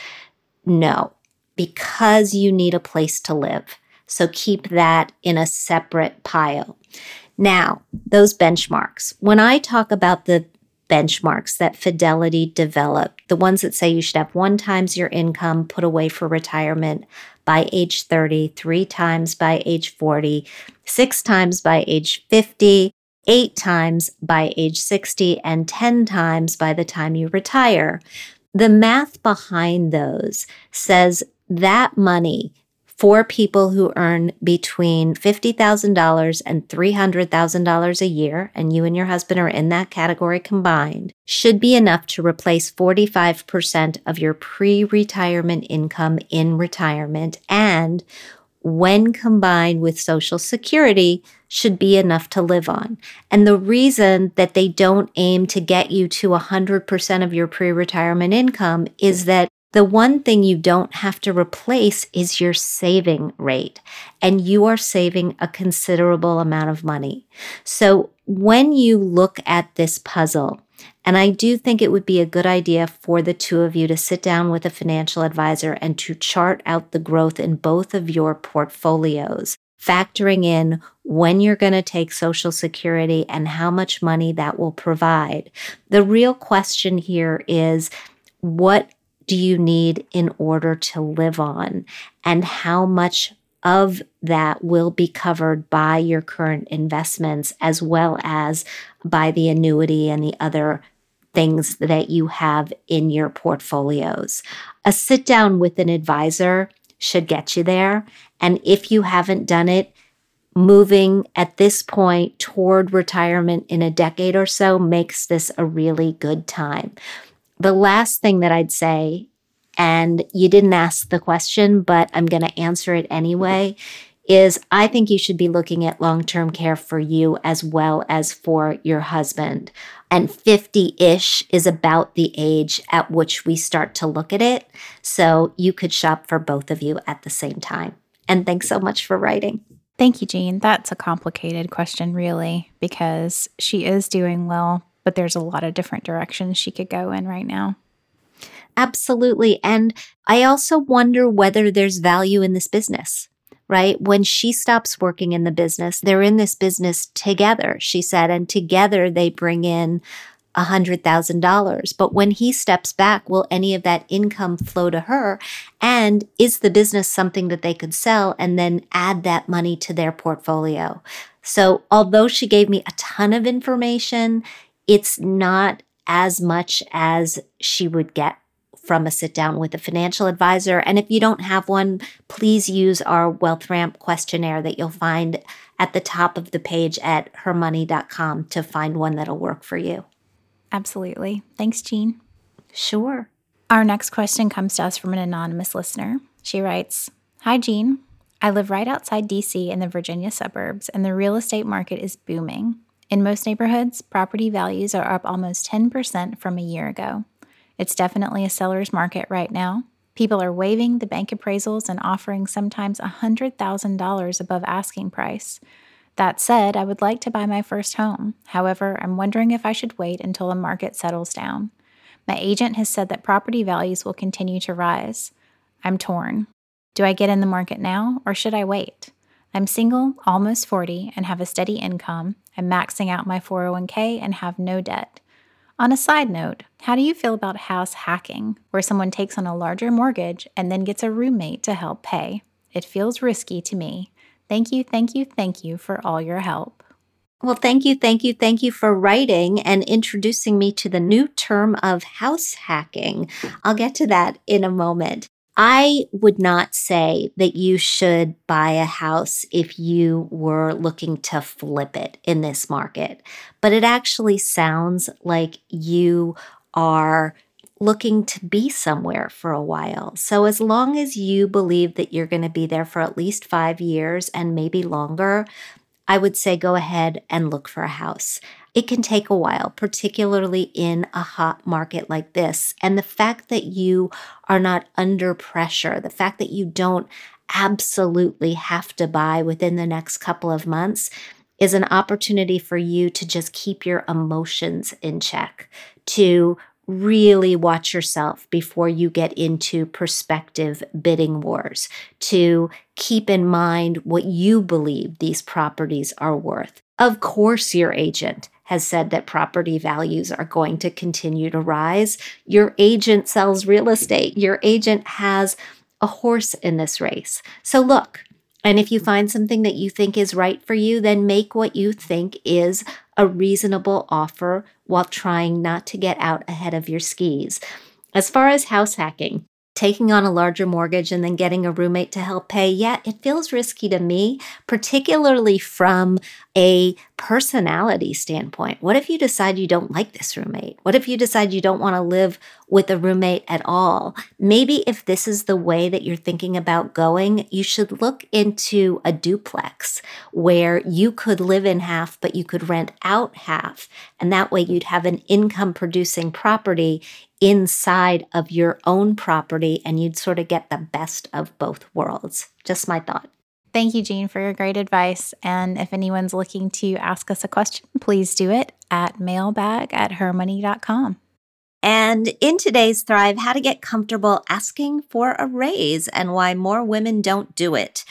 no, 0.66 1.14
because 1.56 2.34
you 2.34 2.52
need 2.52 2.74
a 2.74 2.80
place 2.80 3.20
to 3.22 3.34
live. 3.34 3.78
So 4.08 4.28
keep 4.32 4.70
that 4.70 5.12
in 5.22 5.38
a 5.38 5.46
separate 5.46 6.24
pile. 6.24 6.78
Now, 7.40 7.84
those 8.06 8.38
benchmarks. 8.38 9.14
When 9.22 9.40
I 9.40 9.60
talk 9.60 9.94
about 9.94 10.26
the 10.26 10.46
benchmarks 10.90 11.58
that 11.58 11.78
Fidelity 11.78 12.52
developed, 12.54 13.30
the 13.30 13.38
ones 13.38 13.62
that 13.62 13.74
say 13.74 13.88
you 13.88 14.02
should 14.02 14.18
have 14.18 14.36
one 14.36 14.58
times 14.58 14.98
your 14.98 15.08
income 15.08 15.66
put 15.66 15.86
away 15.86 16.10
for 16.10 16.28
retirement 16.28 17.06
by 17.46 17.70
age 17.72 18.04
30, 18.04 18.50
three 18.58 18.84
times 18.84 19.36
by 19.36 19.64
age 19.66 19.96
40, 19.96 20.46
six 20.84 21.24
times 21.24 21.62
by 21.62 21.86
age 21.88 22.26
50, 22.28 22.92
eight 23.28 23.56
times 23.56 24.10
by 24.22 24.54
age 24.58 24.78
60, 24.78 25.40
and 25.40 25.66
10 25.66 26.06
times 26.06 26.58
by 26.58 26.74
the 26.74 26.84
time 26.84 27.16
you 27.16 27.30
retire. 27.30 28.02
The 28.54 28.68
math 28.68 29.24
behind 29.24 29.94
those 29.94 30.46
says 30.72 31.24
that 31.48 31.96
money 31.96 32.52
for 33.00 33.24
people 33.24 33.70
who 33.70 33.94
earn 33.96 34.34
between 34.44 35.16
$50,000 35.16 36.42
and 36.46 36.68
$300,000 36.68 38.02
a 38.02 38.06
year, 38.06 38.52
and 38.54 38.74
you 38.74 38.84
and 38.84 38.94
your 38.94 39.06
husband 39.06 39.40
are 39.40 39.48
in 39.48 39.70
that 39.70 39.90
category 39.90 40.42
combined, 40.42 41.14
should 41.24 41.62
be 41.62 41.76
enough 41.76 42.06
to 42.08 42.22
replace 42.22 42.70
45% 42.70 44.00
of 44.06 44.20
your 44.20 44.34
pre 44.34 44.84
retirement 44.84 45.66
income 45.70 46.20
in 46.30 46.58
retirement. 46.58 47.40
And 47.48 48.04
when 48.62 49.14
combined 49.14 49.80
with 49.80 49.98
Social 49.98 50.38
Security, 50.38 51.24
should 51.48 51.80
be 51.80 51.96
enough 51.96 52.30
to 52.32 52.42
live 52.42 52.68
on. 52.68 52.98
And 53.32 53.48
the 53.48 53.58
reason 53.58 54.34
that 54.36 54.56
they 54.56 54.68
don't 54.68 55.10
aim 55.16 55.48
to 55.48 55.62
get 55.62 55.90
you 55.90 56.10
to 56.10 56.30
100% 56.30 57.24
of 57.24 57.34
your 57.34 57.48
pre 57.48 57.72
retirement 57.72 58.34
income 58.34 58.88
is 58.98 59.24
that 59.24 59.48
the 59.72 59.84
one 59.84 60.22
thing 60.22 60.44
you 60.44 60.58
don't 60.58 60.96
have 60.96 61.20
to 61.22 61.34
replace 61.34 62.08
is 62.12 62.42
your 62.42 62.54
saving 62.54 63.34
rate, 63.38 63.82
and 64.22 64.42
you 64.42 64.66
are 64.66 64.78
saving 64.78 65.36
a 65.40 65.48
considerable 65.48 66.40
amount 66.40 66.70
of 66.70 66.84
money. 66.84 67.28
So 67.64 68.10
when 68.26 68.74
you 68.74 68.98
look 68.98 69.40
at 69.46 69.76
this 69.76 70.00
puzzle, 70.00 70.62
and 71.06 71.18
I 71.18 71.30
do 71.30 71.58
think 71.58 71.82
it 71.82 71.92
would 71.92 72.06
be 72.06 72.20
a 72.20 72.26
good 72.26 72.46
idea 72.46 72.88
for 72.88 73.22
the 73.22 73.34
two 73.34 73.62
of 73.62 73.76
you 73.76 73.88
to 73.88 73.98
sit 73.98 74.22
down 74.22 74.50
with 74.50 74.66
a 74.66 74.70
financial 74.70 75.24
advisor 75.24 75.74
and 75.74 75.98
to 76.00 76.16
chart 76.16 76.62
out 76.66 76.92
the 76.92 77.00
growth 77.00 77.40
in 77.40 77.56
both 77.56 77.94
of 77.94 78.10
your 78.10 78.34
portfolios, 78.34 79.58
factoring 79.80 80.44
in 80.44 80.82
when 81.04 81.42
you're 81.42 81.56
going 81.56 81.74
to 81.74 81.82
take 81.82 82.12
Social 82.12 82.52
Security 82.52 83.26
and 83.30 83.48
how 83.48 83.72
much 83.72 84.02
money 84.02 84.32
that 84.34 84.60
will 84.60 84.72
provide. 84.72 85.52
The 85.90 86.04
real 86.04 86.34
question 86.34 86.98
here 86.98 87.44
is 87.48 87.90
what 88.42 88.90
do 89.30 89.38
you 89.38 89.58
need 89.58 90.06
in 90.12 90.34
order 90.38 90.76
to 90.76 91.00
live 91.02 91.40
on? 91.40 91.86
And 92.26 92.44
how 92.44 92.86
much 92.86 93.34
of 93.64 94.02
that 94.22 94.64
will 94.64 94.90
be 94.90 95.08
covered 95.08 95.70
by 95.70 95.98
your 95.98 96.22
current 96.22 96.68
investments 96.70 97.54
as 97.62 97.82
well 97.82 98.18
as 98.24 98.66
by 99.06 99.32
the 99.32 99.50
annuity 99.50 100.10
and 100.10 100.24
the 100.24 100.34
other 100.40 100.82
things 101.34 101.78
that 101.78 102.10
you 102.10 102.28
have 102.28 102.74
in 102.88 103.10
your 103.10 103.30
portfolios. 103.30 104.42
A 104.84 104.92
sit 104.92 105.26
down 105.26 105.60
with 105.60 105.78
an 105.78 105.90
advisor 105.90 106.70
should 106.98 107.28
get 107.28 107.56
you 107.56 107.64
there. 107.64 108.06
And 108.42 108.60
if 108.64 108.92
you 108.92 109.04
haven't 109.04 109.46
done 109.46 109.70
it, 109.70 109.94
moving 110.56 111.28
at 111.36 111.58
this 111.58 111.84
point 111.84 112.40
toward 112.40 112.94
retirement 112.94 113.66
in 113.70 113.82
a 113.82 113.92
decade 113.92 114.36
or 114.36 114.46
so 114.46 114.80
makes 114.80 115.26
this 115.26 115.52
a 115.58 115.66
really 115.66 116.14
good 116.14 116.48
time. 116.48 116.96
The 117.60 117.74
last 117.74 118.22
thing 118.22 118.40
that 118.40 118.52
I'd 118.52 118.72
say, 118.72 119.28
and 119.78 120.24
you 120.34 120.50
didn't 120.50 120.74
ask 120.74 121.10
the 121.10 121.20
question, 121.20 121.82
but 121.82 122.10
I'm 122.14 122.26
going 122.26 122.44
to 122.44 122.60
answer 122.60 122.96
it 122.96 123.08
anyway, 123.10 123.76
is 124.30 124.60
I 124.72 124.88
think 124.88 125.10
you 125.10 125.18
should 125.18 125.38
be 125.38 125.50
looking 125.50 125.84
at 125.86 126.00
long 126.00 126.24
term 126.24 126.52
care 126.52 126.76
for 126.76 127.00
you 127.00 127.38
as 127.44 127.64
well 127.64 128.06
as 128.08 128.32
for 128.32 128.78
your 128.84 129.00
husband. 129.00 129.72
And 130.12 130.32
50 130.32 130.96
ish 131.00 131.44
is 131.50 131.66
about 131.66 132.16
the 132.16 132.34
age 132.38 132.82
at 132.92 133.10
which 133.10 133.46
we 133.46 133.56
start 133.56 133.96
to 133.96 134.08
look 134.08 134.32
at 134.32 134.42
it. 134.42 134.66
So 135.02 135.54
you 135.58 135.74
could 135.74 135.92
shop 135.92 136.28
for 136.28 136.40
both 136.40 136.70
of 136.70 136.82
you 136.82 137.00
at 137.08 137.24
the 137.24 137.30
same 137.30 137.60
time. 137.60 137.96
And 138.28 138.46
thanks 138.46 138.68
so 138.68 138.80
much 138.80 139.06
for 139.06 139.18
writing. 139.18 139.66
Thank 139.98 140.22
you, 140.22 140.28
Jean. 140.28 140.60
That's 140.60 140.92
a 140.92 140.96
complicated 140.96 141.72
question, 141.72 142.14
really, 142.14 142.72
because 142.80 143.50
she 143.60 143.86
is 143.86 144.08
doing 144.08 144.46
well, 144.46 144.86
but 145.10 145.16
there's 145.16 145.36
a 145.36 145.40
lot 145.40 145.64
of 145.64 145.74
different 145.74 146.04
directions 146.04 146.56
she 146.56 146.70
could 146.70 146.88
go 146.88 147.12
in 147.12 147.28
right 147.28 147.48
now. 147.48 147.76
Absolutely. 148.78 149.60
And 149.64 149.92
I 150.28 150.44
also 150.44 150.78
wonder 150.78 151.28
whether 151.28 151.72
there's 151.72 151.98
value 151.98 152.44
in 152.44 152.54
this 152.54 152.68
business, 152.68 153.28
right? 153.68 154.00
When 154.00 154.22
she 154.22 154.54
stops 154.54 155.02
working 155.02 155.32
in 155.32 155.46
the 155.46 155.52
business, 155.52 156.00
they're 156.00 156.22
in 156.22 156.38
this 156.38 156.54
business 156.54 157.08
together, 157.16 157.78
she 157.80 158.04
said, 158.04 158.30
and 158.30 158.48
together 158.48 159.10
they 159.10 159.32
bring 159.32 159.64
in 159.64 160.04
a 160.54 160.66
$100,000. 160.66 161.98
But 161.98 162.14
when 162.14 162.30
he 162.30 162.52
steps 162.52 162.94
back, 162.94 163.28
will 163.28 163.48
any 163.50 163.74
of 163.74 163.82
that 163.82 164.06
income 164.10 164.60
flow 164.60 164.92
to 164.92 165.00
her? 165.00 165.40
And 165.82 166.28
is 166.38 166.60
the 166.60 166.70
business 166.70 167.08
something 167.08 167.48
that 167.48 167.64
they 167.64 167.74
could 167.74 167.96
sell 167.96 168.36
and 168.38 168.60
then 168.60 168.86
add 168.92 169.24
that 169.24 169.50
money 169.50 169.76
to 169.78 169.92
their 169.92 170.12
portfolio? 170.12 171.02
So, 171.42 171.82
although 171.90 172.28
she 172.28 172.46
gave 172.46 172.70
me 172.70 172.84
a 172.86 172.92
ton 172.96 173.34
of 173.34 173.48
information, 173.48 174.44
it's 174.90 175.20
not 175.20 175.84
as 176.08 176.42
much 176.42 176.82
as 176.92 177.40
she 177.62 177.88
would 177.88 178.16
get 178.16 178.40
from 178.84 179.06
a 179.06 179.12
sit 179.12 179.36
down 179.36 179.60
with 179.60 179.76
a 179.76 179.78
financial 179.78 180.26
advisor. 180.26 180.80
And 180.80 180.98
if 180.98 181.06
you 181.10 181.20
don't 181.20 181.42
have 181.42 181.70
one, 181.70 182.02
please 182.28 182.68
use 182.68 183.04
our 183.04 183.32
WealthRamp 183.32 184.00
questionnaire 184.00 184.64
that 184.64 184.80
you'll 184.80 184.90
find 184.90 185.44
at 185.78 185.94
the 185.94 186.00
top 186.00 186.40
of 186.40 186.50
the 186.50 186.60
page 186.60 186.98
at 187.04 187.32
hermoney.com 187.44 188.46
to 188.46 188.64
find 188.64 188.98
one 188.98 189.16
that'll 189.16 189.38
work 189.38 189.64
for 189.64 189.78
you. 189.78 190.06
Absolutely. 190.72 191.44
Thanks, 191.56 191.84
Jean. 191.84 192.20
Sure. 192.74 193.30
Our 193.70 193.84
next 193.84 194.10
question 194.10 194.50
comes 194.50 194.76
to 194.78 194.84
us 194.84 194.98
from 194.98 195.14
an 195.14 195.20
anonymous 195.20 195.76
listener. 195.76 196.20
She 196.42 196.62
writes 196.62 197.12
Hi, 197.42 197.60
Jean. 197.60 198.00
I 198.42 198.50
live 198.50 198.72
right 198.72 198.88
outside 198.88 199.30
DC 199.30 199.70
in 199.70 199.80
the 199.80 199.88
Virginia 199.88 200.32
suburbs, 200.32 200.90
and 200.90 201.06
the 201.06 201.14
real 201.14 201.36
estate 201.36 201.68
market 201.68 202.00
is 202.00 202.16
booming. 202.16 202.80
In 203.10 203.24
most 203.24 203.48
neighborhoods, 203.48 204.04
property 204.04 204.52
values 204.52 204.94
are 204.94 205.12
up 205.12 205.26
almost 205.26 205.68
10% 205.72 206.38
from 206.38 206.58
a 206.60 206.64
year 206.64 206.88
ago. 206.88 207.26
It's 207.80 207.96
definitely 207.96 208.46
a 208.46 208.52
seller's 208.52 208.94
market 208.94 209.26
right 209.30 209.50
now. 209.50 209.84
People 210.14 210.44
are 210.44 210.54
waiving 210.54 211.00
the 211.00 211.08
bank 211.08 211.30
appraisals 211.30 211.90
and 211.90 212.00
offering 212.04 212.46
sometimes 212.46 213.00
$100,000 213.00 214.40
above 214.40 214.64
asking 214.68 215.10
price. 215.10 215.60
That 216.18 216.40
said, 216.40 216.78
I 216.78 216.84
would 216.84 217.02
like 217.02 217.20
to 217.22 217.32
buy 217.32 217.48
my 217.48 217.64
first 217.64 217.96
home. 217.96 218.36
However, 218.48 219.00
I'm 219.02 219.18
wondering 219.18 219.52
if 219.52 219.66
I 219.66 219.72
should 219.72 219.98
wait 219.98 220.20
until 220.20 220.50
the 220.50 220.56
market 220.56 220.96
settles 220.96 221.34
down. 221.34 221.72
My 222.28 222.38
agent 222.38 222.76
has 222.76 222.90
said 222.90 223.10
that 223.10 223.24
property 223.24 223.64
values 223.64 224.06
will 224.06 224.14
continue 224.14 224.60
to 224.60 224.74
rise. 224.74 225.32
I'm 225.84 225.98
torn. 225.98 226.46
Do 226.94 227.06
I 227.06 227.14
get 227.14 227.30
in 227.30 227.40
the 227.40 227.48
market 227.48 227.80
now 227.80 228.22
or 228.24 228.36
should 228.36 228.54
I 228.54 228.66
wait? 228.66 229.10
I'm 229.54 229.66
single, 229.66 230.14
almost 230.28 230.68
40, 230.68 231.14
and 231.16 231.26
have 231.26 231.42
a 231.42 231.46
steady 231.46 231.78
income. 231.78 232.36
Maxing 232.62 233.10
out 233.10 233.28
my 233.28 233.40
401k 233.40 234.20
and 234.22 234.36
have 234.36 234.58
no 234.60 234.82
debt. 234.82 235.20
On 235.78 235.92
a 235.92 235.98
side 235.98 236.30
note, 236.30 236.64
how 236.82 236.96
do 236.96 237.02
you 237.02 237.14
feel 237.14 237.34
about 237.34 237.56
house 237.56 237.94
hacking, 237.94 238.58
where 238.72 238.82
someone 238.82 239.12
takes 239.12 239.38
on 239.38 239.48
a 239.48 239.56
larger 239.56 239.90
mortgage 239.90 240.48
and 240.58 240.72
then 240.72 240.84
gets 240.84 241.04
a 241.04 241.12
roommate 241.12 241.64
to 241.64 241.74
help 241.74 242.04
pay? 242.04 242.44
It 242.74 242.84
feels 242.84 243.22
risky 243.22 243.62
to 243.62 243.76
me. 243.76 244.12
Thank 244.50 244.72
you, 244.72 244.84
thank 244.84 245.16
you, 245.16 245.24
thank 245.24 245.64
you 245.64 245.78
for 245.78 246.06
all 246.06 246.22
your 246.22 246.40
help. 246.40 246.84
Well, 247.42 247.56
thank 247.56 247.86
you, 247.86 247.96
thank 247.96 248.26
you, 248.26 248.34
thank 248.34 248.62
you 248.62 248.72
for 248.72 248.94
writing 248.94 249.62
and 249.62 249.84
introducing 249.86 250.58
me 250.58 250.74
to 250.74 250.90
the 250.90 251.00
new 251.00 251.30
term 251.30 251.78
of 251.82 252.04
house 252.04 252.56
hacking. 252.56 253.30
I'll 253.64 253.76
get 253.76 253.96
to 253.96 254.08
that 254.08 254.40
in 254.46 254.66
a 254.66 254.70
moment. 254.70 255.30
I 255.62 256.06
would 256.14 256.40
not 256.40 256.74
say 256.74 257.34
that 257.36 257.54
you 257.54 257.78
should 257.78 258.36
buy 258.48 258.72
a 258.72 258.86
house 258.86 259.46
if 259.52 259.78
you 259.78 260.30
were 260.32 260.74
looking 260.74 261.18
to 261.18 261.42
flip 261.42 261.98
it 261.98 262.18
in 262.24 262.40
this 262.40 262.70
market, 262.70 263.22
but 263.60 263.74
it 263.74 263.84
actually 263.84 264.38
sounds 264.38 265.10
like 265.22 265.58
you 265.68 266.38
are 266.74 267.36
looking 267.78 268.24
to 268.28 268.46
be 268.46 268.70
somewhere 268.70 269.30
for 269.30 269.52
a 269.52 269.62
while. 269.62 270.16
So, 270.16 270.46
as 270.46 270.62
long 270.62 270.98
as 270.98 271.18
you 271.18 271.46
believe 271.46 271.96
that 271.96 272.14
you're 272.14 272.26
going 272.26 272.44
to 272.44 272.50
be 272.50 272.66
there 272.66 272.86
for 272.86 273.02
at 273.02 273.18
least 273.18 273.44
five 273.44 273.82
years 273.82 274.30
and 274.30 274.56
maybe 274.56 274.82
longer, 274.82 275.46
I 276.08 276.20
would 276.20 276.38
say 276.38 276.56
go 276.56 276.76
ahead 276.76 277.22
and 277.30 277.52
look 277.52 277.68
for 277.68 277.84
a 277.84 277.90
house. 277.90 278.40
It 278.74 278.88
can 278.88 279.02
take 279.02 279.30
a 279.30 279.38
while, 279.38 279.74
particularly 279.76 280.72
in 280.74 281.08
a 281.14 281.22
hot 281.22 281.66
market 281.66 282.10
like 282.10 282.34
this. 282.34 282.74
And 282.82 282.98
the 282.98 283.04
fact 283.04 283.50
that 283.50 283.64
you 283.64 284.12
are 284.48 284.60
not 284.60 284.86
under 284.96 285.34
pressure, 285.34 286.00
the 286.00 286.10
fact 286.10 286.40
that 286.40 286.52
you 286.52 286.66
don't 286.66 287.08
absolutely 287.54 288.54
have 288.54 288.96
to 288.96 289.08
buy 289.08 289.42
within 289.42 289.76
the 289.76 289.88
next 289.88 290.20
couple 290.20 290.52
of 290.52 290.68
months 290.68 291.10
is 291.58 291.74
an 291.74 291.84
opportunity 291.86 292.60
for 292.60 292.78
you 292.78 293.10
to 293.10 293.28
just 293.28 293.54
keep 293.54 293.86
your 293.86 294.06
emotions 294.08 294.94
in 295.02 295.20
check, 295.20 295.70
to 296.06 296.58
really 296.90 297.56
watch 297.56 297.94
yourself 297.94 298.50
before 298.50 298.90
you 298.90 299.10
get 299.10 299.32
into 299.34 299.86
prospective 299.86 300.84
bidding 301.00 301.40
wars, 301.40 301.88
to 302.20 302.70
keep 302.96 303.30
in 303.30 303.46
mind 303.46 303.98
what 303.98 304.26
you 304.26 304.62
believe 304.62 305.20
these 305.20 305.42
properties 305.42 306.14
are 306.18 306.36
worth. 306.36 306.82
Of 306.98 307.20
course, 307.20 307.76
your 307.76 307.94
agent 307.94 308.50
has 308.64 308.86
said 308.86 309.12
that 309.12 309.26
property 309.26 309.78
values 309.78 310.32
are 310.32 310.46
going 310.46 310.78
to 310.80 310.90
continue 310.90 311.50
to 311.50 311.60
rise. 311.60 312.18
Your 312.46 312.74
agent 312.78 313.28
sells 313.28 313.66
real 313.66 313.90
estate. 313.90 314.38
Your 314.38 314.60
agent 314.64 315.08
has 315.08 315.56
a 316.02 316.08
horse 316.08 316.56
in 316.56 316.78
this 316.78 317.00
race. 317.00 317.42
So, 317.64 317.82
look, 317.82 318.22
and 318.64 318.80
if 318.80 318.92
you 318.92 319.00
find 319.00 319.32
something 319.32 319.62
that 319.62 319.76
you 319.76 319.90
think 319.90 320.18
is 320.18 320.34
right 320.34 320.62
for 320.62 320.74
you, 320.74 321.02
then 321.02 321.26
make 321.26 321.56
what 321.56 321.76
you 321.76 321.94
think 321.94 322.38
is 322.44 322.84
a 323.16 323.26
reasonable 323.26 324.06
offer 324.10 324.66
while 324.90 325.06
trying 325.06 325.62
not 325.62 325.86
to 325.86 325.98
get 325.98 326.18
out 326.20 326.44
ahead 326.50 326.74
of 326.74 326.90
your 326.90 327.00
skis. 327.00 327.60
As 328.14 328.30
far 328.30 328.50
as 328.50 328.66
house 328.66 328.96
hacking, 328.96 329.46
taking 329.80 330.12
on 330.12 330.26
a 330.26 330.32
larger 330.32 330.66
mortgage 330.66 331.10
and 331.10 331.24
then 331.24 331.38
getting 331.38 331.66
a 331.66 331.72
roommate 331.72 332.12
to 332.12 332.20
help 332.20 332.50
pay, 332.50 332.70
yeah, 332.70 333.00
it 333.06 333.22
feels 333.22 333.54
risky 333.54 333.88
to 333.88 333.98
me, 333.98 334.38
particularly 334.68 335.58
from 335.58 336.20
a 336.58 336.94
personality 337.16 338.14
standpoint. 338.14 338.82
What 338.82 338.98
if 338.98 339.10
you 339.10 339.18
decide 339.18 339.58
you 339.58 339.68
don't 339.68 339.92
like 339.92 340.12
this 340.12 340.36
roommate? 340.36 340.80
What 340.84 340.96
if 340.96 341.08
you 341.08 341.16
decide 341.16 341.54
you 341.54 341.62
don't 341.62 341.80
want 341.80 341.96
to 341.96 342.02
live 342.02 342.38
with 342.68 342.90
a 342.90 342.98
roommate 342.98 343.46
at 343.48 343.62
all? 343.64 344.18
Maybe 344.38 344.84
if 344.86 345.06
this 345.06 345.30
is 345.30 345.46
the 345.46 345.56
way 345.56 345.88
that 345.88 346.04
you're 346.04 346.18
thinking 346.18 346.58
about 346.58 346.94
going, 346.94 347.48
you 347.50 347.64
should 347.64 348.02
look 348.02 348.26
into 348.34 349.00
a 349.06 349.14
duplex 349.14 350.02
where 350.34 350.82
you 350.86 351.14
could 351.14 351.40
live 351.40 351.66
in 351.66 351.80
half, 351.80 352.20
but 352.20 352.36
you 352.36 352.44
could 352.44 352.68
rent 352.68 352.92
out 353.04 353.34
half. 353.38 353.88
And 354.20 354.32
that 354.34 354.52
way 354.52 354.60
you'd 354.60 354.84
have 354.84 355.06
an 355.06 355.20
income 355.30 355.74
producing 355.74 356.34
property 356.34 357.02
inside 357.42 358.26
of 358.34 358.52
your 358.52 358.80
own 358.86 359.16
property 359.16 359.82
and 359.86 360.02
you'd 360.02 360.18
sort 360.18 360.40
of 360.40 360.48
get 360.48 360.70
the 360.70 360.78
best 360.78 361.28
of 361.34 361.58
both 361.58 361.86
worlds. 361.94 362.50
Just 362.64 362.88
my 362.88 363.00
thought. 363.00 363.30
Thank 363.74 363.94
you, 363.94 364.02
Jean, 364.02 364.28
for 364.28 364.40
your 364.40 364.54
great 364.54 364.78
advice. 364.78 365.34
And 365.44 365.78
if 365.78 365.94
anyone's 365.94 366.34
looking 366.34 366.70
to 366.72 366.96
ask 366.96 367.30
us 367.30 367.44
a 367.44 367.48
question, 367.48 367.88
please 368.02 368.34
do 368.36 368.50
it 368.50 368.72
at 368.90 369.20
mailbag 369.20 369.94
at 369.94 370.14
hermoney.com. 370.14 371.18
And 371.82 372.34
in 372.42 372.58
today's 372.58 373.04
Thrive, 373.04 373.38
how 373.38 373.54
to 373.54 373.62
get 373.62 373.82
comfortable 373.82 374.44
asking 374.50 375.04
for 375.04 375.36
a 375.40 375.48
raise 375.48 376.08
and 376.10 376.34
why 376.34 376.54
more 376.54 376.84
women 376.84 377.22
don't 377.22 377.56
do 377.56 377.76
it. 377.76 378.04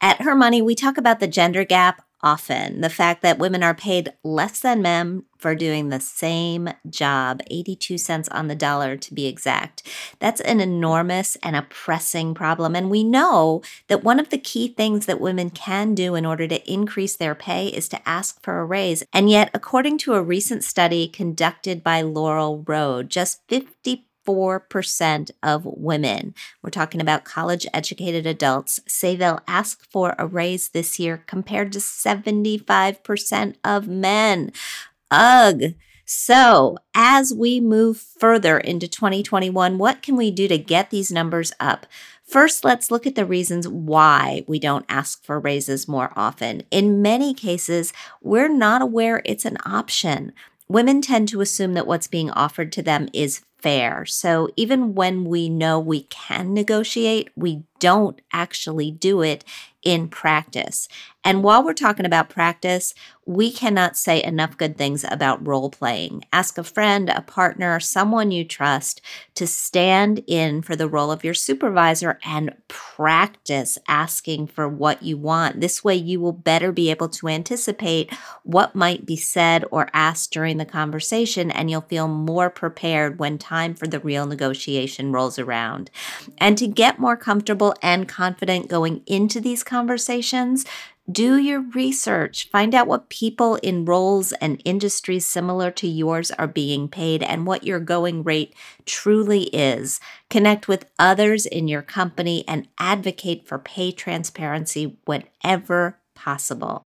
At 0.00 0.22
Her 0.22 0.36
Money, 0.36 0.62
we 0.62 0.74
talk 0.74 0.96
about 0.98 1.18
the 1.18 1.26
gender 1.26 1.64
gap 1.64 2.05
often. 2.26 2.80
The 2.80 2.90
fact 2.90 3.22
that 3.22 3.38
women 3.38 3.62
are 3.62 3.72
paid 3.72 4.12
less 4.24 4.58
than 4.58 4.82
men 4.82 5.22
for 5.38 5.54
doing 5.54 5.90
the 5.90 6.00
same 6.00 6.68
job, 6.88 7.40
82 7.50 7.98
cents 7.98 8.28
on 8.30 8.48
the 8.48 8.56
dollar 8.56 8.96
to 8.96 9.14
be 9.14 9.26
exact. 9.26 9.84
That's 10.18 10.40
an 10.40 10.60
enormous 10.60 11.36
and 11.36 11.54
a 11.54 11.62
pressing 11.62 12.34
problem. 12.34 12.74
And 12.74 12.90
we 12.90 13.04
know 13.04 13.62
that 13.86 14.02
one 14.02 14.18
of 14.18 14.30
the 14.30 14.38
key 14.38 14.66
things 14.66 15.06
that 15.06 15.20
women 15.20 15.50
can 15.50 15.94
do 15.94 16.16
in 16.16 16.26
order 16.26 16.48
to 16.48 16.72
increase 16.72 17.14
their 17.14 17.36
pay 17.36 17.68
is 17.68 17.88
to 17.90 18.08
ask 18.08 18.42
for 18.42 18.58
a 18.58 18.64
raise. 18.64 19.04
And 19.12 19.30
yet, 19.30 19.50
according 19.54 19.98
to 19.98 20.14
a 20.14 20.22
recent 20.22 20.64
study 20.64 21.06
conducted 21.06 21.84
by 21.84 22.02
Laurel 22.02 22.64
Road, 22.66 23.08
just 23.08 23.42
50 23.48 24.05
4% 24.26 25.30
of 25.42 25.64
women, 25.64 26.34
we're 26.62 26.70
talking 26.70 27.00
about 27.00 27.24
college 27.24 27.66
educated 27.72 28.26
adults, 28.26 28.80
say 28.86 29.14
they'll 29.14 29.40
ask 29.46 29.88
for 29.90 30.14
a 30.18 30.26
raise 30.26 30.68
this 30.68 30.98
year 30.98 31.22
compared 31.26 31.72
to 31.72 31.78
75% 31.78 33.54
of 33.64 33.88
men. 33.88 34.52
Ugh. 35.10 35.74
So, 36.08 36.78
as 36.94 37.34
we 37.34 37.60
move 37.60 37.98
further 37.98 38.58
into 38.58 38.86
2021, 38.86 39.76
what 39.76 40.02
can 40.02 40.14
we 40.14 40.30
do 40.30 40.46
to 40.46 40.56
get 40.56 40.90
these 40.90 41.10
numbers 41.10 41.52
up? 41.58 41.84
First, 42.22 42.64
let's 42.64 42.92
look 42.92 43.06
at 43.06 43.16
the 43.16 43.24
reasons 43.24 43.66
why 43.66 44.44
we 44.46 44.60
don't 44.60 44.84
ask 44.88 45.24
for 45.24 45.40
raises 45.40 45.88
more 45.88 46.12
often. 46.14 46.62
In 46.70 47.02
many 47.02 47.34
cases, 47.34 47.92
we're 48.22 48.48
not 48.48 48.82
aware 48.82 49.20
it's 49.24 49.44
an 49.44 49.58
option. 49.64 50.32
Women 50.68 51.00
tend 51.00 51.28
to 51.28 51.40
assume 51.40 51.74
that 51.74 51.86
what's 51.86 52.08
being 52.08 52.30
offered 52.30 52.72
to 52.72 52.82
them 52.82 53.08
is 53.12 53.42
fair. 53.66 54.06
So 54.06 54.48
even 54.54 54.94
when 54.94 55.24
we 55.24 55.48
know 55.48 55.80
we 55.80 56.02
can 56.04 56.54
negotiate, 56.54 57.30
we 57.34 57.64
don't 57.80 58.20
actually 58.32 58.92
do 58.92 59.22
it 59.22 59.44
in 59.82 60.06
practice. 60.06 60.86
And 61.26 61.42
while 61.42 61.64
we're 61.64 61.74
talking 61.74 62.06
about 62.06 62.28
practice, 62.28 62.94
we 63.24 63.50
cannot 63.50 63.96
say 63.96 64.22
enough 64.22 64.56
good 64.56 64.78
things 64.78 65.04
about 65.10 65.44
role 65.44 65.68
playing. 65.68 66.24
Ask 66.32 66.56
a 66.56 66.62
friend, 66.62 67.08
a 67.08 67.20
partner, 67.20 67.80
someone 67.80 68.30
you 68.30 68.44
trust 68.44 69.00
to 69.34 69.48
stand 69.48 70.22
in 70.28 70.62
for 70.62 70.76
the 70.76 70.88
role 70.88 71.10
of 71.10 71.24
your 71.24 71.34
supervisor 71.34 72.20
and 72.24 72.54
practice 72.68 73.76
asking 73.88 74.46
for 74.46 74.68
what 74.68 75.02
you 75.02 75.16
want. 75.16 75.60
This 75.60 75.82
way, 75.82 75.96
you 75.96 76.20
will 76.20 76.32
better 76.32 76.70
be 76.70 76.90
able 76.90 77.08
to 77.08 77.26
anticipate 77.26 78.14
what 78.44 78.76
might 78.76 79.04
be 79.04 79.16
said 79.16 79.64
or 79.72 79.90
asked 79.92 80.32
during 80.32 80.58
the 80.58 80.64
conversation, 80.64 81.50
and 81.50 81.68
you'll 81.68 81.80
feel 81.80 82.06
more 82.06 82.50
prepared 82.50 83.18
when 83.18 83.36
time 83.36 83.74
for 83.74 83.88
the 83.88 83.98
real 83.98 84.26
negotiation 84.26 85.10
rolls 85.10 85.40
around. 85.40 85.90
And 86.38 86.56
to 86.58 86.68
get 86.68 87.00
more 87.00 87.16
comfortable 87.16 87.74
and 87.82 88.06
confident 88.06 88.68
going 88.68 89.02
into 89.06 89.40
these 89.40 89.64
conversations, 89.64 90.64
do 91.10 91.36
your 91.36 91.60
research. 91.60 92.48
Find 92.50 92.74
out 92.74 92.86
what 92.86 93.08
people 93.08 93.56
in 93.56 93.84
roles 93.84 94.32
and 94.32 94.60
industries 94.64 95.26
similar 95.26 95.70
to 95.72 95.86
yours 95.86 96.30
are 96.32 96.48
being 96.48 96.88
paid 96.88 97.22
and 97.22 97.46
what 97.46 97.64
your 97.64 97.80
going 97.80 98.22
rate 98.22 98.54
truly 98.84 99.44
is. 99.44 100.00
Connect 100.30 100.68
with 100.68 100.90
others 100.98 101.46
in 101.46 101.68
your 101.68 101.82
company 101.82 102.44
and 102.48 102.68
advocate 102.78 103.46
for 103.46 103.58
pay 103.58 103.92
transparency 103.92 104.96
whenever 105.04 105.98
possible. 106.14 106.85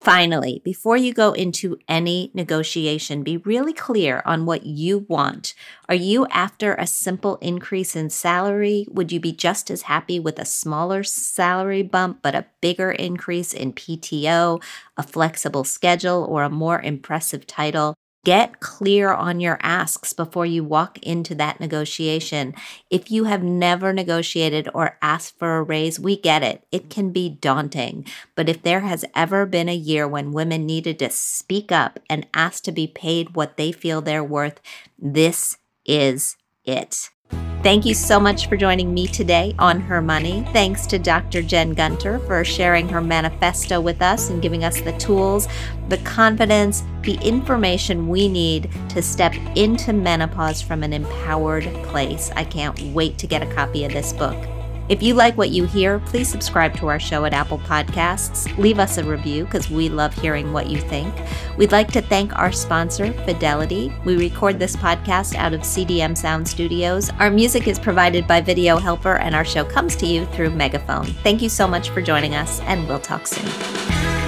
Finally, 0.00 0.62
before 0.64 0.96
you 0.96 1.12
go 1.12 1.32
into 1.32 1.76
any 1.88 2.30
negotiation, 2.32 3.24
be 3.24 3.36
really 3.38 3.72
clear 3.72 4.22
on 4.24 4.46
what 4.46 4.64
you 4.64 5.00
want. 5.08 5.54
Are 5.88 5.94
you 5.94 6.24
after 6.30 6.74
a 6.74 6.86
simple 6.86 7.36
increase 7.36 7.96
in 7.96 8.08
salary? 8.08 8.86
Would 8.90 9.10
you 9.10 9.18
be 9.18 9.32
just 9.32 9.70
as 9.70 9.82
happy 9.82 10.20
with 10.20 10.38
a 10.38 10.44
smaller 10.44 11.02
salary 11.02 11.82
bump 11.82 12.20
but 12.22 12.36
a 12.36 12.46
bigger 12.60 12.92
increase 12.92 13.52
in 13.52 13.72
PTO, 13.72 14.62
a 14.96 15.02
flexible 15.02 15.64
schedule, 15.64 16.24
or 16.24 16.44
a 16.44 16.50
more 16.50 16.80
impressive 16.80 17.44
title? 17.46 17.94
Get 18.24 18.60
clear 18.60 19.12
on 19.12 19.40
your 19.40 19.58
asks 19.62 20.12
before 20.12 20.44
you 20.44 20.64
walk 20.64 20.98
into 20.98 21.34
that 21.36 21.60
negotiation. 21.60 22.54
If 22.90 23.10
you 23.10 23.24
have 23.24 23.42
never 23.42 23.92
negotiated 23.92 24.68
or 24.74 24.98
asked 25.00 25.38
for 25.38 25.56
a 25.56 25.62
raise, 25.62 26.00
we 26.00 26.16
get 26.16 26.42
it. 26.42 26.64
It 26.72 26.90
can 26.90 27.10
be 27.10 27.28
daunting. 27.28 28.04
But 28.34 28.48
if 28.48 28.62
there 28.62 28.80
has 28.80 29.04
ever 29.14 29.46
been 29.46 29.68
a 29.68 29.74
year 29.74 30.06
when 30.06 30.32
women 30.32 30.66
needed 30.66 30.98
to 30.98 31.10
speak 31.10 31.70
up 31.72 32.00
and 32.10 32.26
ask 32.34 32.64
to 32.64 32.72
be 32.72 32.86
paid 32.86 33.36
what 33.36 33.56
they 33.56 33.72
feel 33.72 34.02
they're 34.02 34.24
worth, 34.24 34.60
this 34.98 35.56
is 35.86 36.36
it. 36.64 37.10
Thank 37.60 37.84
you 37.84 37.92
so 37.92 38.20
much 38.20 38.48
for 38.48 38.56
joining 38.56 38.94
me 38.94 39.08
today 39.08 39.52
on 39.58 39.80
Her 39.80 40.00
Money. 40.00 40.46
Thanks 40.52 40.86
to 40.86 40.98
Dr. 40.98 41.42
Jen 41.42 41.74
Gunter 41.74 42.20
for 42.20 42.44
sharing 42.44 42.88
her 42.88 43.00
manifesto 43.00 43.80
with 43.80 44.00
us 44.00 44.30
and 44.30 44.40
giving 44.40 44.62
us 44.62 44.80
the 44.80 44.92
tools, 44.92 45.48
the 45.88 45.98
confidence, 45.98 46.84
the 47.02 47.16
information 47.16 48.06
we 48.06 48.28
need 48.28 48.70
to 48.90 49.02
step 49.02 49.34
into 49.56 49.92
menopause 49.92 50.62
from 50.62 50.84
an 50.84 50.92
empowered 50.92 51.64
place. 51.82 52.30
I 52.36 52.44
can't 52.44 52.80
wait 52.94 53.18
to 53.18 53.26
get 53.26 53.42
a 53.42 53.54
copy 53.54 53.84
of 53.84 53.92
this 53.92 54.12
book. 54.12 54.38
If 54.88 55.02
you 55.02 55.12
like 55.12 55.36
what 55.36 55.50
you 55.50 55.66
hear, 55.66 55.98
please 55.98 56.28
subscribe 56.28 56.74
to 56.76 56.88
our 56.88 56.98
show 56.98 57.26
at 57.26 57.34
Apple 57.34 57.58
Podcasts. 57.58 58.56
Leave 58.56 58.78
us 58.78 58.96
a 58.96 59.04
review 59.04 59.44
because 59.44 59.68
we 59.68 59.90
love 59.90 60.14
hearing 60.14 60.50
what 60.52 60.68
you 60.70 60.80
think. 60.80 61.14
We'd 61.58 61.72
like 61.72 61.92
to 61.92 62.00
thank 62.00 62.34
our 62.38 62.50
sponsor, 62.50 63.12
Fidelity. 63.12 63.92
We 64.06 64.16
record 64.16 64.58
this 64.58 64.76
podcast 64.76 65.34
out 65.34 65.52
of 65.52 65.60
CDM 65.60 66.16
Sound 66.16 66.48
Studios. 66.48 67.10
Our 67.18 67.30
music 67.30 67.68
is 67.68 67.78
provided 67.78 68.26
by 68.26 68.40
Video 68.40 68.78
Helper, 68.78 69.18
and 69.18 69.34
our 69.34 69.44
show 69.44 69.64
comes 69.64 69.94
to 69.96 70.06
you 70.06 70.24
through 70.26 70.50
Megaphone. 70.50 71.06
Thank 71.22 71.42
you 71.42 71.50
so 71.50 71.68
much 71.68 71.90
for 71.90 72.00
joining 72.00 72.34
us, 72.34 72.60
and 72.60 72.88
we'll 72.88 72.98
talk 72.98 73.26
soon. 73.26 74.27